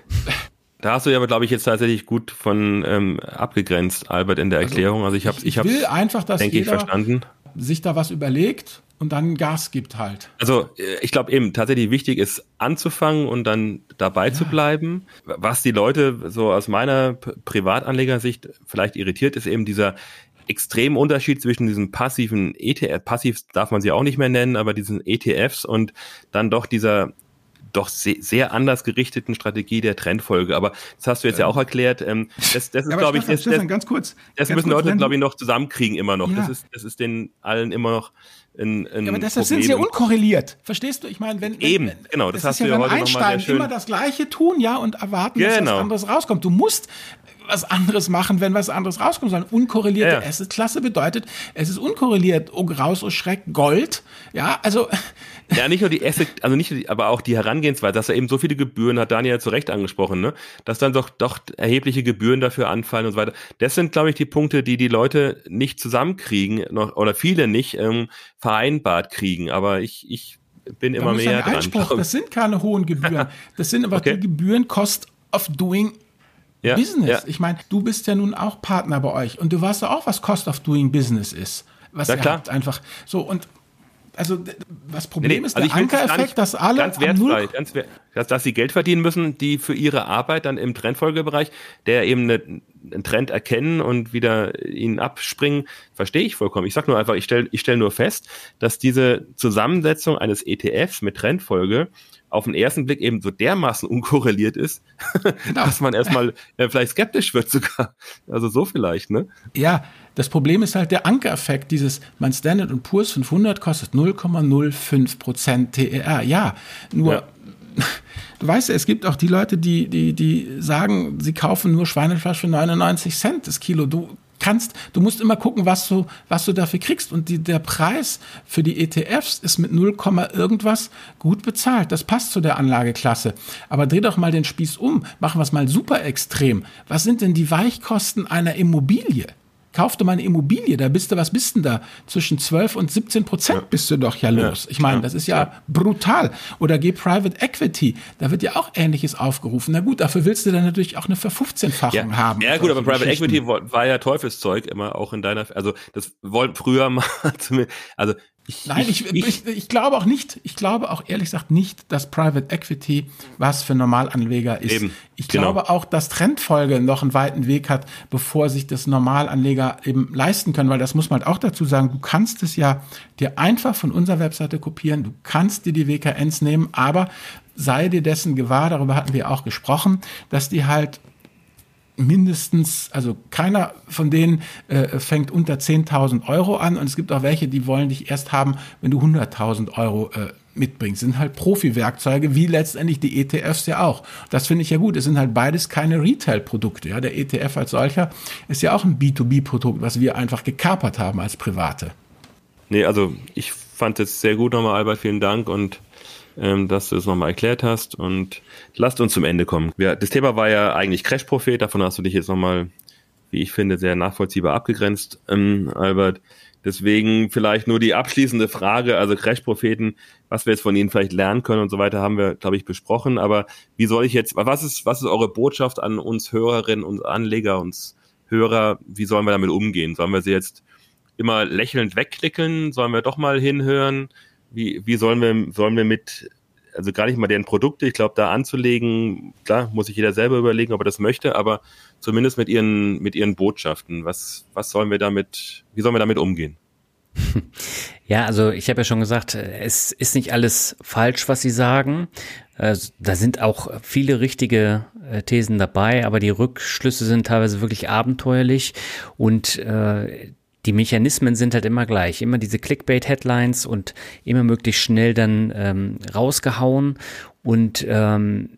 Da 0.80 0.94
hast 0.94 1.08
du 1.08 1.10
ja 1.10 1.18
aber, 1.18 1.26
glaube 1.26 1.44
ich, 1.44 1.50
jetzt 1.50 1.64
tatsächlich 1.64 2.06
gut 2.06 2.30
von 2.30 2.86
ähm, 2.88 3.20
abgegrenzt, 3.20 4.12
Albert, 4.12 4.38
in 4.38 4.52
der 4.52 4.60
also, 4.60 4.70
Erklärung. 4.70 5.04
Also 5.06 5.18
ich 5.18 5.26
habe, 5.26 5.38
ich, 5.40 5.58
ich 5.58 5.64
will 5.64 5.86
einfach, 5.86 6.24
dass 6.24 6.40
denke 6.40 6.58
jeder 6.58 6.74
ich, 6.74 6.80
verstanden. 6.80 7.22
Sich 7.56 7.82
da 7.82 7.96
was 7.96 8.12
überlegt 8.12 8.82
und 9.00 9.12
dann 9.12 9.36
Gas 9.36 9.72
gibt 9.72 9.98
halt. 9.98 10.30
Also 10.40 10.70
äh, 10.78 10.98
ich 11.02 11.12
glaube 11.12 11.32
eben 11.32 11.54
tatsächlich 11.54 11.92
wichtig 11.92 12.18
ist 12.18 12.46
anzufangen 12.58 13.28
und 13.28 13.44
dann 13.44 13.82
dabei 13.98 14.28
ja. 14.28 14.34
zu 14.34 14.46
bleiben. 14.46 15.06
Was 15.26 15.62
die 15.62 15.72
Leute 15.72 16.30
so 16.30 16.52
aus 16.52 16.68
meiner 16.68 17.14
Privatanlegersicht 17.14 18.50
vielleicht 18.66 18.96
irritiert, 18.96 19.36
ist 19.36 19.48
eben 19.48 19.66
dieser 19.66 19.96
extreme 20.48 20.98
Unterschied 20.98 21.42
zwischen 21.42 21.68
diesen 21.68 21.92
passiven 21.92 22.56
ETF, 22.56 23.04
passiv 23.04 23.40
darf 23.54 23.72
man 23.72 23.82
sie 23.82 23.92
auch 23.92 24.04
nicht 24.04 24.18
mehr 24.18 24.30
nennen, 24.30 24.56
aber 24.56 24.74
diesen 24.74 25.06
ETFs 25.06 25.66
und 25.66 25.94
dann 26.32 26.50
doch 26.50 26.66
dieser 26.66 27.14
doch 27.74 27.90
sehr, 27.90 28.18
anders 28.54 28.84
gerichteten 28.84 29.36
Strategie 29.36 29.82
der 29.82 29.96
Trendfolge. 29.96 30.56
Aber 30.56 30.72
das 30.98 31.08
hast 31.08 31.24
du 31.24 31.28
jetzt 31.28 31.40
ja, 31.40 31.48
auch 31.48 31.58
erklärt. 31.58 32.02
Ähm, 32.02 32.30
das, 32.54 32.72
das 32.72 32.86
ist, 32.86 32.92
ja, 32.92 32.98
glaube 32.98 33.18
ich, 33.18 33.26
das, 33.26 33.42
Stefan, 33.42 33.68
ganz 33.68 33.86
kurz. 33.86 34.16
Das 34.36 34.50
ganz 34.50 34.58
müssen 34.58 34.72
kurz, 34.72 34.86
Leute, 34.86 34.98
glaube 34.98 35.16
ich, 35.16 35.20
noch 35.20 35.36
zusammenkriegen 35.36 35.98
immer 35.98 36.18
noch. 36.18 36.30
Ja. 36.30 36.38
Das 36.38 36.50
ist, 36.50 36.66
das 36.72 36.84
ist 36.84 37.00
den 37.00 37.32
allen 37.42 37.72
immer 37.72 37.92
noch 37.92 38.12
ein, 38.60 38.88
ein 38.88 39.06
ja, 39.06 39.12
aber 39.12 39.20
deshalb 39.20 39.46
Problem. 39.46 39.62
sind 39.62 39.64
sie 39.64 39.70
ja 39.72 39.78
unkorreliert. 39.78 40.58
Verstehst 40.64 41.04
du? 41.04 41.08
Ich 41.08 41.20
meine, 41.20 41.42
wenn, 41.42 41.54
wenn 41.54 41.62
eben 41.62 41.92
genau, 42.10 42.32
das, 42.32 42.42
das 42.42 42.50
hast 42.50 42.60
du 42.60 42.66
ja, 42.66 42.72
ja 42.72 42.78
heute 42.80 42.92
Einstein 42.92 43.40
schön. 43.40 43.56
immer 43.56 43.68
das 43.68 43.86
Gleiche 43.86 44.30
tun, 44.30 44.60
ja, 44.60 44.78
und 44.78 44.96
erwarten, 44.96 45.40
genau. 45.40 45.50
dass 45.50 45.58
was 45.58 45.66
genau. 45.66 45.80
anderes 45.80 46.10
rauskommt. 46.10 46.46
Du 46.46 46.50
musst 46.50 46.88
was 47.48 47.64
anderes 47.64 48.10
machen, 48.10 48.42
wenn 48.42 48.54
was 48.54 48.70
anderes 48.70 49.00
rauskommt, 49.00 49.32
sondern 49.32 49.50
unkorrelierte 49.50 50.16
ja. 50.16 50.30
Assetklasse 50.30 50.82
bedeutet, 50.82 51.26
es 51.54 51.70
ist 51.70 51.78
unkorreliert, 51.78 52.52
oh 52.54 52.66
graus, 52.66 53.04
oh 53.04 53.10
Schreck, 53.10 53.44
Gold, 53.52 54.04
ja, 54.34 54.60
also. 54.64 54.88
Ja, 55.56 55.70
nicht 55.70 55.80
nur 55.80 55.90
die 55.90 56.06
Asset, 56.06 56.28
also 56.42 56.58
nicht, 56.58 56.72
die, 56.72 56.90
aber 56.90 57.08
auch 57.08 57.22
die 57.22 57.38
Herangehensweise, 57.38 57.94
dass 57.94 58.10
er 58.10 58.16
eben 58.16 58.28
so 58.28 58.38
viele 58.38 58.58
Gebühren 58.58 59.00
hat, 59.00 59.12
Daniel 59.12 59.40
zu 59.40 59.50
Recht 59.50 59.70
angesprochen, 59.70 60.20
ne, 60.20 60.34
dass 60.66 60.78
dann 60.78 60.92
doch, 60.92 61.10
doch 61.10 61.40
erhebliche 61.56 62.04
Gebühren 62.04 62.42
dafür 62.42 62.68
anfallen 62.68 63.06
und 63.06 63.14
so 63.14 63.18
weiter. 63.18 63.32
Das 63.58 63.74
sind, 63.74 63.94
glaube 63.94 64.10
ich, 64.10 64.16
die 64.16 64.26
Punkte, 64.26 64.62
die 64.62 64.76
die 64.76 64.90
Leute 64.90 65.42
nicht 65.48 65.80
zusammenkriegen, 65.80 66.66
noch, 66.72 66.98
oder 66.98 67.16
viele 67.16 67.48
nicht, 67.48 67.76
ähm, 67.76 68.10
vereinbart 68.40 69.12
kriegen, 69.12 69.50
aber 69.50 69.82
ich, 69.82 70.10
ich 70.10 70.40
bin 70.80 70.94
immer 70.94 71.14
mehr 71.14 71.42
dran. 71.42 71.56
Einspruch, 71.56 71.96
das 71.96 72.12
sind 72.12 72.32
keine 72.32 72.62
hohen 72.62 72.86
Gebühren. 72.86 73.28
Das 73.58 73.70
sind 73.70 73.86
aber 73.86 73.98
okay. 73.98 74.16
die 74.16 74.22
Gebühren 74.22 74.68
Cost 74.68 75.08
of 75.32 75.48
Doing 75.50 75.94
ja, 76.62 76.76
Business. 76.76 77.10
Ja. 77.10 77.22
Ich 77.26 77.40
meine, 77.40 77.60
du 77.70 77.82
bist 77.82 78.08
ja 78.08 78.16
nun 78.16 78.34
auch 78.34 78.62
Partner 78.62 79.00
bei 79.00 79.12
euch 79.12 79.40
und 79.40 79.54
du 79.54 79.62
weißt 79.62 79.84
ja 79.84 79.96
auch, 79.96 80.06
was 80.06 80.22
Cost 80.22 80.48
of 80.48 80.60
Doing 80.60 80.92
Business 80.92 81.34
ist. 81.34 81.66
Was 81.92 82.10
ja, 82.10 82.16
ihr 82.16 82.22
klar. 82.22 82.38
habt 82.38 82.50
einfach. 82.50 82.82
So 83.06 83.22
und 83.22 83.48
also 84.18 84.44
was 84.88 85.08
Problem 85.08 85.42
nee, 85.42 85.46
ist 85.46 85.56
also 85.56 85.68
der 85.68 85.78
Ankereffekt, 85.78 86.38
dass 86.38 86.56
alle 86.56 86.80
ganz 86.80 87.00
wertfrei, 87.00 87.46
ganz 87.48 87.76
wert, 87.76 87.88
dass, 88.14 88.28
dass 88.28 88.44
sie 88.44 88.54
Geld 88.54 88.72
verdienen 88.72 89.02
müssen, 89.02 89.38
die 89.38 89.58
für 89.58 89.74
ihre 89.74 90.06
Arbeit 90.06 90.46
dann 90.46 90.58
im 90.58 90.74
Trendfolgebereich, 90.74 91.52
der 91.86 92.06
eben 92.06 92.24
eine, 92.24 92.42
einen 92.92 93.04
Trend 93.04 93.30
erkennen 93.30 93.80
und 93.80 94.14
wieder 94.14 94.66
ihn 94.68 95.00
abspringen, 95.00 95.68
verstehe 95.94 96.24
ich 96.24 96.36
vollkommen. 96.36 96.66
Ich 96.66 96.74
sag 96.74 96.88
nur 96.88 96.98
einfach, 96.98 97.14
ich 97.14 97.26
stelle 97.26 97.48
ich 97.52 97.62
stell 97.62 97.78
nur 97.78 97.92
fest, 97.92 98.28
dass 98.60 98.80
diese 98.80 99.28
Zusammensetzung 99.36 100.18
eines 100.18 100.46
ETFs 100.46 101.02
mit 101.02 101.16
Trendfolge 101.16 101.90
auf 102.30 102.46
den 102.46 102.54
ersten 102.54 102.86
Blick 102.86 103.00
eben 103.02 103.22
so 103.22 103.32
dermaßen 103.32 103.88
unkorreliert 103.90 104.58
ist, 104.58 104.82
genau. 105.24 105.66
dass 105.66 105.80
man 105.82 105.94
erstmal 105.94 106.34
äh, 106.58 106.70
vielleicht 106.70 106.92
skeptisch 106.92 107.34
wird 107.34 107.50
sogar. 107.50 107.96
Also 108.28 108.50
so 108.50 108.66
vielleicht, 108.66 109.10
ne? 109.10 109.28
Ja, 109.56 109.84
das 110.16 110.30
Problem 110.30 110.64
ist 110.64 110.76
halt 110.76 110.92
der 110.92 111.06
Ankereffekt, 111.06 111.72
dieses, 111.72 112.02
mein 112.20 112.34
Standard 112.34 112.72
und 112.72 112.84
Poor's 112.84 113.12
500 113.12 113.62
kostet 113.62 113.94
0,05 113.94 115.20
Prozent 115.20 115.74
TER. 115.74 116.22
Ja, 116.24 116.56
nur, 116.94 117.14
ja. 117.14 117.24
du 118.40 118.48
weißt 118.48 118.70
ja, 118.70 118.76
es 118.76 118.86
gibt 118.86 119.06
auch 119.06 119.16
die 119.16 119.28
Leute, 119.28 119.58
die, 119.58 119.88
die, 119.88 120.14
die 120.14 120.58
sagen, 120.60 121.20
sie 121.20 121.34
kaufen 121.34 121.72
nur 121.72 121.86
Schweinefleisch 121.86 122.40
für 122.40 122.48
99 122.48 123.16
Cent 123.16 123.48
das 123.48 123.60
Kilo. 123.60 123.86
Du 123.86 124.18
kannst, 124.40 124.74
du 124.94 125.02
musst 125.02 125.22
immer 125.22 125.36
gucken, 125.36 125.66
was 125.66 125.88
du, 125.88 126.06
was 126.30 126.46
du 126.46 126.54
dafür 126.54 126.80
kriegst. 126.80 127.12
Und 127.12 127.30
die, 127.30 127.40
der 127.40 127.60
Preis 127.60 128.20
für 128.46 128.64
die 128.64 128.80
ETFs 128.80 129.40
ist 129.40 129.58
mit 129.58 129.72
0, 129.72 129.96
irgendwas 130.34 130.90
gut 131.20 131.44
bezahlt. 131.44 131.92
Das 131.92 132.04
passt 132.04 132.32
zu 132.32 132.42
der 132.42 132.58
Anlageklasse. 132.58 133.34
Aber 133.70 133.88
dreh 133.88 134.02
doch 134.02 134.18
mal 134.18 134.32
den 134.32 134.44
Spieß 134.44 134.78
um. 134.78 135.06
Machen 135.20 135.40
wir 135.40 135.44
es 135.44 135.52
mal 135.52 135.68
super 135.68 136.04
extrem. 136.04 136.66
Was 136.88 137.04
sind 137.04 137.22
denn 137.22 137.34
die 137.34 137.50
Weichkosten 137.52 138.28
einer 138.28 138.56
Immobilie? 138.56 139.28
Kauf 139.78 139.96
dir 139.96 140.06
mal 140.06 140.14
eine 140.14 140.24
Immobilie, 140.24 140.76
da 140.76 140.90
bist 140.90 141.12
du, 141.12 141.18
was 141.18 141.30
bist 141.30 141.56
denn 141.56 141.62
da? 141.62 141.82
Zwischen 142.08 142.40
12 142.40 142.76
und 142.76 142.90
17 142.90 143.26
Prozent 143.26 143.60
ja. 143.60 143.68
bist 143.70 143.92
du 143.92 143.98
doch 143.98 144.16
ja 144.16 144.32
los. 144.32 144.64
Ja. 144.64 144.72
Ich 144.72 144.80
meine, 144.80 145.02
das 145.02 145.14
ist 145.14 145.28
ja, 145.28 145.54
brutal. 145.68 146.32
Oder 146.58 146.80
geh 146.80 146.92
Private 146.92 147.40
Equity, 147.40 147.94
da 148.18 148.32
wird 148.32 148.42
ja 148.42 148.56
auch 148.56 148.72
Ähnliches 148.74 149.14
aufgerufen. 149.14 149.74
Na 149.74 149.82
gut, 149.82 150.00
dafür 150.00 150.26
willst 150.26 150.48
du 150.48 150.52
dann 150.52 150.66
natürlich 150.66 150.98
auch 150.98 151.06
eine 151.06 151.16
Verfünfzehn-fachung 151.16 152.18
haben. 152.18 152.42
Ja 152.42 152.58
gut, 152.58 152.72
aber 152.72 152.82
Private 152.82 153.06
Equity 153.06 153.46
war 153.46 153.86
ja 153.86 154.00
Teufelszeug 154.00 154.66
immer 154.66 154.96
auch 154.96 155.14
in 155.14 155.22
deiner, 155.22 155.46
also 155.56 155.76
das 155.94 156.14
wollten 156.24 156.56
früher 156.56 156.90
mal, 156.90 157.06
also 157.96 158.16
ich, 158.50 158.66
Nein, 158.66 158.86
ich, 158.88 159.06
ich, 159.14 159.46
ich, 159.46 159.68
glaube 159.68 159.98
auch 159.98 160.06
nicht, 160.06 160.40
ich 160.44 160.56
glaube 160.56 160.90
auch 160.90 161.04
ehrlich 161.08 161.26
gesagt 161.26 161.52
nicht, 161.52 161.92
dass 161.92 162.10
Private 162.10 162.50
Equity 162.50 163.08
was 163.38 163.62
für 163.62 163.76
Normalanleger 163.76 164.62
ist. 164.62 164.72
Eben, 164.72 164.96
ich 165.18 165.28
genau. 165.28 165.52
glaube 165.52 165.70
auch, 165.70 165.84
dass 165.84 166.08
Trendfolge 166.08 166.80
noch 166.80 167.02
einen 167.02 167.14
weiten 167.14 167.46
Weg 167.46 167.70
hat, 167.70 167.86
bevor 168.10 168.50
sich 168.50 168.66
das 168.66 168.88
Normalanleger 168.88 169.80
eben 169.84 170.14
leisten 170.14 170.54
können, 170.54 170.70
weil 170.70 170.80
das 170.80 170.96
muss 170.96 171.10
man 171.10 171.20
halt 171.20 171.28
auch 171.28 171.40
dazu 171.40 171.66
sagen, 171.66 171.92
du 171.92 172.00
kannst 172.00 172.42
es 172.42 172.56
ja 172.56 172.84
dir 173.20 173.38
einfach 173.38 173.76
von 173.76 173.92
unserer 173.92 174.20
Webseite 174.20 174.60
kopieren, 174.60 175.04
du 175.04 175.14
kannst 175.24 175.66
dir 175.66 175.74
die 175.74 175.90
WKNs 175.90 176.42
nehmen, 176.42 176.70
aber 176.72 177.10
sei 177.54 177.90
dir 177.90 178.02
dessen 178.02 178.38
gewahr, 178.38 178.70
darüber 178.70 178.96
hatten 178.96 179.12
wir 179.12 179.30
auch 179.30 179.44
gesprochen, 179.44 180.00
dass 180.30 180.48
die 180.48 180.64
halt 180.64 181.02
mindestens, 181.98 182.90
also 182.94 183.18
keiner 183.32 183.74
von 183.88 184.10
denen 184.10 184.42
äh, 184.68 185.00
fängt 185.00 185.32
unter 185.32 185.56
10.000 185.56 186.28
Euro 186.28 186.58
an 186.58 186.78
und 186.78 186.88
es 186.88 186.96
gibt 186.96 187.12
auch 187.12 187.24
welche, 187.24 187.48
die 187.48 187.66
wollen 187.68 187.90
dich 187.90 188.10
erst 188.10 188.32
haben, 188.32 188.56
wenn 188.82 188.92
du 188.92 189.00
100.000 189.00 189.78
Euro 189.78 190.12
äh, 190.14 190.32
mitbringst. 190.54 191.02
sind 191.02 191.20
halt 191.20 191.34
Profi-Werkzeuge, 191.36 192.36
wie 192.36 192.48
letztendlich 192.48 193.00
die 193.00 193.20
ETFs 193.20 193.66
ja 193.66 193.84
auch. 193.84 194.04
Das 194.30 194.48
finde 194.48 194.62
ich 194.64 194.70
ja 194.70 194.78
gut. 194.78 194.96
Es 194.96 195.04
sind 195.04 195.18
halt 195.18 195.34
beides 195.34 195.70
keine 195.70 196.02
Retail-Produkte. 196.02 196.90
Ja, 196.90 197.02
der 197.02 197.18
ETF 197.18 197.58
als 197.58 197.72
solcher 197.72 198.10
ist 198.48 198.62
ja 198.62 198.76
auch 198.76 198.84
ein 198.84 198.98
B2B-Produkt, 199.00 199.82
was 199.82 200.00
wir 200.00 200.16
einfach 200.16 200.44
gekapert 200.44 201.00
haben 201.00 201.20
als 201.20 201.38
Private. 201.38 201.92
Nee, 202.70 202.86
also 202.86 203.14
ich 203.34 203.52
fand 203.52 204.00
es 204.00 204.22
sehr 204.22 204.36
gut 204.36 204.54
nochmal, 204.54 204.76
Albert, 204.76 205.00
vielen 205.00 205.20
Dank 205.20 205.48
und 205.48 205.80
ähm, 206.38 206.68
dass 206.68 206.90
du 206.90 206.96
es 206.96 207.06
nochmal 207.06 207.30
erklärt 207.30 207.64
hast. 207.64 207.96
Und 207.96 208.42
lasst 208.76 209.02
uns 209.02 209.14
zum 209.14 209.24
Ende 209.24 209.46
kommen. 209.46 209.72
Ja, 209.78 209.96
das 209.96 210.10
Thema 210.10 210.36
war 210.36 210.50
ja 210.50 210.76
eigentlich 210.76 211.04
Crash-Prophet, 211.04 211.62
davon 211.62 211.82
hast 211.84 211.98
du 211.98 212.02
dich 212.02 212.14
jetzt 212.14 212.30
nochmal, 212.30 212.70
wie 213.32 213.42
ich 213.42 213.52
finde, 213.52 213.78
sehr 213.78 213.96
nachvollziehbar 213.96 214.54
abgegrenzt, 214.54 215.22
ähm, 215.28 215.72
Albert. 215.74 216.22
Deswegen 216.66 217.30
vielleicht 217.30 217.68
nur 217.68 217.80
die 217.80 217.94
abschließende 217.94 218.50
Frage, 218.50 218.98
also 218.98 219.16
Crash-Propheten, 219.16 219.96
was 220.28 220.46
wir 220.46 220.54
jetzt 220.54 220.62
von 220.62 220.76
ihnen 220.76 220.90
vielleicht 220.90 221.14
lernen 221.14 221.44
können 221.44 221.62
und 221.62 221.70
so 221.70 221.78
weiter, 221.78 222.02
haben 222.02 222.18
wir, 222.18 222.36
glaube 222.36 222.58
ich, 222.58 222.66
besprochen. 222.66 223.18
Aber 223.18 223.46
wie 223.78 223.86
soll 223.86 224.06
ich 224.06 224.14
jetzt, 224.14 224.36
was 224.36 224.64
ist, 224.64 224.86
was 224.86 225.02
ist 225.02 225.08
eure 225.08 225.32
Botschaft 225.32 225.82
an 225.82 225.98
uns 225.98 226.34
Hörerinnen 226.34 226.84
und 226.84 227.06
Anleger, 227.06 227.60
uns 227.60 227.96
Hörer, 228.26 228.80
wie 228.86 229.06
sollen 229.06 229.26
wir 229.26 229.32
damit 229.32 229.50
umgehen? 229.50 229.96
Sollen 229.96 230.12
wir 230.12 230.22
sie 230.22 230.32
jetzt 230.32 230.64
immer 231.16 231.46
lächelnd 231.46 231.96
wegklicken? 231.96 232.74
Sollen 232.74 232.92
wir 232.92 233.02
doch 233.02 233.16
mal 233.18 233.40
hinhören? 233.40 234.10
Wie, 234.52 234.82
wie 234.86 234.98
sollen 234.98 235.22
wir, 235.22 235.54
sollen 235.54 235.76
wir 235.76 235.84
mit, 235.84 236.30
also 236.76 236.92
gar 236.92 237.06
nicht 237.06 237.18
mal 237.18 237.28
deren 237.28 237.46
Produkte, 237.46 237.88
ich 237.88 237.94
glaube, 237.94 238.14
da 238.16 238.32
anzulegen, 238.32 239.34
klar, 239.46 239.70
muss 239.74 239.88
sich 239.88 239.96
jeder 239.96 240.14
selber 240.14 240.38
überlegen, 240.38 240.74
ob 240.74 240.82
er 240.82 240.86
das 240.86 241.00
möchte, 241.00 241.36
aber 241.36 241.62
zumindest 242.00 242.38
mit 242.38 242.50
ihren, 242.50 243.02
mit 243.02 243.16
ihren 243.16 243.36
Botschaften. 243.36 244.06
Was, 244.06 244.46
was 244.54 244.70
sollen 244.70 244.92
wir 244.92 245.00
damit, 245.00 245.64
wie 245.74 245.82
sollen 245.82 245.96
wir 245.96 246.00
damit 246.00 246.18
umgehen? 246.18 246.58
Ja, 248.08 248.26
also 248.26 248.52
ich 248.52 248.70
habe 248.70 248.80
ja 248.80 248.86
schon 248.86 249.02
gesagt, 249.02 249.36
es 249.36 249.92
ist 249.92 250.16
nicht 250.16 250.32
alles 250.32 250.78
falsch, 250.82 251.28
was 251.28 251.42
Sie 251.42 251.50
sagen. 251.50 252.08
Also, 252.56 252.94
da 253.00 253.16
sind 253.16 253.42
auch 253.42 253.82
viele 253.82 254.22
richtige 254.22 254.86
äh, 255.12 255.24
Thesen 255.24 255.58
dabei, 255.58 256.06
aber 256.06 256.22
die 256.22 256.30
Rückschlüsse 256.30 257.06
sind 257.06 257.28
teilweise 257.28 257.60
wirklich 257.60 257.90
abenteuerlich 257.90 258.74
und 259.18 259.58
äh, 259.58 260.32
die 260.68 260.74
Mechanismen 260.74 261.36
sind 261.36 261.54
halt 261.54 261.66
immer 261.66 261.86
gleich. 261.86 262.22
Immer 262.22 262.38
diese 262.38 262.60
Clickbait-Headlines 262.60 263.66
und 263.66 263.94
immer 264.26 264.44
möglichst 264.44 264.82
schnell 264.82 265.14
dann 265.14 265.54
ähm, 265.56 265.98
rausgehauen. 266.14 267.00
Und 267.42 267.86
ähm, 267.88 268.50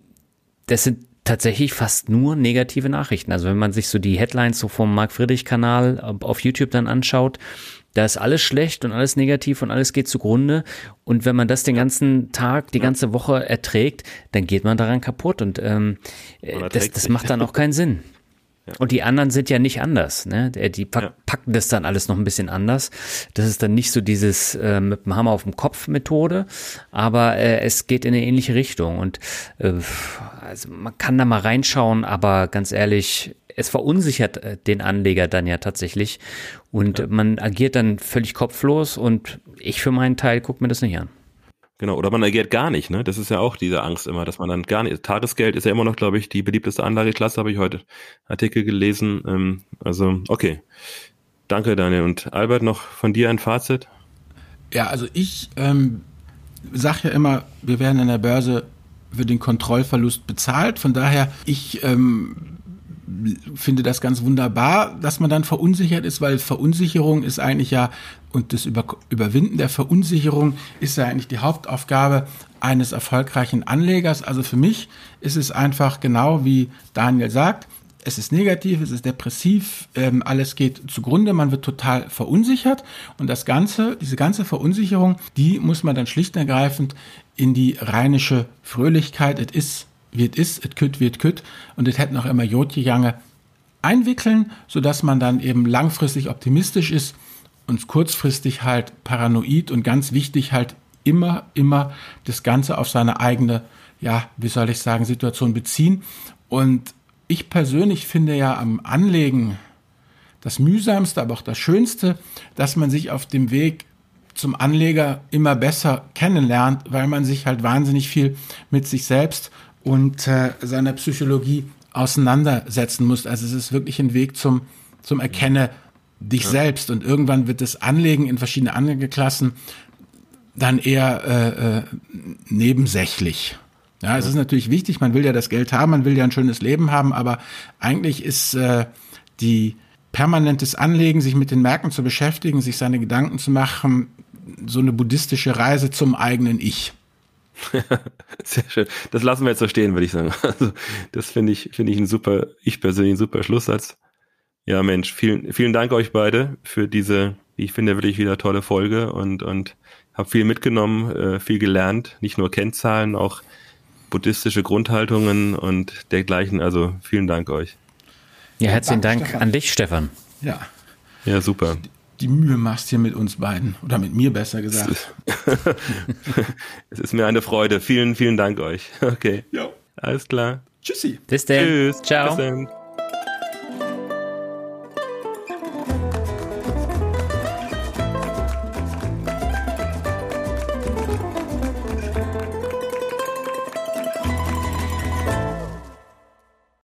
das 0.66 0.84
sind 0.84 1.06
tatsächlich 1.24 1.74
fast 1.74 2.10
nur 2.10 2.36
negative 2.36 2.90
Nachrichten. 2.90 3.32
Also 3.32 3.48
wenn 3.48 3.58
man 3.58 3.72
sich 3.72 3.88
so 3.88 4.00
die 4.00 4.18
Headlines 4.18 4.58
so 4.58 4.68
vom 4.68 4.94
Marc-Friedrich-Kanal 4.96 6.18
auf 6.22 6.40
YouTube 6.42 6.72
dann 6.72 6.88
anschaut, 6.88 7.38
da 7.94 8.06
ist 8.06 8.18
alles 8.18 8.42
schlecht 8.42 8.86
und 8.86 8.92
alles 8.92 9.16
negativ 9.16 9.62
und 9.62 9.70
alles 9.70 9.94
geht 9.94 10.08
zugrunde. 10.08 10.64
Und 11.04 11.26
wenn 11.26 11.36
man 11.36 11.48
das 11.48 11.62
den 11.62 11.76
ganzen 11.76 12.32
Tag, 12.32 12.72
die 12.72 12.80
ganze 12.80 13.14
Woche 13.14 13.48
erträgt, 13.48 14.02
dann 14.32 14.48
geht 14.48 14.64
man 14.64 14.78
daran 14.78 15.02
kaputt. 15.02 15.44
Und 15.44 15.60
ähm, 15.62 15.98
das, 16.72 16.90
das 16.90 17.08
macht 17.08 17.30
dann 17.30 17.44
auch 17.44 17.54
keinen 17.54 17.74
Sinn. 17.74 18.00
Und 18.78 18.92
die 18.92 19.04
anderen 19.04 19.32
sind 19.32 19.50
ja 19.50 19.60
nicht 19.60 19.82
anders. 19.82 20.26
Ne? 20.26 20.52
Die 20.52 20.86
pack, 20.86 21.04
ja. 21.04 21.14
packen 21.26 21.54
das 21.54 21.68
dann 21.68 21.86
alles 21.86 22.08
noch 22.08 22.18
ein 22.18 22.24
bisschen 22.24 22.50
anders. 22.50 22.92
Das 23.34 23.46
ist 23.46 23.64
dann 23.64 23.74
nicht 23.74 23.92
so 23.92 24.02
dieses 24.02 24.56
äh, 24.56 24.80
mit 24.80 25.06
dem 25.06 25.16
Hammer 25.16 25.32
auf 25.32 25.44
dem 25.44 25.56
Kopf 25.56 25.88
Methode, 25.88 26.46
aber 26.92 27.38
äh, 27.38 27.62
es 27.62 27.88
geht 27.88 28.06
in 28.06 28.14
eine 28.14 28.24
ähnliche 28.24 28.56
Richtung. 28.56 29.00
Und 29.00 29.20
äh, 29.58 29.74
also 30.42 30.70
man 30.70 30.98
kann 30.98 31.18
da 31.18 31.26
mal 31.26 31.40
reinschauen, 31.40 32.06
aber 32.06 32.48
ganz 32.48 32.72
ehrlich, 32.72 33.36
es 33.56 33.70
verunsichert 33.70 34.38
äh, 34.38 34.58
den 34.58 34.82
Anleger 34.82 35.28
dann 35.28 35.48
ja 35.48 35.58
tatsächlich. 35.58 36.20
Und 36.72 37.00
ja. 37.00 37.08
man 37.08 37.40
agiert 37.40 37.76
dann 37.76 38.00
völlig 38.00 38.34
kopflos 38.34 38.98
und 38.98 39.40
ich 39.60 39.82
für 39.82 39.92
meinen 39.92 40.18
Teil 40.18 40.42
gucke 40.42 40.64
mir 40.64 40.68
das 40.68 40.82
nicht 40.82 40.98
an. 40.98 41.10
Genau, 41.80 41.96
oder 41.96 42.12
man 42.12 42.22
agiert 42.24 42.52
gar 42.52 42.70
nicht, 42.70 42.90
ne? 42.90 43.06
Das 43.06 43.18
ist 43.18 43.30
ja 43.30 43.40
auch 43.40 43.56
diese 43.56 43.82
Angst 43.82 44.06
immer, 44.06 44.26
dass 44.26 44.38
man 44.38 44.50
dann 44.50 44.64
gar 44.64 44.84
nicht. 44.84 45.02
Tagesgeld 45.02 45.56
ist 45.56 45.66
ja 45.66 45.72
immer 45.72 45.86
noch, 45.86 45.96
glaube 45.96 46.18
ich, 46.18 46.28
die 46.28 46.44
beliebteste 46.44 46.84
Anlageklasse, 46.84 47.40
habe 47.40 47.54
ich 47.54 47.58
heute 47.58 47.80
Artikel 48.28 48.66
gelesen. 48.66 49.24
Ähm, 49.26 49.62
also, 49.80 50.22
okay. 50.28 50.62
Danke, 51.48 51.78
Daniel. 51.78 52.02
Und 52.02 52.34
Albert, 52.34 52.64
noch 52.64 52.82
von 52.82 53.14
dir 53.14 53.30
ein 53.30 53.40
Fazit? 53.40 53.88
Ja, 54.74 54.88
also 54.88 55.08
ich 55.14 55.50
ähm, 55.56 56.02
sage 56.74 57.08
ja 57.08 57.10
immer, 57.12 57.44
wir 57.62 57.80
werden 57.80 58.00
in 58.00 58.10
der 58.10 58.18
Börse 58.18 58.66
für 59.16 59.26
den 59.26 59.40
Kontrollverlust 59.40 60.28
bezahlt. 60.28 60.80
Von 60.80 60.94
daher, 60.94 61.32
ich 61.46 61.82
ähm, 61.84 62.59
finde 63.56 63.84
das 63.84 64.02
ganz 64.02 64.22
wunderbar, 64.22 64.98
dass 65.02 65.20
man 65.20 65.30
dann 65.30 65.44
verunsichert 65.44 66.06
ist, 66.06 66.22
weil 66.22 66.40
Verunsicherung 66.40 67.24
ist 67.24 67.40
eigentlich 67.40 67.72
ja, 67.72 67.90
und 68.32 68.54
das 68.54 68.66
Über 68.66 68.86
Überwinden 69.10 69.58
der 69.58 69.70
Verunsicherung 69.70 70.54
ist 70.80 70.98
ja 70.98 71.06
eigentlich 71.06 71.28
die 71.28 71.40
Hauptaufgabe 71.40 72.28
eines 72.60 72.92
erfolgreichen 72.92 73.64
Anlegers. 73.64 74.22
Also 74.22 74.44
für 74.44 74.58
mich 74.58 74.90
ist 75.22 75.36
es 75.36 75.52
einfach 75.52 76.00
genau 76.00 76.46
wie 76.46 76.70
Daniel 76.94 77.30
sagt, 77.30 77.68
es 78.06 78.18
ist 78.18 78.32
negativ, 78.32 78.82
es 78.82 78.92
ist 78.92 79.06
depressiv, 79.06 79.88
ähm, 79.96 80.24
alles 80.26 80.56
geht 80.56 80.90
zugrunde, 80.90 81.34
man 81.34 81.52
wird 81.52 81.66
total 81.66 82.10
verunsichert 82.10 82.84
und 83.18 83.28
das 83.28 83.46
Ganze, 83.46 83.98
diese 84.00 84.16
ganze 84.16 84.46
Verunsicherung, 84.46 85.18
die 85.36 85.60
muss 85.60 85.84
man 85.84 85.96
dann 85.96 86.08
schlicht 86.08 86.36
und 86.36 86.40
ergreifend 86.40 86.96
in 87.36 87.54
die 87.54 87.78
rheinische 87.80 88.46
Fröhlichkeit, 88.64 89.40
es 89.40 89.56
ist 89.56 89.89
wie 90.12 90.30
es 90.30 90.38
ist, 90.38 90.66
es 90.66 90.76
kütt, 90.76 91.00
wie 91.00 91.08
es 91.08 91.18
kütt, 91.18 91.44
und 91.76 91.88
es 91.88 91.98
hätten 91.98 92.18
auch 92.18 92.26
immer 92.26 92.44
Jodje 92.44 92.84
Jange 92.84 93.16
einwickeln, 93.82 94.52
sodass 94.68 95.04
man 95.04 95.20
dann 95.20 95.40
eben 95.40 95.66
langfristig 95.66 96.30
optimistisch 96.30 96.92
ist 96.92 97.16
und 97.68 97.88
kurzfristig 97.88 98.64
halt 98.64 99.04
paranoid 99.04 99.72
und 99.72 99.84
ganz 99.84 100.12
wichtig 100.12 100.52
halt 100.52 100.76
immer, 101.04 101.46
immer 101.54 101.94
das 102.26 102.44
Ganze 102.44 102.78
auf 102.78 102.90
seine 102.90 103.20
eigene, 103.20 103.64
ja, 104.02 104.30
wie 104.38 104.50
soll 104.50 104.70
ich 104.70 104.80
sagen, 104.80 105.06
Situation 105.06 105.54
beziehen. 105.54 106.04
Und 106.50 106.94
ich 107.28 107.50
persönlich 107.50 108.08
finde 108.08 108.36
ja 108.36 108.58
am 108.58 108.82
Anlegen 108.84 109.58
das 110.42 110.60
mühsamste, 110.60 111.22
aber 111.22 111.34
auch 111.34 111.42
das 111.42 111.58
Schönste, 111.58 112.18
dass 112.56 112.76
man 112.76 112.90
sich 112.90 113.12
auf 113.12 113.26
dem 113.26 113.52
Weg 113.52 113.86
zum 114.34 114.56
Anleger 114.56 115.22
immer 115.32 115.56
besser 115.56 116.06
kennenlernt, 116.16 116.84
weil 116.90 117.08
man 117.08 117.26
sich 117.26 117.46
halt 117.46 117.62
wahnsinnig 117.62 118.08
viel 118.08 118.38
mit 118.72 118.88
sich 118.88 119.06
selbst 119.06 119.52
und 119.84 120.28
äh, 120.28 120.52
seiner 120.62 120.94
Psychologie 120.94 121.66
auseinandersetzen 121.94 123.06
muss. 123.06 123.26
Also 123.26 123.46
es 123.46 123.54
ist 123.54 123.72
wirklich 123.72 124.00
ein 124.00 124.14
Weg 124.14 124.38
zum, 124.38 124.62
zum 125.02 125.20
Erkenne 125.20 125.70
dich 126.20 126.44
ja. 126.44 126.50
selbst 126.50 126.90
und 126.90 127.04
irgendwann 127.04 127.48
wird 127.48 127.62
das 127.62 127.82
Anlegen 127.82 128.28
in 128.28 128.38
verschiedene 128.38 128.76
Anlageklassen 128.76 129.54
dann 130.56 130.80
eher 130.80 131.24
äh, 131.26 131.78
äh, 131.78 131.84
nebensächlich. 132.50 133.58
Ja, 134.02 134.18
es 134.18 134.26
ist 134.26 134.36
natürlich 134.36 134.70
wichtig, 134.70 135.00
man 135.02 135.14
will 135.14 135.26
ja 135.26 135.34
das 135.34 135.50
Geld 135.50 135.74
haben, 135.74 135.92
man 135.92 136.06
will 136.06 136.18
ja 136.18 136.24
ein 136.24 136.32
schönes 136.32 136.62
Leben 136.62 136.92
haben, 136.92 137.12
aber 137.12 137.40
eigentlich 137.80 138.24
ist 138.24 138.54
äh, 138.54 138.86
die 139.42 139.76
permanentes 140.12 140.76
Anlegen, 140.76 141.22
sich 141.22 141.36
mit 141.36 141.52
den 141.52 141.62
Märkten 141.62 141.92
zu 141.92 142.04
beschäftigen, 142.04 142.62
sich 142.62 142.78
seine 142.78 143.00
Gedanken 143.00 143.40
zu 143.40 143.52
machen, 143.52 144.08
so 144.66 144.80
eine 144.80 144.94
buddhistische 144.94 145.58
Reise 145.58 145.90
zum 145.92 146.16
eigenen 146.16 146.60
Ich. 146.60 146.94
Sehr 148.44 148.64
schön. 148.70 148.88
Das 149.12 149.24
lassen 149.24 149.44
wir 149.44 149.52
jetzt 149.52 149.60
so 149.60 149.68
stehen, 149.68 149.94
würde 149.94 150.06
ich 150.06 150.12
sagen. 150.12 150.34
Also, 150.42 150.72
das 151.12 151.32
finde 151.32 151.52
ich, 151.52 151.70
finde 151.74 151.92
ich 151.92 152.00
ein 152.00 152.08
super, 152.08 152.48
ich 152.64 152.82
persönlich 152.82 153.14
ein 153.14 153.18
super 153.18 153.44
Schlusssatz. 153.44 153.98
Ja, 154.66 154.84
Mensch, 154.84 155.14
vielen, 155.14 155.54
vielen 155.54 155.74
Dank 155.74 155.92
euch 155.92 156.12
beide 156.12 156.58
für 156.64 156.88
diese, 156.88 157.36
wie 157.56 157.64
ich 157.64 157.74
finde, 157.74 157.96
wirklich 157.96 158.18
wieder 158.18 158.38
tolle 158.38 158.62
Folge 158.62 159.12
und, 159.12 159.42
und 159.42 159.76
habe 160.14 160.30
viel 160.30 160.44
mitgenommen, 160.44 161.16
äh, 161.16 161.40
viel 161.40 161.60
gelernt, 161.60 162.18
nicht 162.22 162.38
nur 162.38 162.52
Kennzahlen, 162.52 163.16
auch 163.16 163.42
buddhistische 164.10 164.64
Grundhaltungen 164.64 165.56
und 165.56 166.12
dergleichen. 166.12 166.62
Also 166.62 166.94
vielen 167.02 167.28
Dank 167.28 167.50
euch. 167.50 167.78
Ja, 168.60 168.72
herzlichen 168.72 169.02
Dank, 169.02 169.24
Dank 169.24 169.42
an 169.42 169.52
dich, 169.52 169.72
Stefan. 169.72 170.10
Ja. 170.42 170.60
Ja, 171.26 171.42
super. 171.42 171.78
Die 172.20 172.28
Mühe 172.28 172.58
machst 172.58 172.90
hier 172.90 173.00
mit 173.00 173.16
uns 173.16 173.38
beiden 173.38 173.76
oder 173.82 173.98
mit 173.98 174.14
mir 174.14 174.34
besser 174.34 174.62
gesagt. 174.62 175.14
es 176.90 177.00
ist 177.00 177.14
mir 177.14 177.26
eine 177.28 177.42
Freude. 177.42 177.80
Vielen, 177.80 178.16
vielen 178.16 178.38
Dank 178.38 178.60
euch. 178.60 178.90
Okay. 179.02 179.44
Ja. 179.52 179.70
Alles 179.96 180.28
klar. 180.28 180.62
Tschüssi. 180.82 181.20
Bis 181.28 181.46
dann. 181.46 181.66
Tschüss. 181.66 182.02
Ciao. 182.02 182.36
Bis 182.36 182.38
dann. 182.38 182.70